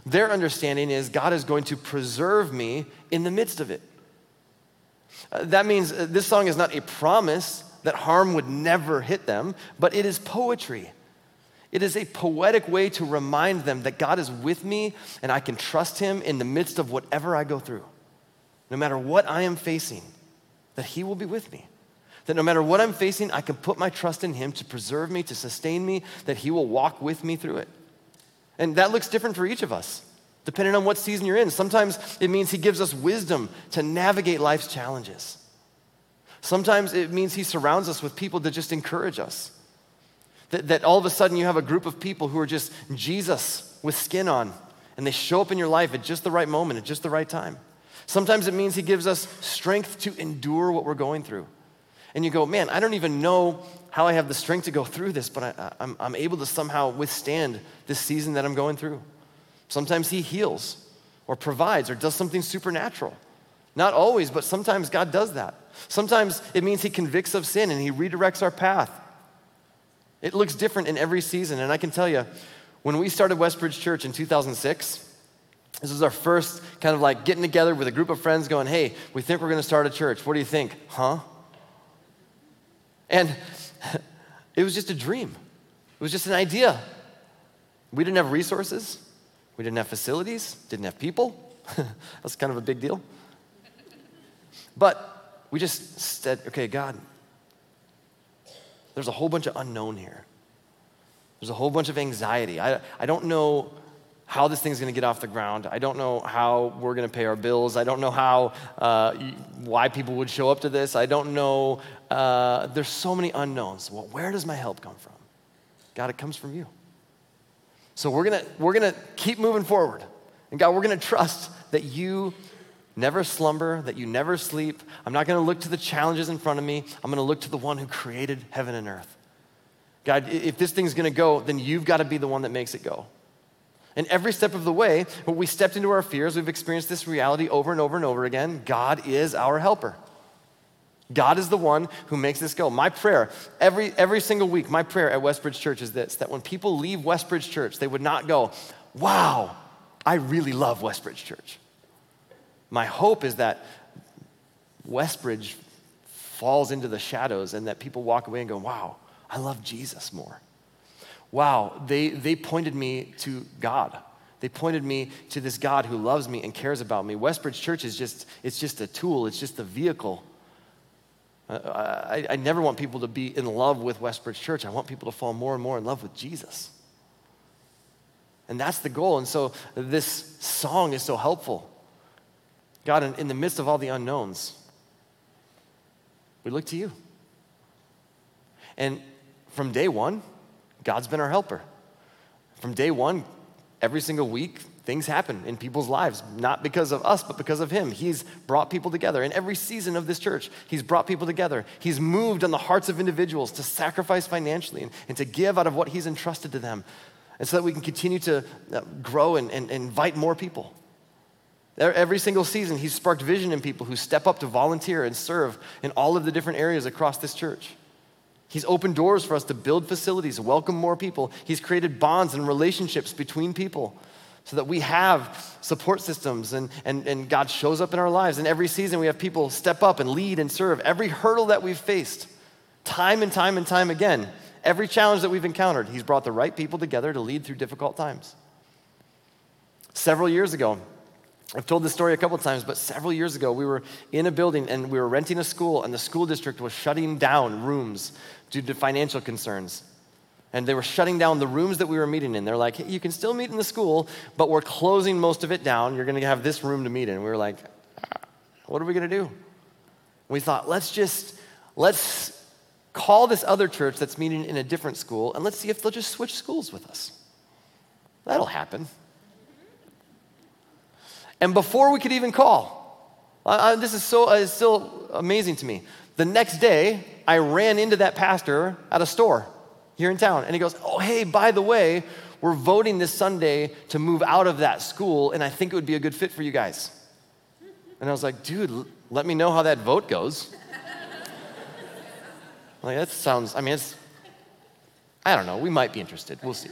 Their 0.04 0.30
understanding 0.30 0.90
is 0.90 1.08
God 1.08 1.32
is 1.32 1.44
going 1.44 1.64
to 1.64 1.76
preserve 1.76 2.52
me 2.52 2.84
in 3.10 3.24
the 3.24 3.30
midst 3.30 3.60
of 3.60 3.70
it. 3.70 3.80
Uh, 5.32 5.44
that 5.44 5.64
means 5.64 5.90
uh, 5.90 6.06
this 6.08 6.26
song 6.26 6.48
is 6.48 6.56
not 6.56 6.74
a 6.74 6.82
promise 6.82 7.64
that 7.82 7.94
harm 7.94 8.34
would 8.34 8.48
never 8.48 9.00
hit 9.00 9.26
them, 9.26 9.54
but 9.78 9.94
it 9.94 10.04
is 10.04 10.18
poetry. 10.18 10.92
It 11.72 11.82
is 11.82 11.96
a 11.96 12.04
poetic 12.04 12.68
way 12.68 12.90
to 12.90 13.04
remind 13.04 13.62
them 13.62 13.82
that 13.82 13.98
God 13.98 14.18
is 14.18 14.30
with 14.30 14.64
me 14.64 14.94
and 15.22 15.32
I 15.32 15.40
can 15.40 15.56
trust 15.56 15.98
Him 15.98 16.20
in 16.22 16.38
the 16.38 16.44
midst 16.44 16.78
of 16.78 16.90
whatever 16.90 17.34
I 17.34 17.44
go 17.44 17.58
through. 17.58 17.84
No 18.70 18.76
matter 18.76 18.98
what 18.98 19.28
I 19.28 19.42
am 19.42 19.56
facing, 19.56 20.02
that 20.74 20.84
He 20.84 21.02
will 21.02 21.14
be 21.14 21.24
with 21.24 21.50
me 21.50 21.66
that 22.26 22.34
no 22.34 22.42
matter 22.42 22.62
what 22.62 22.80
I'm 22.80 22.92
facing, 22.92 23.30
I 23.30 23.40
can 23.40 23.54
put 23.54 23.78
my 23.78 23.88
trust 23.88 24.24
in 24.24 24.34
Him 24.34 24.52
to 24.52 24.64
preserve 24.64 25.10
me, 25.10 25.22
to 25.24 25.34
sustain 25.34 25.86
me, 25.86 26.02
that 26.26 26.38
He 26.38 26.50
will 26.50 26.66
walk 26.66 27.00
with 27.00 27.24
me 27.24 27.36
through 27.36 27.58
it. 27.58 27.68
And 28.58 28.76
that 28.76 28.90
looks 28.90 29.08
different 29.08 29.36
for 29.36 29.46
each 29.46 29.62
of 29.62 29.72
us, 29.72 30.04
depending 30.44 30.74
on 30.74 30.84
what 30.84 30.98
season 30.98 31.26
you're 31.26 31.36
in. 31.36 31.50
Sometimes 31.50 31.98
it 32.20 32.28
means 32.28 32.50
He 32.50 32.58
gives 32.58 32.80
us 32.80 32.92
wisdom 32.92 33.48
to 33.72 33.82
navigate 33.82 34.40
life's 34.40 34.66
challenges. 34.66 35.38
Sometimes 36.40 36.92
it 36.92 37.12
means 37.12 37.34
He 37.34 37.42
surrounds 37.42 37.88
us 37.88 38.02
with 38.02 38.16
people 38.16 38.40
that 38.40 38.50
just 38.50 38.72
encourage 38.72 39.18
us. 39.18 39.52
That, 40.50 40.68
that 40.68 40.84
all 40.84 40.98
of 40.98 41.06
a 41.06 41.10
sudden 41.10 41.36
you 41.36 41.44
have 41.44 41.56
a 41.56 41.62
group 41.62 41.86
of 41.86 41.98
people 41.98 42.28
who 42.28 42.38
are 42.38 42.46
just 42.46 42.72
Jesus 42.94 43.78
with 43.82 43.96
skin 43.96 44.28
on, 44.28 44.52
and 44.96 45.06
they 45.06 45.10
show 45.10 45.40
up 45.40 45.52
in 45.52 45.58
your 45.58 45.68
life 45.68 45.94
at 45.94 46.02
just 46.02 46.24
the 46.24 46.30
right 46.30 46.48
moment, 46.48 46.78
at 46.78 46.84
just 46.84 47.02
the 47.02 47.10
right 47.10 47.28
time. 47.28 47.58
Sometimes 48.06 48.46
it 48.46 48.54
means 48.54 48.74
He 48.74 48.82
gives 48.82 49.06
us 49.06 49.28
strength 49.40 49.98
to 50.00 50.16
endure 50.18 50.72
what 50.72 50.84
we're 50.84 50.94
going 50.94 51.22
through. 51.22 51.46
And 52.16 52.24
you 52.24 52.30
go, 52.30 52.46
man, 52.46 52.70
I 52.70 52.80
don't 52.80 52.94
even 52.94 53.20
know 53.20 53.62
how 53.90 54.06
I 54.06 54.14
have 54.14 54.26
the 54.26 54.32
strength 54.32 54.64
to 54.64 54.70
go 54.70 54.84
through 54.84 55.12
this, 55.12 55.28
but 55.28 55.42
I, 55.42 55.72
I'm, 55.78 55.96
I'm 56.00 56.16
able 56.16 56.38
to 56.38 56.46
somehow 56.46 56.88
withstand 56.88 57.60
this 57.86 58.00
season 58.00 58.32
that 58.32 58.46
I'm 58.46 58.54
going 58.54 58.76
through. 58.76 59.02
Sometimes 59.68 60.08
He 60.08 60.22
heals 60.22 60.82
or 61.26 61.36
provides 61.36 61.90
or 61.90 61.94
does 61.94 62.14
something 62.14 62.40
supernatural. 62.40 63.14
Not 63.76 63.92
always, 63.92 64.30
but 64.30 64.44
sometimes 64.44 64.88
God 64.88 65.12
does 65.12 65.34
that. 65.34 65.54
Sometimes 65.88 66.40
it 66.54 66.64
means 66.64 66.80
He 66.80 66.88
convicts 66.88 67.34
of 67.34 67.46
sin 67.46 67.70
and 67.70 67.82
He 67.82 67.90
redirects 67.90 68.40
our 68.42 68.50
path. 68.50 68.90
It 70.22 70.32
looks 70.32 70.54
different 70.54 70.88
in 70.88 70.96
every 70.96 71.20
season. 71.20 71.60
And 71.60 71.70
I 71.70 71.76
can 71.76 71.90
tell 71.90 72.08
you, 72.08 72.24
when 72.80 72.96
we 72.96 73.10
started 73.10 73.36
Westbridge 73.36 73.78
Church 73.78 74.06
in 74.06 74.12
2006, 74.12 75.06
this 75.82 75.90
was 75.90 76.02
our 76.02 76.10
first 76.10 76.62
kind 76.80 76.94
of 76.94 77.02
like 77.02 77.26
getting 77.26 77.42
together 77.42 77.74
with 77.74 77.88
a 77.88 77.92
group 77.92 78.08
of 78.08 78.22
friends 78.22 78.48
going, 78.48 78.66
hey, 78.66 78.94
we 79.12 79.20
think 79.20 79.42
we're 79.42 79.50
going 79.50 79.60
to 79.60 79.62
start 79.62 79.86
a 79.86 79.90
church. 79.90 80.24
What 80.24 80.32
do 80.32 80.38
you 80.38 80.46
think? 80.46 80.74
Huh? 80.88 81.18
And 83.08 83.34
it 84.54 84.64
was 84.64 84.74
just 84.74 84.90
a 84.90 84.94
dream, 84.94 85.28
it 85.28 86.02
was 86.02 86.12
just 86.12 86.26
an 86.26 86.32
idea. 86.32 86.80
We 87.92 88.04
didn't 88.04 88.16
have 88.16 88.32
resources, 88.32 88.98
we 89.56 89.64
didn't 89.64 89.76
have 89.76 89.88
facilities, 89.88 90.56
didn't 90.68 90.84
have 90.84 90.98
people. 90.98 91.42
That's 92.22 92.36
kind 92.36 92.50
of 92.50 92.56
a 92.56 92.60
big 92.60 92.80
deal. 92.80 93.00
But 94.76 95.46
we 95.50 95.58
just 95.58 95.98
said, 95.98 96.40
okay, 96.48 96.68
God, 96.68 96.98
there's 98.94 99.08
a 99.08 99.12
whole 99.12 99.28
bunch 99.28 99.46
of 99.46 99.56
unknown 99.56 99.96
here. 99.96 100.24
There's 101.40 101.50
a 101.50 101.54
whole 101.54 101.70
bunch 101.70 101.88
of 101.88 101.98
anxiety. 101.98 102.60
I, 102.60 102.80
I 102.98 103.06
don't 103.06 103.26
know 103.26 103.72
how 104.26 104.48
this 104.48 104.60
thing's 104.60 104.80
going 104.80 104.92
to 104.92 104.94
get 104.94 105.04
off 105.04 105.20
the 105.20 105.28
ground. 105.28 105.66
I 105.70 105.78
don't 105.78 105.96
know 105.96 106.20
how 106.20 106.74
we're 106.80 106.94
going 106.94 107.08
to 107.08 107.12
pay 107.12 107.26
our 107.26 107.36
bills. 107.36 107.76
I 107.76 107.84
don't 107.84 108.00
know 108.00 108.10
how, 108.10 108.52
uh, 108.76 109.12
why 109.60 109.88
people 109.88 110.16
would 110.16 110.28
show 110.28 110.50
up 110.50 110.60
to 110.60 110.68
this. 110.68 110.96
I 110.96 111.06
don't 111.06 111.32
know. 111.32 111.80
Uh, 112.10 112.66
there's 112.68 112.88
so 112.88 113.14
many 113.14 113.30
unknowns. 113.30 113.90
Well, 113.90 114.08
where 114.12 114.30
does 114.30 114.46
my 114.46 114.54
help 114.54 114.80
come 114.80 114.94
from? 114.96 115.12
God, 115.94 116.10
it 116.10 116.18
comes 116.18 116.36
from 116.36 116.54
you. 116.54 116.66
So 117.94 118.10
we're 118.10 118.24
to 118.42 118.46
we're 118.58 118.74
to 118.92 118.98
keep 119.16 119.38
moving 119.38 119.64
forward. 119.64 120.04
And 120.50 120.60
God, 120.60 120.74
we're 120.74 120.82
to 120.98 121.04
trust 121.06 121.50
that 121.72 121.82
you 121.82 122.34
never 122.94 123.24
slumber, 123.24 123.82
that 123.82 123.96
you 123.96 124.06
never 124.06 124.36
sleep. 124.36 124.82
I'm 125.04 125.12
not 125.12 125.26
to 125.38 125.44
look 125.44 125.60
to 125.60 125.68
the 125.68 125.76
challenges 125.76 126.28
in 126.28 126.38
front 126.38 126.58
of 126.58 126.64
me. 126.64 126.84
I'm 127.02 127.10
to 127.16 127.22
look 127.22 127.40
to 127.42 127.50
the 127.50 127.58
one 127.58 127.78
who 127.78 127.86
created 127.86 128.44
heaven 128.50 128.74
and 128.74 128.86
earth. 128.86 129.16
God, 130.04 130.28
if 130.28 130.56
this 130.56 130.72
thing's 130.72 130.94
to 131.10 131.16
go, 131.16 131.40
then 131.40 131.58
you've 131.58 131.84
got 131.84 131.96
to 131.96 132.04
be 132.04 132.16
the 132.16 132.28
one 132.28 132.42
that 132.42 132.50
makes 132.50 132.74
it 132.74 132.82
go. 132.82 133.06
And 133.96 134.06
every 134.08 134.32
step 134.32 134.54
of 134.54 134.64
the 134.64 134.72
way, 134.72 135.06
when 135.24 135.36
we 135.36 135.46
stepped 135.46 135.76
into 135.76 135.90
our 135.90 136.02
fears, 136.02 136.36
we've 136.36 136.48
experienced 136.48 136.88
this 136.88 137.08
reality 137.08 137.48
over 137.48 137.72
and 137.72 137.80
over 137.80 137.96
and 137.96 138.04
over 138.04 138.24
again 138.24 138.62
God 138.64 139.06
is 139.06 139.34
our 139.34 139.58
helper. 139.58 139.96
God 141.12 141.38
is 141.38 141.48
the 141.48 141.56
one 141.56 141.88
who 142.06 142.16
makes 142.16 142.40
this 142.40 142.54
go. 142.54 142.68
My 142.68 142.88
prayer, 142.88 143.30
every, 143.60 143.92
every 143.92 144.20
single 144.20 144.48
week, 144.48 144.68
my 144.68 144.82
prayer 144.82 145.10
at 145.10 145.20
Westbridge 145.20 145.60
Church 145.60 145.80
is 145.82 145.92
this 145.92 146.16
that 146.16 146.30
when 146.30 146.40
people 146.40 146.78
leave 146.78 147.00
Westbridge 147.00 147.50
Church, 147.50 147.78
they 147.78 147.86
would 147.86 148.02
not 148.02 148.26
go, 148.26 148.50
Wow, 148.94 149.56
I 150.04 150.14
really 150.14 150.52
love 150.52 150.80
Westbridge 150.82 151.24
Church. 151.24 151.58
My 152.70 152.86
hope 152.86 153.24
is 153.24 153.36
that 153.36 153.64
Westbridge 154.88 155.54
falls 156.06 156.72
into 156.72 156.88
the 156.88 156.98
shadows 156.98 157.54
and 157.54 157.68
that 157.68 157.78
people 157.78 158.02
walk 158.02 158.26
away 158.26 158.40
and 158.40 158.48
go, 158.48 158.58
Wow, 158.58 158.96
I 159.30 159.38
love 159.38 159.62
Jesus 159.62 160.12
more 160.12 160.40
wow, 161.30 161.82
they, 161.86 162.08
they 162.08 162.36
pointed 162.36 162.74
me 162.74 163.12
to 163.18 163.44
God. 163.60 163.98
They 164.40 164.48
pointed 164.48 164.84
me 164.84 165.10
to 165.30 165.40
this 165.40 165.58
God 165.58 165.86
who 165.86 165.96
loves 165.96 166.28
me 166.28 166.42
and 166.42 166.54
cares 166.54 166.80
about 166.80 167.04
me. 167.04 167.14
Westbridge 167.14 167.60
Church 167.60 167.84
is 167.84 167.96
just, 167.96 168.26
it's 168.42 168.58
just 168.58 168.80
a 168.80 168.86
tool, 168.86 169.26
it's 169.26 169.38
just 169.38 169.58
a 169.58 169.64
vehicle. 169.64 170.22
Uh, 171.48 171.58
I, 171.64 172.26
I 172.30 172.36
never 172.36 172.60
want 172.60 172.76
people 172.76 173.00
to 173.00 173.06
be 173.06 173.36
in 173.36 173.46
love 173.46 173.78
with 173.78 174.00
Westbridge 174.00 174.40
Church. 174.40 174.64
I 174.64 174.70
want 174.70 174.88
people 174.88 175.10
to 175.10 175.16
fall 175.16 175.32
more 175.32 175.54
and 175.54 175.62
more 175.62 175.78
in 175.78 175.84
love 175.84 176.02
with 176.02 176.14
Jesus. 176.14 176.70
And 178.48 178.58
that's 178.58 178.80
the 178.80 178.88
goal. 178.88 179.18
And 179.18 179.26
so 179.26 179.52
this 179.74 180.36
song 180.40 180.92
is 180.92 181.02
so 181.02 181.16
helpful. 181.16 181.70
God, 182.84 183.02
in, 183.02 183.14
in 183.14 183.28
the 183.28 183.34
midst 183.34 183.58
of 183.58 183.68
all 183.68 183.78
the 183.78 183.88
unknowns, 183.88 184.56
we 186.44 186.50
look 186.50 186.64
to 186.66 186.76
you. 186.76 186.92
And 188.76 189.00
from 189.50 189.72
day 189.72 189.88
one, 189.88 190.22
God's 190.84 191.08
been 191.08 191.20
our 191.20 191.30
helper. 191.30 191.62
From 192.60 192.74
day 192.74 192.90
one, 192.90 193.24
every 193.82 194.00
single 194.00 194.28
week, 194.28 194.60
things 194.86 195.06
happen 195.06 195.42
in 195.44 195.56
people's 195.56 195.88
lives, 195.88 196.22
not 196.38 196.62
because 196.62 196.92
of 196.92 197.04
us, 197.04 197.24
but 197.24 197.36
because 197.36 197.58
of 197.58 197.72
Him. 197.72 197.90
He's 197.90 198.22
brought 198.46 198.70
people 198.70 198.90
together. 198.90 199.22
In 199.24 199.32
every 199.32 199.56
season 199.56 199.96
of 199.96 200.06
this 200.06 200.20
church, 200.20 200.48
He's 200.68 200.82
brought 200.82 201.08
people 201.08 201.26
together. 201.26 201.66
He's 201.80 202.00
moved 202.00 202.44
on 202.44 202.52
the 202.52 202.58
hearts 202.58 202.88
of 202.88 203.00
individuals 203.00 203.50
to 203.52 203.64
sacrifice 203.64 204.28
financially 204.28 204.84
and, 204.84 204.92
and 205.08 205.16
to 205.16 205.24
give 205.24 205.58
out 205.58 205.66
of 205.66 205.74
what 205.74 205.88
He's 205.88 206.06
entrusted 206.06 206.52
to 206.52 206.60
them, 206.60 206.84
and 207.40 207.48
so 207.48 207.56
that 207.56 207.64
we 207.64 207.72
can 207.72 207.82
continue 207.82 208.20
to 208.20 208.44
uh, 208.72 208.80
grow 209.02 209.36
and, 209.36 209.50
and, 209.50 209.70
and 209.70 209.84
invite 209.84 210.16
more 210.16 210.36
people. 210.36 210.72
Every 211.76 212.18
single 212.20 212.44
season, 212.44 212.78
He's 212.78 212.94
sparked 212.94 213.22
vision 213.22 213.52
in 213.52 213.60
people 213.60 213.86
who 213.86 213.96
step 213.96 214.28
up 214.28 214.38
to 214.38 214.46
volunteer 214.46 215.04
and 215.04 215.16
serve 215.16 215.58
in 215.82 215.90
all 215.90 216.16
of 216.16 216.24
the 216.24 216.32
different 216.32 216.60
areas 216.60 216.86
across 216.86 217.18
this 217.18 217.34
church. 217.34 217.74
He's 218.48 218.64
opened 218.66 218.94
doors 218.94 219.24
for 219.24 219.34
us 219.34 219.42
to 219.44 219.54
build 219.54 219.88
facilities, 219.88 220.38
welcome 220.38 220.76
more 220.76 220.96
people. 220.96 221.32
He's 221.44 221.58
created 221.58 221.98
bonds 221.98 222.34
and 222.34 222.46
relationships 222.46 223.12
between 223.12 223.52
people 223.52 224.00
so 224.46 224.56
that 224.56 224.68
we 224.68 224.78
have 224.78 225.56
support 225.60 226.00
systems 226.00 226.52
and, 226.52 226.70
and, 226.84 227.04
and 227.08 227.28
God 227.28 227.50
shows 227.50 227.80
up 227.80 227.92
in 227.92 227.98
our 227.98 228.08
lives. 228.08 228.38
And 228.38 228.46
every 228.46 228.68
season, 228.68 229.00
we 229.00 229.06
have 229.06 229.18
people 229.18 229.50
step 229.50 229.82
up 229.82 229.98
and 229.98 230.08
lead 230.08 230.38
and 230.38 230.50
serve. 230.50 230.78
Every 230.80 231.08
hurdle 231.08 231.46
that 231.46 231.64
we've 231.64 231.76
faced, 231.76 232.28
time 232.84 233.24
and 233.24 233.32
time 233.32 233.58
and 233.58 233.66
time 233.66 233.90
again, 233.90 234.28
every 234.62 234.86
challenge 234.86 235.22
that 235.22 235.30
we've 235.30 235.44
encountered, 235.44 235.88
He's 235.88 236.04
brought 236.04 236.22
the 236.22 236.30
right 236.30 236.56
people 236.56 236.78
together 236.78 237.12
to 237.12 237.18
lead 237.18 237.42
through 237.42 237.56
difficult 237.56 237.96
times. 237.96 238.36
Several 239.94 240.28
years 240.28 240.54
ago, 240.54 240.78
I've 241.56 241.66
told 241.66 241.82
this 241.82 241.92
story 241.92 242.14
a 242.14 242.16
couple 242.16 242.38
times, 242.38 242.62
but 242.62 242.76
several 242.76 243.12
years 243.12 243.34
ago, 243.34 243.50
we 243.50 243.66
were 243.66 243.82
in 244.12 244.26
a 244.26 244.30
building 244.30 244.68
and 244.68 244.92
we 244.92 245.00
were 245.00 245.08
renting 245.08 245.38
a 245.38 245.44
school, 245.44 245.82
and 245.82 245.92
the 245.92 245.98
school 245.98 246.24
district 246.24 246.60
was 246.60 246.72
shutting 246.72 247.18
down 247.18 247.64
rooms 247.64 248.12
due 248.50 248.62
to 248.62 248.74
financial 248.74 249.20
concerns. 249.20 249.82
And 250.52 250.66
they 250.66 250.74
were 250.74 250.82
shutting 250.82 251.18
down 251.18 251.38
the 251.38 251.46
rooms 251.46 251.78
that 251.78 251.86
we 251.86 251.98
were 251.98 252.06
meeting 252.06 252.34
in. 252.34 252.44
They're 252.44 252.56
like, 252.56 252.76
hey, 252.76 252.84
you 252.86 253.00
can 253.00 253.10
still 253.10 253.34
meet 253.34 253.50
in 253.50 253.56
the 253.56 253.64
school, 253.64 254.08
but 254.36 254.48
we're 254.48 254.62
closing 254.62 255.18
most 255.18 255.44
of 255.44 255.52
it 255.52 255.64
down. 255.64 255.96
You're 255.96 256.04
going 256.04 256.20
to 256.20 256.26
have 256.26 256.42
this 256.42 256.64
room 256.64 256.84
to 256.84 256.90
meet 256.90 257.08
in. 257.08 257.22
We 257.22 257.28
were 257.28 257.36
like, 257.36 257.56
what 258.66 258.80
are 258.80 258.84
we 258.84 258.94
going 258.94 259.08
to 259.08 259.16
do? 259.16 259.30
We 260.28 260.40
thought, 260.40 260.68
let's 260.68 260.90
just, 260.90 261.38
let's 261.76 262.44
call 262.92 263.26
this 263.26 263.44
other 263.46 263.68
church 263.68 263.98
that's 263.98 264.18
meeting 264.18 264.44
in 264.44 264.56
a 264.56 264.62
different 264.62 264.96
school 264.96 265.34
and 265.34 265.44
let's 265.44 265.58
see 265.58 265.68
if 265.68 265.82
they'll 265.82 265.92
just 265.92 266.10
switch 266.10 266.34
schools 266.34 266.72
with 266.72 266.88
us. 266.88 267.12
That'll 268.24 268.46
happen. 268.46 268.88
And 271.40 271.52
before 271.52 271.92
we 271.92 272.00
could 272.00 272.12
even 272.12 272.32
call, 272.32 272.82
uh, 273.44 273.76
this 273.76 273.94
is 273.94 274.02
so, 274.02 274.24
uh, 274.24 274.46
still 274.46 275.10
amazing 275.12 275.56
to 275.56 275.66
me. 275.66 275.82
The 276.16 276.24
next 276.24 276.58
day, 276.58 277.04
I 277.28 277.38
ran 277.38 277.78
into 277.78 277.96
that 277.96 278.14
pastor 278.14 278.76
at 278.90 279.02
a 279.02 279.06
store 279.06 279.46
here 279.96 280.10
in 280.10 280.16
town. 280.16 280.44
And 280.44 280.54
he 280.54 280.58
goes, 280.58 280.76
Oh, 280.84 280.98
hey, 280.98 281.24
by 281.24 281.50
the 281.50 281.62
way, 281.62 282.04
we're 282.40 282.54
voting 282.54 282.98
this 282.98 283.12
Sunday 283.12 283.72
to 283.88 283.98
move 283.98 284.22
out 284.22 284.46
of 284.46 284.58
that 284.58 284.82
school, 284.82 285.32
and 285.32 285.42
I 285.42 285.48
think 285.48 285.72
it 285.72 285.76
would 285.76 285.86
be 285.86 285.94
a 285.94 286.00
good 286.00 286.14
fit 286.14 286.30
for 286.30 286.42
you 286.42 286.52
guys. 286.52 286.90
And 288.00 288.08
I 288.08 288.12
was 288.12 288.22
like, 288.22 288.42
Dude, 288.42 288.86
let 289.10 289.26
me 289.26 289.34
know 289.34 289.50
how 289.50 289.62
that 289.62 289.78
vote 289.78 290.08
goes. 290.08 290.54
like, 292.82 292.96
that 292.96 293.08
sounds, 293.08 293.54
I 293.54 293.60
mean, 293.60 293.74
it's, 293.74 293.96
I 295.24 295.34
don't 295.34 295.46
know, 295.46 295.58
we 295.58 295.70
might 295.70 295.92
be 295.92 296.00
interested. 296.00 296.38
We'll 296.42 296.54
see. 296.54 296.70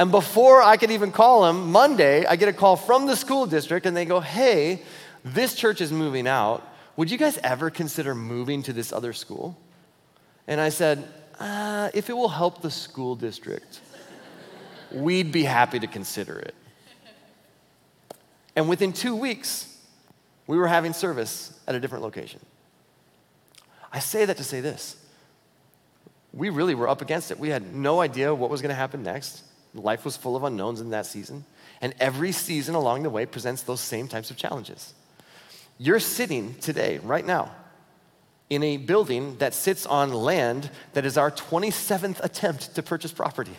And 0.00 0.10
before 0.10 0.62
I 0.62 0.78
could 0.78 0.90
even 0.92 1.12
call 1.12 1.44
him, 1.44 1.70
Monday, 1.70 2.24
I 2.24 2.36
get 2.36 2.48
a 2.48 2.54
call 2.54 2.76
from 2.76 3.06
the 3.06 3.14
school 3.14 3.44
district, 3.44 3.84
and 3.84 3.94
they 3.94 4.06
go, 4.06 4.20
Hey, 4.20 4.82
this 5.22 5.54
church 5.54 5.82
is 5.82 5.92
moving 5.92 6.26
out. 6.26 6.66
Would 6.96 7.10
you 7.10 7.18
guys 7.18 7.38
ever 7.44 7.68
consider 7.68 8.14
moving 8.14 8.62
to 8.62 8.72
this 8.72 8.94
other 8.94 9.12
school? 9.12 9.58
And 10.46 10.60
I 10.60 10.68
said, 10.68 11.06
uh, 11.38 11.90
If 11.94 12.10
it 12.10 12.14
will 12.14 12.28
help 12.28 12.62
the 12.62 12.70
school 12.70 13.16
district, 13.16 13.80
we'd 14.92 15.32
be 15.32 15.44
happy 15.44 15.78
to 15.78 15.86
consider 15.86 16.38
it. 16.38 16.54
And 18.56 18.68
within 18.68 18.92
two 18.92 19.14
weeks, 19.14 19.66
we 20.46 20.58
were 20.58 20.66
having 20.66 20.92
service 20.92 21.58
at 21.66 21.74
a 21.74 21.80
different 21.80 22.02
location. 22.02 22.40
I 23.92 24.00
say 24.00 24.24
that 24.24 24.36
to 24.36 24.44
say 24.44 24.60
this. 24.60 24.96
We 26.32 26.50
really 26.50 26.74
were 26.74 26.88
up 26.88 27.02
against 27.02 27.30
it. 27.30 27.38
We 27.38 27.48
had 27.48 27.74
no 27.74 28.00
idea 28.00 28.34
what 28.34 28.50
was 28.50 28.62
going 28.62 28.70
to 28.70 28.76
happen 28.76 29.02
next. 29.02 29.42
Life 29.74 30.04
was 30.04 30.16
full 30.16 30.36
of 30.36 30.44
unknowns 30.44 30.80
in 30.80 30.90
that 30.90 31.06
season. 31.06 31.44
And 31.80 31.94
every 31.98 32.32
season 32.32 32.74
along 32.74 33.02
the 33.02 33.10
way 33.10 33.26
presents 33.26 33.62
those 33.62 33.80
same 33.80 34.08
types 34.08 34.30
of 34.30 34.36
challenges. 34.36 34.94
You're 35.78 36.00
sitting 36.00 36.54
today, 36.56 36.98
right 36.98 37.24
now, 37.24 37.52
in 38.50 38.64
a 38.64 38.76
building 38.76 39.36
that 39.38 39.54
sits 39.54 39.86
on 39.86 40.12
land 40.12 40.70
that 40.92 41.06
is 41.06 41.16
our 41.16 41.30
27th 41.30 42.22
attempt 42.22 42.74
to 42.74 42.82
purchase 42.82 43.12
property. 43.12 43.56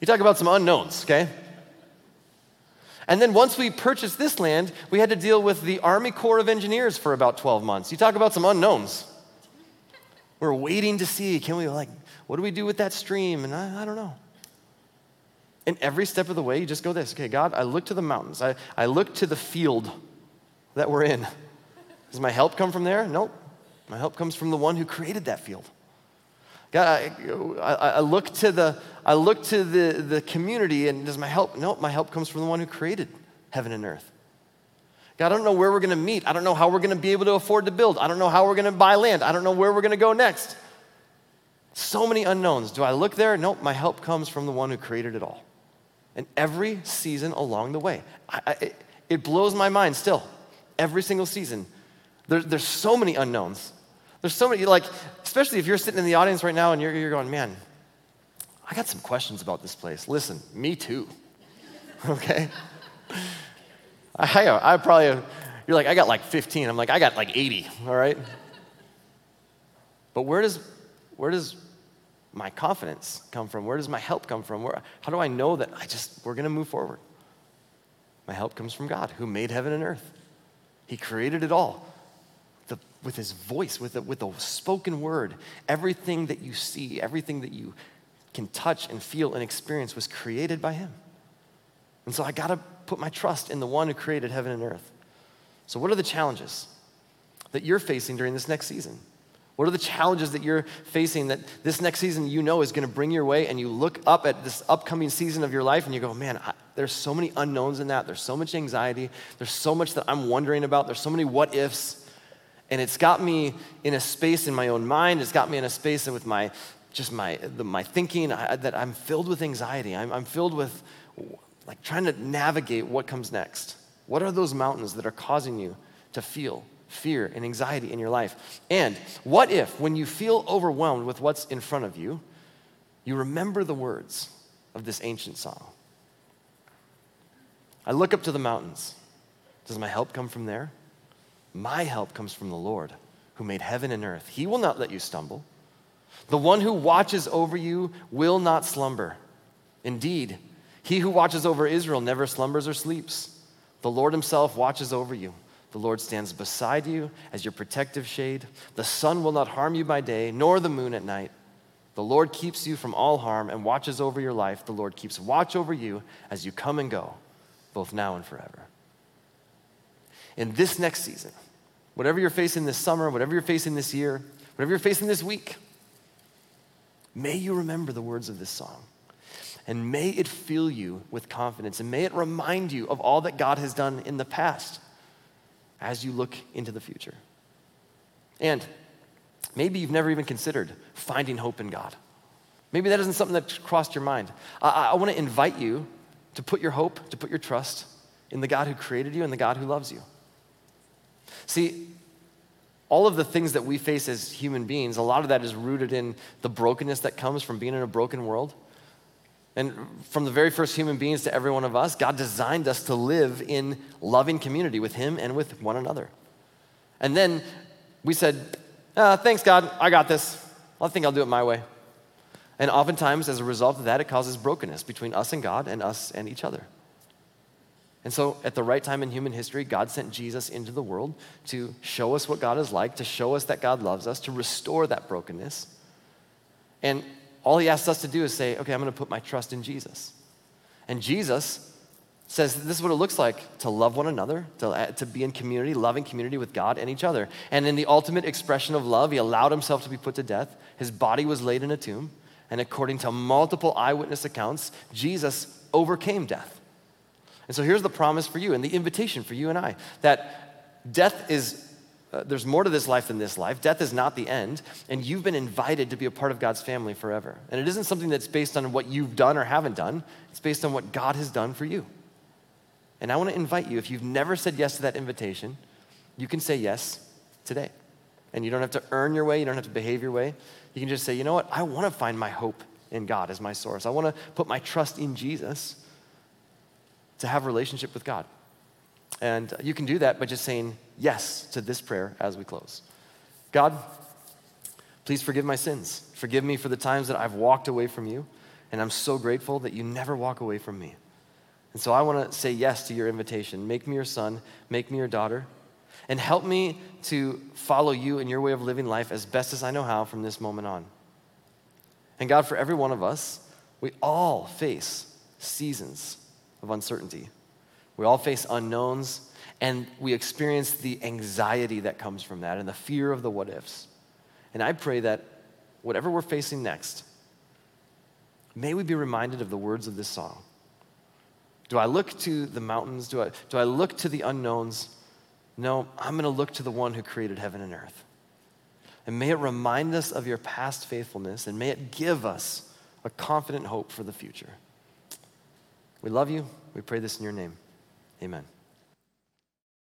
you 0.00 0.06
talk 0.06 0.20
about 0.20 0.38
some 0.38 0.48
unknowns, 0.48 1.04
okay? 1.04 1.28
And 3.06 3.20
then 3.20 3.34
once 3.34 3.56
we 3.56 3.70
purchased 3.70 4.18
this 4.18 4.40
land, 4.40 4.72
we 4.90 4.98
had 4.98 5.10
to 5.10 5.16
deal 5.16 5.40
with 5.40 5.62
the 5.62 5.78
Army 5.80 6.10
Corps 6.10 6.38
of 6.38 6.48
Engineers 6.48 6.96
for 6.98 7.12
about 7.12 7.38
12 7.38 7.62
months. 7.62 7.92
You 7.92 7.98
talk 7.98 8.16
about 8.16 8.32
some 8.32 8.44
unknowns. 8.44 9.04
We're 10.40 10.54
waiting 10.54 10.98
to 10.98 11.06
see, 11.06 11.38
can 11.38 11.56
we, 11.56 11.68
like, 11.68 11.88
what 12.26 12.36
do 12.36 12.42
we 12.42 12.50
do 12.50 12.64
with 12.64 12.78
that 12.78 12.92
stream? 12.92 13.44
And 13.44 13.54
I, 13.54 13.82
I 13.82 13.84
don't 13.84 13.96
know. 13.96 14.14
And 15.66 15.76
every 15.80 16.06
step 16.06 16.28
of 16.28 16.36
the 16.36 16.42
way, 16.42 16.58
you 16.58 16.66
just 16.66 16.82
go 16.82 16.92
this 16.92 17.12
okay, 17.12 17.28
God, 17.28 17.52
I 17.52 17.62
look 17.62 17.86
to 17.86 17.94
the 17.94 18.02
mountains, 18.02 18.40
I, 18.40 18.54
I 18.76 18.86
look 18.86 19.14
to 19.16 19.26
the 19.26 19.36
field 19.36 19.90
that 20.74 20.90
we're 20.90 21.04
in. 21.04 21.26
Does 22.10 22.20
my 22.20 22.30
help 22.30 22.56
come 22.56 22.72
from 22.72 22.84
there? 22.84 23.06
Nope. 23.06 23.32
My 23.88 23.98
help 23.98 24.16
comes 24.16 24.34
from 24.34 24.50
the 24.50 24.56
one 24.56 24.76
who 24.76 24.84
created 24.84 25.26
that 25.26 25.40
field. 25.40 25.68
God, 26.72 27.12
I, 27.60 27.72
I, 27.72 28.00
look 28.00 28.32
to 28.34 28.50
the 28.50 28.76
I 29.04 29.14
look 29.14 29.44
to 29.44 29.62
the, 29.62 30.02
the 30.02 30.20
community, 30.20 30.88
and 30.88 31.06
does 31.06 31.16
my 31.16 31.28
help? 31.28 31.56
No, 31.56 31.76
my 31.76 31.90
help 31.90 32.10
comes 32.10 32.28
from 32.28 32.40
the 32.40 32.46
one 32.48 32.58
who 32.58 32.66
created 32.66 33.08
heaven 33.50 33.72
and 33.72 33.84
earth. 33.84 34.10
God, 35.16 35.32
I 35.32 35.36
don't 35.36 35.44
know 35.44 35.52
where 35.52 35.72
we're 35.72 35.80
going 35.80 35.90
to 35.90 35.96
meet. 35.96 36.26
I 36.26 36.32
don't 36.32 36.44
know 36.44 36.54
how 36.54 36.68
we're 36.68 36.80
going 36.80 36.90
to 36.90 36.96
be 36.96 37.12
able 37.12 37.24
to 37.26 37.32
afford 37.32 37.64
to 37.66 37.70
build. 37.70 37.96
I 37.98 38.08
don't 38.08 38.18
know 38.18 38.28
how 38.28 38.46
we're 38.46 38.56
going 38.56 38.66
to 38.66 38.72
buy 38.72 38.96
land. 38.96 39.22
I 39.22 39.32
don't 39.32 39.44
know 39.44 39.52
where 39.52 39.72
we're 39.72 39.80
going 39.80 39.92
to 39.92 39.96
go 39.96 40.12
next. 40.12 40.56
So 41.72 42.06
many 42.06 42.24
unknowns. 42.24 42.72
Do 42.72 42.82
I 42.82 42.92
look 42.92 43.14
there? 43.14 43.36
Nope, 43.36 43.62
my 43.62 43.72
help 43.72 44.02
comes 44.02 44.28
from 44.28 44.46
the 44.46 44.52
one 44.52 44.70
who 44.70 44.76
created 44.76 45.14
it 45.14 45.22
all. 45.22 45.42
And 46.16 46.26
every 46.36 46.80
season 46.84 47.32
along 47.32 47.72
the 47.72 47.78
way, 47.78 48.02
I, 48.28 48.40
I, 48.46 48.72
it 49.08 49.22
blows 49.22 49.54
my 49.54 49.68
mind 49.68 49.96
still. 49.96 50.22
Every 50.78 51.02
single 51.02 51.26
season. 51.26 51.66
There, 52.28 52.40
there's 52.40 52.66
so 52.66 52.96
many 52.96 53.14
unknowns. 53.14 53.72
There's 54.20 54.34
so 54.34 54.48
many, 54.48 54.64
like, 54.66 54.84
especially 55.22 55.58
if 55.58 55.66
you're 55.66 55.78
sitting 55.78 55.98
in 55.98 56.04
the 56.04 56.14
audience 56.14 56.42
right 56.42 56.54
now 56.54 56.72
and 56.72 56.82
you're, 56.82 56.92
you're 56.92 57.10
going, 57.10 57.30
man, 57.30 57.56
I 58.68 58.74
got 58.74 58.88
some 58.88 59.00
questions 59.00 59.42
about 59.42 59.62
this 59.62 59.74
place. 59.74 60.08
Listen, 60.08 60.40
me 60.54 60.74
too. 60.74 61.08
okay? 62.08 62.48
I, 64.16 64.58
I 64.62 64.76
probably, 64.78 65.22
you're 65.66 65.74
like, 65.76 65.86
I 65.86 65.94
got 65.94 66.08
like 66.08 66.22
15. 66.22 66.68
I'm 66.68 66.76
like, 66.76 66.90
I 66.90 66.98
got 66.98 67.16
like 67.16 67.36
80, 67.36 67.68
all 67.86 67.94
right? 67.94 68.18
But 70.14 70.22
where 70.22 70.42
does, 70.42 70.58
where 71.16 71.30
does 71.30 71.54
my 72.32 72.50
confidence 72.50 73.22
come 73.30 73.48
from? 73.48 73.66
Where 73.66 73.76
does 73.76 73.88
my 73.88 73.98
help 73.98 74.26
come 74.26 74.42
from? 74.42 74.62
Where, 74.62 74.82
how 75.02 75.12
do 75.12 75.18
I 75.18 75.28
know 75.28 75.56
that 75.56 75.70
I 75.76 75.86
just, 75.86 76.24
we're 76.24 76.34
gonna 76.34 76.50
move 76.50 76.68
forward? 76.68 76.98
My 78.26 78.34
help 78.34 78.56
comes 78.56 78.72
from 78.72 78.88
God 78.88 79.12
who 79.12 79.26
made 79.26 79.50
heaven 79.50 79.72
and 79.72 79.84
earth. 79.84 80.10
He 80.86 80.96
created 80.96 81.44
it 81.44 81.52
all 81.52 81.86
with 83.02 83.16
his 83.16 83.32
voice, 83.32 83.80
with 83.80 83.94
the, 83.94 84.02
with 84.02 84.18
the 84.20 84.32
spoken 84.38 85.00
word. 85.00 85.34
Everything 85.68 86.26
that 86.26 86.40
you 86.40 86.54
see, 86.54 87.00
everything 87.00 87.40
that 87.42 87.52
you 87.52 87.74
can 88.34 88.48
touch 88.48 88.88
and 88.90 89.02
feel 89.02 89.34
and 89.34 89.42
experience 89.42 89.94
was 89.94 90.06
created 90.06 90.60
by 90.60 90.72
him. 90.72 90.92
And 92.04 92.14
so 92.14 92.24
I 92.24 92.32
got 92.32 92.48
to 92.48 92.58
put 92.86 92.98
my 92.98 93.08
trust 93.08 93.50
in 93.50 93.60
the 93.60 93.66
one 93.66 93.88
who 93.88 93.94
created 93.94 94.30
heaven 94.30 94.52
and 94.52 94.62
earth. 94.62 94.90
So, 95.66 95.80
what 95.80 95.90
are 95.90 95.96
the 95.96 96.02
challenges 96.02 96.68
that 97.52 97.64
you're 97.64 97.80
facing 97.80 98.16
during 98.16 98.34
this 98.34 98.48
next 98.48 98.66
season? 98.66 98.98
What 99.56 99.66
are 99.66 99.70
the 99.70 99.78
challenges 99.78 100.32
that 100.32 100.42
you're 100.42 100.66
facing 100.84 101.28
that 101.28 101.40
this 101.62 101.80
next 101.80 101.98
season 101.98 102.28
you 102.28 102.42
know 102.42 102.60
is 102.60 102.72
going 102.72 102.86
to 102.86 102.94
bring 102.94 103.10
your 103.10 103.24
way? 103.24 103.48
And 103.48 103.58
you 103.58 103.68
look 103.68 104.00
up 104.06 104.26
at 104.26 104.44
this 104.44 104.62
upcoming 104.68 105.08
season 105.08 105.42
of 105.42 105.52
your 105.52 105.62
life 105.62 105.86
and 105.86 105.94
you 105.94 106.00
go, 106.00 106.12
man, 106.12 106.36
I, 106.36 106.52
there's 106.74 106.92
so 106.92 107.14
many 107.14 107.32
unknowns 107.36 107.80
in 107.80 107.88
that. 107.88 108.06
There's 108.06 108.20
so 108.20 108.36
much 108.36 108.54
anxiety. 108.54 109.08
There's 109.38 109.50
so 109.50 109.74
much 109.74 109.94
that 109.94 110.04
I'm 110.08 110.28
wondering 110.28 110.62
about. 110.62 110.86
There's 110.86 111.00
so 111.00 111.08
many 111.08 111.24
what 111.24 111.54
ifs. 111.54 112.05
And 112.70 112.80
it's 112.80 112.96
got 112.96 113.22
me 113.22 113.54
in 113.84 113.94
a 113.94 114.00
space 114.00 114.48
in 114.48 114.54
my 114.54 114.68
own 114.68 114.86
mind. 114.86 115.20
It's 115.20 115.32
got 115.32 115.50
me 115.50 115.58
in 115.58 115.64
a 115.64 115.70
space 115.70 116.06
with 116.08 116.26
my, 116.26 116.50
just 116.92 117.12
my, 117.12 117.36
the, 117.36 117.64
my 117.64 117.82
thinking 117.82 118.32
I, 118.32 118.56
that 118.56 118.74
I'm 118.74 118.92
filled 118.92 119.28
with 119.28 119.42
anxiety. 119.42 119.94
I'm, 119.94 120.12
I'm 120.12 120.24
filled 120.24 120.54
with 120.54 120.82
like 121.66 121.82
trying 121.82 122.04
to 122.04 122.12
navigate 122.12 122.86
what 122.86 123.06
comes 123.06 123.32
next. 123.32 123.76
What 124.06 124.22
are 124.22 124.32
those 124.32 124.54
mountains 124.54 124.94
that 124.94 125.06
are 125.06 125.12
causing 125.12 125.58
you 125.58 125.76
to 126.12 126.22
feel 126.22 126.64
fear 126.88 127.30
and 127.34 127.44
anxiety 127.44 127.92
in 127.92 127.98
your 127.98 128.10
life? 128.10 128.60
And 128.70 128.96
what 129.24 129.50
if, 129.50 129.78
when 129.80 129.96
you 129.96 130.06
feel 130.06 130.44
overwhelmed 130.48 131.06
with 131.06 131.20
what's 131.20 131.44
in 131.46 131.60
front 131.60 131.84
of 131.84 131.96
you, 131.96 132.20
you 133.04 133.16
remember 133.16 133.64
the 133.64 133.74
words 133.74 134.30
of 134.74 134.84
this 134.84 135.00
ancient 135.02 135.36
song? 135.36 135.64
I 137.84 137.92
look 137.92 138.12
up 138.12 138.22
to 138.24 138.32
the 138.32 138.38
mountains. 138.38 138.94
Does 139.66 139.78
my 139.78 139.88
help 139.88 140.12
come 140.12 140.28
from 140.28 140.46
there? 140.46 140.72
My 141.56 141.84
help 141.84 142.12
comes 142.12 142.34
from 142.34 142.50
the 142.50 142.56
Lord, 142.56 142.92
who 143.36 143.44
made 143.44 143.62
heaven 143.62 143.90
and 143.90 144.04
earth. 144.04 144.28
He 144.28 144.46
will 144.46 144.58
not 144.58 144.78
let 144.78 144.90
you 144.90 144.98
stumble. 144.98 145.42
The 146.28 146.36
one 146.36 146.60
who 146.60 146.72
watches 146.72 147.26
over 147.28 147.56
you 147.56 147.92
will 148.10 148.38
not 148.38 148.66
slumber. 148.66 149.16
Indeed, 149.82 150.36
he 150.82 150.98
who 150.98 151.08
watches 151.08 151.46
over 151.46 151.66
Israel 151.66 152.02
never 152.02 152.26
slumbers 152.26 152.68
or 152.68 152.74
sleeps. 152.74 153.40
The 153.80 153.90
Lord 153.90 154.12
himself 154.12 154.54
watches 154.54 154.92
over 154.92 155.14
you. 155.14 155.32
The 155.72 155.78
Lord 155.78 156.00
stands 156.00 156.32
beside 156.32 156.86
you 156.86 157.10
as 157.32 157.44
your 157.44 157.52
protective 157.52 158.06
shade. 158.06 158.46
The 158.74 158.84
sun 158.84 159.24
will 159.24 159.32
not 159.32 159.48
harm 159.48 159.74
you 159.74 159.84
by 159.84 160.02
day, 160.02 160.32
nor 160.32 160.60
the 160.60 160.68
moon 160.68 160.92
at 160.92 161.04
night. 161.04 161.30
The 161.94 162.02
Lord 162.02 162.32
keeps 162.34 162.66
you 162.66 162.76
from 162.76 162.94
all 162.94 163.16
harm 163.16 163.48
and 163.48 163.64
watches 163.64 163.98
over 163.98 164.20
your 164.20 164.34
life. 164.34 164.66
The 164.66 164.72
Lord 164.72 164.94
keeps 164.94 165.18
watch 165.18 165.56
over 165.56 165.72
you 165.72 166.02
as 166.30 166.44
you 166.44 166.52
come 166.52 166.78
and 166.78 166.90
go, 166.90 167.14
both 167.72 167.94
now 167.94 168.14
and 168.14 168.24
forever. 168.24 168.66
In 170.36 170.52
this 170.52 170.78
next 170.78 171.02
season, 171.02 171.32
whatever 171.96 172.20
you're 172.20 172.30
facing 172.30 172.66
this 172.66 172.76
summer, 172.76 173.10
whatever 173.10 173.32
you're 173.32 173.42
facing 173.42 173.74
this 173.74 173.92
year, 173.92 174.22
whatever 174.54 174.70
you're 174.70 174.78
facing 174.78 175.08
this 175.08 175.22
week, 175.22 175.56
may 177.14 177.34
you 177.34 177.54
remember 177.54 177.90
the 177.90 178.02
words 178.02 178.28
of 178.28 178.38
this 178.38 178.50
song. 178.50 178.84
And 179.66 179.90
may 179.90 180.10
it 180.10 180.28
fill 180.28 180.70
you 180.70 181.02
with 181.10 181.28
confidence 181.28 181.80
and 181.80 181.90
may 181.90 182.04
it 182.04 182.14
remind 182.14 182.70
you 182.70 182.86
of 182.86 183.00
all 183.00 183.22
that 183.22 183.36
God 183.36 183.58
has 183.58 183.74
done 183.74 184.02
in 184.04 184.18
the 184.18 184.24
past 184.24 184.78
as 185.80 186.04
you 186.04 186.12
look 186.12 186.36
into 186.54 186.70
the 186.70 186.80
future. 186.80 187.14
And 188.40 188.64
maybe 189.56 189.78
you've 189.78 189.90
never 189.90 190.10
even 190.10 190.24
considered 190.24 190.70
finding 190.94 191.38
hope 191.38 191.60
in 191.60 191.68
God. 191.68 191.96
Maybe 192.72 192.90
that 192.90 193.00
isn't 193.00 193.14
something 193.14 193.34
that 193.34 193.58
crossed 193.64 193.94
your 193.94 194.04
mind. 194.04 194.30
I, 194.60 194.90
I 194.90 194.94
want 194.94 195.10
to 195.10 195.18
invite 195.18 195.58
you 195.58 195.86
to 196.34 196.42
put 196.42 196.60
your 196.60 196.72
hope, 196.72 197.08
to 197.08 197.16
put 197.16 197.30
your 197.30 197.38
trust 197.38 197.86
in 198.30 198.40
the 198.40 198.48
God 198.48 198.68
who 198.68 198.74
created 198.74 199.14
you 199.14 199.24
and 199.24 199.32
the 199.32 199.38
God 199.38 199.56
who 199.56 199.64
loves 199.64 199.90
you. 199.90 200.02
See, 201.46 201.88
all 202.88 203.06
of 203.06 203.16
the 203.16 203.24
things 203.24 203.52
that 203.52 203.64
we 203.64 203.78
face 203.78 204.08
as 204.08 204.30
human 204.30 204.64
beings, 204.64 204.96
a 204.96 205.02
lot 205.02 205.22
of 205.22 205.28
that 205.28 205.42
is 205.44 205.54
rooted 205.54 205.92
in 205.92 206.14
the 206.42 206.48
brokenness 206.48 207.00
that 207.00 207.16
comes 207.16 207.42
from 207.42 207.58
being 207.58 207.74
in 207.74 207.82
a 207.82 207.86
broken 207.86 208.26
world. 208.26 208.54
And 209.56 209.74
from 210.10 210.24
the 210.24 210.30
very 210.30 210.50
first 210.50 210.76
human 210.76 210.98
beings 210.98 211.22
to 211.22 211.34
every 211.34 211.50
one 211.50 211.64
of 211.64 211.74
us, 211.74 211.96
God 211.96 212.16
designed 212.16 212.68
us 212.68 212.84
to 212.84 212.94
live 212.94 213.42
in 213.42 213.78
loving 214.00 214.38
community 214.38 214.78
with 214.78 214.94
Him 214.94 215.18
and 215.18 215.34
with 215.34 215.60
one 215.62 215.76
another. 215.76 216.10
And 217.00 217.16
then 217.16 217.42
we 218.04 218.14
said, 218.14 218.58
ah, 218.96 219.16
Thanks, 219.16 219.42
God, 219.42 219.70
I 219.80 219.90
got 219.90 220.08
this. 220.08 220.42
I 220.80 220.88
think 220.88 221.06
I'll 221.06 221.12
do 221.12 221.22
it 221.22 221.26
my 221.26 221.42
way. 221.42 221.62
And 222.58 222.70
oftentimes, 222.70 223.28
as 223.28 223.40
a 223.40 223.44
result 223.44 223.78
of 223.78 223.84
that, 223.84 224.00
it 224.00 224.08
causes 224.08 224.36
brokenness 224.36 224.82
between 224.82 225.14
us 225.14 225.32
and 225.32 225.42
God 225.42 225.68
and 225.68 225.82
us 225.82 226.10
and 226.10 226.28
each 226.28 226.44
other. 226.44 226.66
And 228.06 228.12
so, 228.12 228.36
at 228.44 228.54
the 228.54 228.62
right 228.62 228.84
time 228.84 229.02
in 229.02 229.10
human 229.10 229.32
history, 229.32 229.64
God 229.64 229.90
sent 229.90 230.12
Jesus 230.12 230.48
into 230.48 230.70
the 230.70 230.80
world 230.80 231.12
to 231.46 231.74
show 231.80 232.14
us 232.14 232.28
what 232.28 232.38
God 232.38 232.56
is 232.56 232.70
like, 232.70 232.94
to 232.96 233.04
show 233.04 233.34
us 233.34 233.46
that 233.46 233.60
God 233.60 233.82
loves 233.82 234.06
us, 234.06 234.20
to 234.20 234.30
restore 234.30 234.86
that 234.86 235.08
brokenness. 235.08 235.66
And 236.84 237.02
all 237.42 237.58
he 237.58 237.68
asks 237.68 237.88
us 237.88 238.02
to 238.02 238.06
do 238.06 238.22
is 238.22 238.32
say, 238.32 238.58
okay, 238.58 238.72
I'm 238.72 238.80
going 238.80 238.92
to 238.92 238.96
put 238.96 239.10
my 239.10 239.18
trust 239.18 239.52
in 239.52 239.64
Jesus. 239.64 240.12
And 240.86 241.02
Jesus 241.02 241.76
says 242.28 242.62
this 242.62 242.76
is 242.76 242.80
what 242.80 242.92
it 242.92 242.94
looks 242.94 243.18
like 243.18 243.58
to 243.58 243.70
love 243.70 243.96
one 243.96 244.06
another, 244.06 244.46
to, 244.58 244.68
uh, 244.68 244.86
to 244.92 245.04
be 245.04 245.24
in 245.24 245.32
community, 245.32 245.74
loving 245.74 246.04
community 246.04 246.38
with 246.38 246.52
God 246.52 246.78
and 246.78 246.88
each 246.88 247.02
other. 247.02 247.28
And 247.50 247.66
in 247.66 247.74
the 247.74 247.86
ultimate 247.86 248.24
expression 248.24 248.76
of 248.76 248.86
love, 248.86 249.10
he 249.10 249.16
allowed 249.16 249.50
himself 249.50 249.82
to 249.82 249.90
be 249.90 249.96
put 249.96 250.14
to 250.14 250.22
death. 250.22 250.54
His 250.76 250.92
body 250.92 251.24
was 251.24 251.42
laid 251.42 251.64
in 251.64 251.72
a 251.72 251.76
tomb. 251.76 252.12
And 252.52 252.60
according 252.60 252.98
to 252.98 253.10
multiple 253.10 253.74
eyewitness 253.76 254.24
accounts, 254.24 254.70
Jesus 254.92 255.60
overcame 255.74 256.26
death. 256.26 256.55
And 257.48 257.54
so 257.54 257.62
here's 257.62 257.82
the 257.82 257.90
promise 257.90 258.26
for 258.26 258.38
you 258.38 258.54
and 258.54 258.64
the 258.64 258.74
invitation 258.74 259.22
for 259.22 259.34
you 259.34 259.48
and 259.48 259.58
I 259.58 259.76
that 260.00 260.92
death 260.92 261.30
is, 261.30 261.72
uh, 262.12 262.24
there's 262.24 262.46
more 262.46 262.64
to 262.64 262.70
this 262.70 262.88
life 262.88 263.08
than 263.08 263.18
this 263.18 263.38
life. 263.38 263.60
Death 263.60 263.80
is 263.80 263.92
not 263.92 264.16
the 264.16 264.28
end, 264.28 264.62
and 264.88 265.04
you've 265.04 265.22
been 265.22 265.34
invited 265.34 265.90
to 265.90 265.96
be 265.96 266.06
a 266.06 266.10
part 266.10 266.32
of 266.32 266.40
God's 266.40 266.62
family 266.62 266.94
forever. 266.94 267.36
And 267.50 267.60
it 267.60 267.68
isn't 267.68 267.84
something 267.84 268.08
that's 268.08 268.28
based 268.28 268.56
on 268.56 268.72
what 268.72 268.86
you've 268.86 269.16
done 269.16 269.36
or 269.36 269.44
haven't 269.44 269.76
done, 269.76 270.02
it's 270.30 270.40
based 270.40 270.64
on 270.64 270.72
what 270.72 270.92
God 270.92 271.16
has 271.16 271.30
done 271.30 271.54
for 271.54 271.64
you. 271.64 271.86
And 273.00 273.12
I 273.12 273.16
want 273.16 273.30
to 273.30 273.36
invite 273.36 273.68
you, 273.68 273.78
if 273.78 273.90
you've 273.90 274.02
never 274.02 274.36
said 274.36 274.54
yes 274.54 274.76
to 274.76 274.82
that 274.82 274.96
invitation, 274.96 275.56
you 276.16 276.26
can 276.26 276.40
say 276.40 276.56
yes 276.56 277.00
today. 277.44 277.70
And 278.32 278.44
you 278.44 278.50
don't 278.50 278.60
have 278.60 278.70
to 278.72 278.82
earn 278.90 279.14
your 279.14 279.24
way, 279.24 279.38
you 279.38 279.44
don't 279.44 279.54
have 279.54 279.64
to 279.64 279.70
behave 279.70 280.02
your 280.02 280.10
way. 280.10 280.34
You 280.74 280.80
can 280.80 280.88
just 280.88 281.04
say, 281.04 281.14
you 281.14 281.24
know 281.24 281.34
what? 281.34 281.48
I 281.50 281.62
want 281.62 281.86
to 281.86 281.90
find 281.90 282.18
my 282.18 282.28
hope 282.28 282.62
in 282.90 283.06
God 283.06 283.30
as 283.30 283.40
my 283.40 283.52
source. 283.52 283.86
I 283.86 283.90
want 283.90 284.14
to 284.14 284.22
put 284.32 284.46
my 284.46 284.58
trust 284.58 284.98
in 284.98 285.14
Jesus 285.14 285.76
to 287.18 287.26
have 287.26 287.44
a 287.44 287.46
relationship 287.46 287.94
with 287.94 288.04
God. 288.04 288.26
And 289.20 289.52
you 289.62 289.74
can 289.74 289.86
do 289.86 289.98
that 289.98 290.18
by 290.18 290.26
just 290.26 290.44
saying 290.44 290.76
yes 290.98 291.46
to 291.52 291.60
this 291.60 291.80
prayer 291.80 292.14
as 292.20 292.36
we 292.36 292.44
close. 292.44 292.82
God, 293.52 293.76
please 295.04 295.22
forgive 295.22 295.44
my 295.44 295.56
sins. 295.56 296.02
Forgive 296.14 296.44
me 296.44 296.56
for 296.56 296.68
the 296.68 296.76
times 296.76 297.08
that 297.08 297.18
I've 297.18 297.34
walked 297.34 297.68
away 297.68 297.86
from 297.86 298.06
you. 298.06 298.26
And 298.72 298.80
I'm 298.80 298.90
so 298.90 299.16
grateful 299.16 299.60
that 299.60 299.72
you 299.72 299.82
never 299.82 300.16
walk 300.16 300.40
away 300.40 300.58
from 300.58 300.78
me. 300.78 300.96
And 301.72 301.80
so 301.80 301.92
I 301.92 302.02
want 302.02 302.30
to 302.30 302.36
say 302.36 302.52
yes 302.52 302.88
to 302.88 302.94
your 302.94 303.08
invitation. 303.08 303.66
Make 303.66 303.86
me 303.86 303.94
your 303.94 304.04
son, 304.04 304.42
make 304.68 304.90
me 304.90 304.98
your 304.98 305.08
daughter, 305.08 305.46
and 306.08 306.18
help 306.18 306.44
me 306.44 306.78
to 307.04 307.40
follow 307.54 307.92
you 307.92 308.18
in 308.18 308.28
your 308.28 308.40
way 308.40 308.52
of 308.52 308.62
living 308.62 308.86
life 308.86 309.12
as 309.12 309.24
best 309.24 309.52
as 309.52 309.62
I 309.62 309.70
know 309.70 309.82
how 309.82 310.04
from 310.04 310.22
this 310.22 310.40
moment 310.40 310.66
on. 310.66 310.84
And 312.18 312.28
God, 312.28 312.46
for 312.46 312.56
every 312.56 312.74
one 312.74 312.92
of 312.92 313.02
us, 313.02 313.40
we 313.80 313.92
all 314.02 314.46
face 314.46 315.06
seasons 315.38 316.16
of 316.62 316.70
uncertainty. 316.70 317.28
We 317.96 318.04
all 318.04 318.18
face 318.18 318.46
unknowns, 318.48 319.20
and 319.60 319.86
we 319.98 320.12
experience 320.12 320.72
the 320.72 321.02
anxiety 321.02 321.80
that 321.80 321.98
comes 321.98 322.22
from 322.22 322.40
that 322.40 322.58
and 322.58 322.68
the 322.68 322.74
fear 322.74 323.12
of 323.12 323.22
the 323.22 323.30
what 323.30 323.48
ifs. 323.48 323.86
And 324.52 324.62
I 324.62 324.72
pray 324.72 325.00
that 325.00 325.24
whatever 325.82 326.10
we're 326.10 326.22
facing 326.22 326.62
next, 326.62 327.04
may 328.54 328.74
we 328.74 328.82
be 328.82 328.94
reminded 328.94 329.40
of 329.40 329.50
the 329.50 329.56
words 329.56 329.86
of 329.86 329.96
this 329.96 330.08
song. 330.08 330.42
Do 331.68 331.78
I 331.78 331.86
look 331.86 332.16
to 332.20 332.46
the 332.46 332.60
mountains? 332.60 333.08
Do 333.08 333.22
I, 333.22 333.30
do 333.48 333.58
I 333.58 333.64
look 333.64 333.96
to 333.98 334.08
the 334.08 334.20
unknowns? 334.20 334.88
No, 335.56 335.88
I'm 335.98 336.14
going 336.14 336.24
to 336.24 336.28
look 336.28 336.52
to 336.52 336.62
the 336.62 336.70
one 336.70 336.94
who 336.94 337.02
created 337.02 337.38
heaven 337.38 337.60
and 337.60 337.72
earth. 337.72 338.04
And 339.06 339.18
may 339.18 339.30
it 339.30 339.38
remind 339.38 339.94
us 339.94 340.12
of 340.12 340.26
your 340.26 340.38
past 340.38 340.86
faithfulness, 340.86 341.46
and 341.46 341.58
may 341.58 341.70
it 341.70 341.90
give 341.92 342.26
us 342.26 342.68
a 343.04 343.10
confident 343.10 343.66
hope 343.66 343.90
for 343.92 344.02
the 344.02 344.12
future. 344.12 344.50
We 346.06 346.12
love 346.12 346.30
you. 346.30 346.46
We 346.72 346.82
pray 346.82 347.00
this 347.00 347.18
in 347.18 347.24
your 347.24 347.32
name. 347.32 347.56
Amen. 348.22 348.44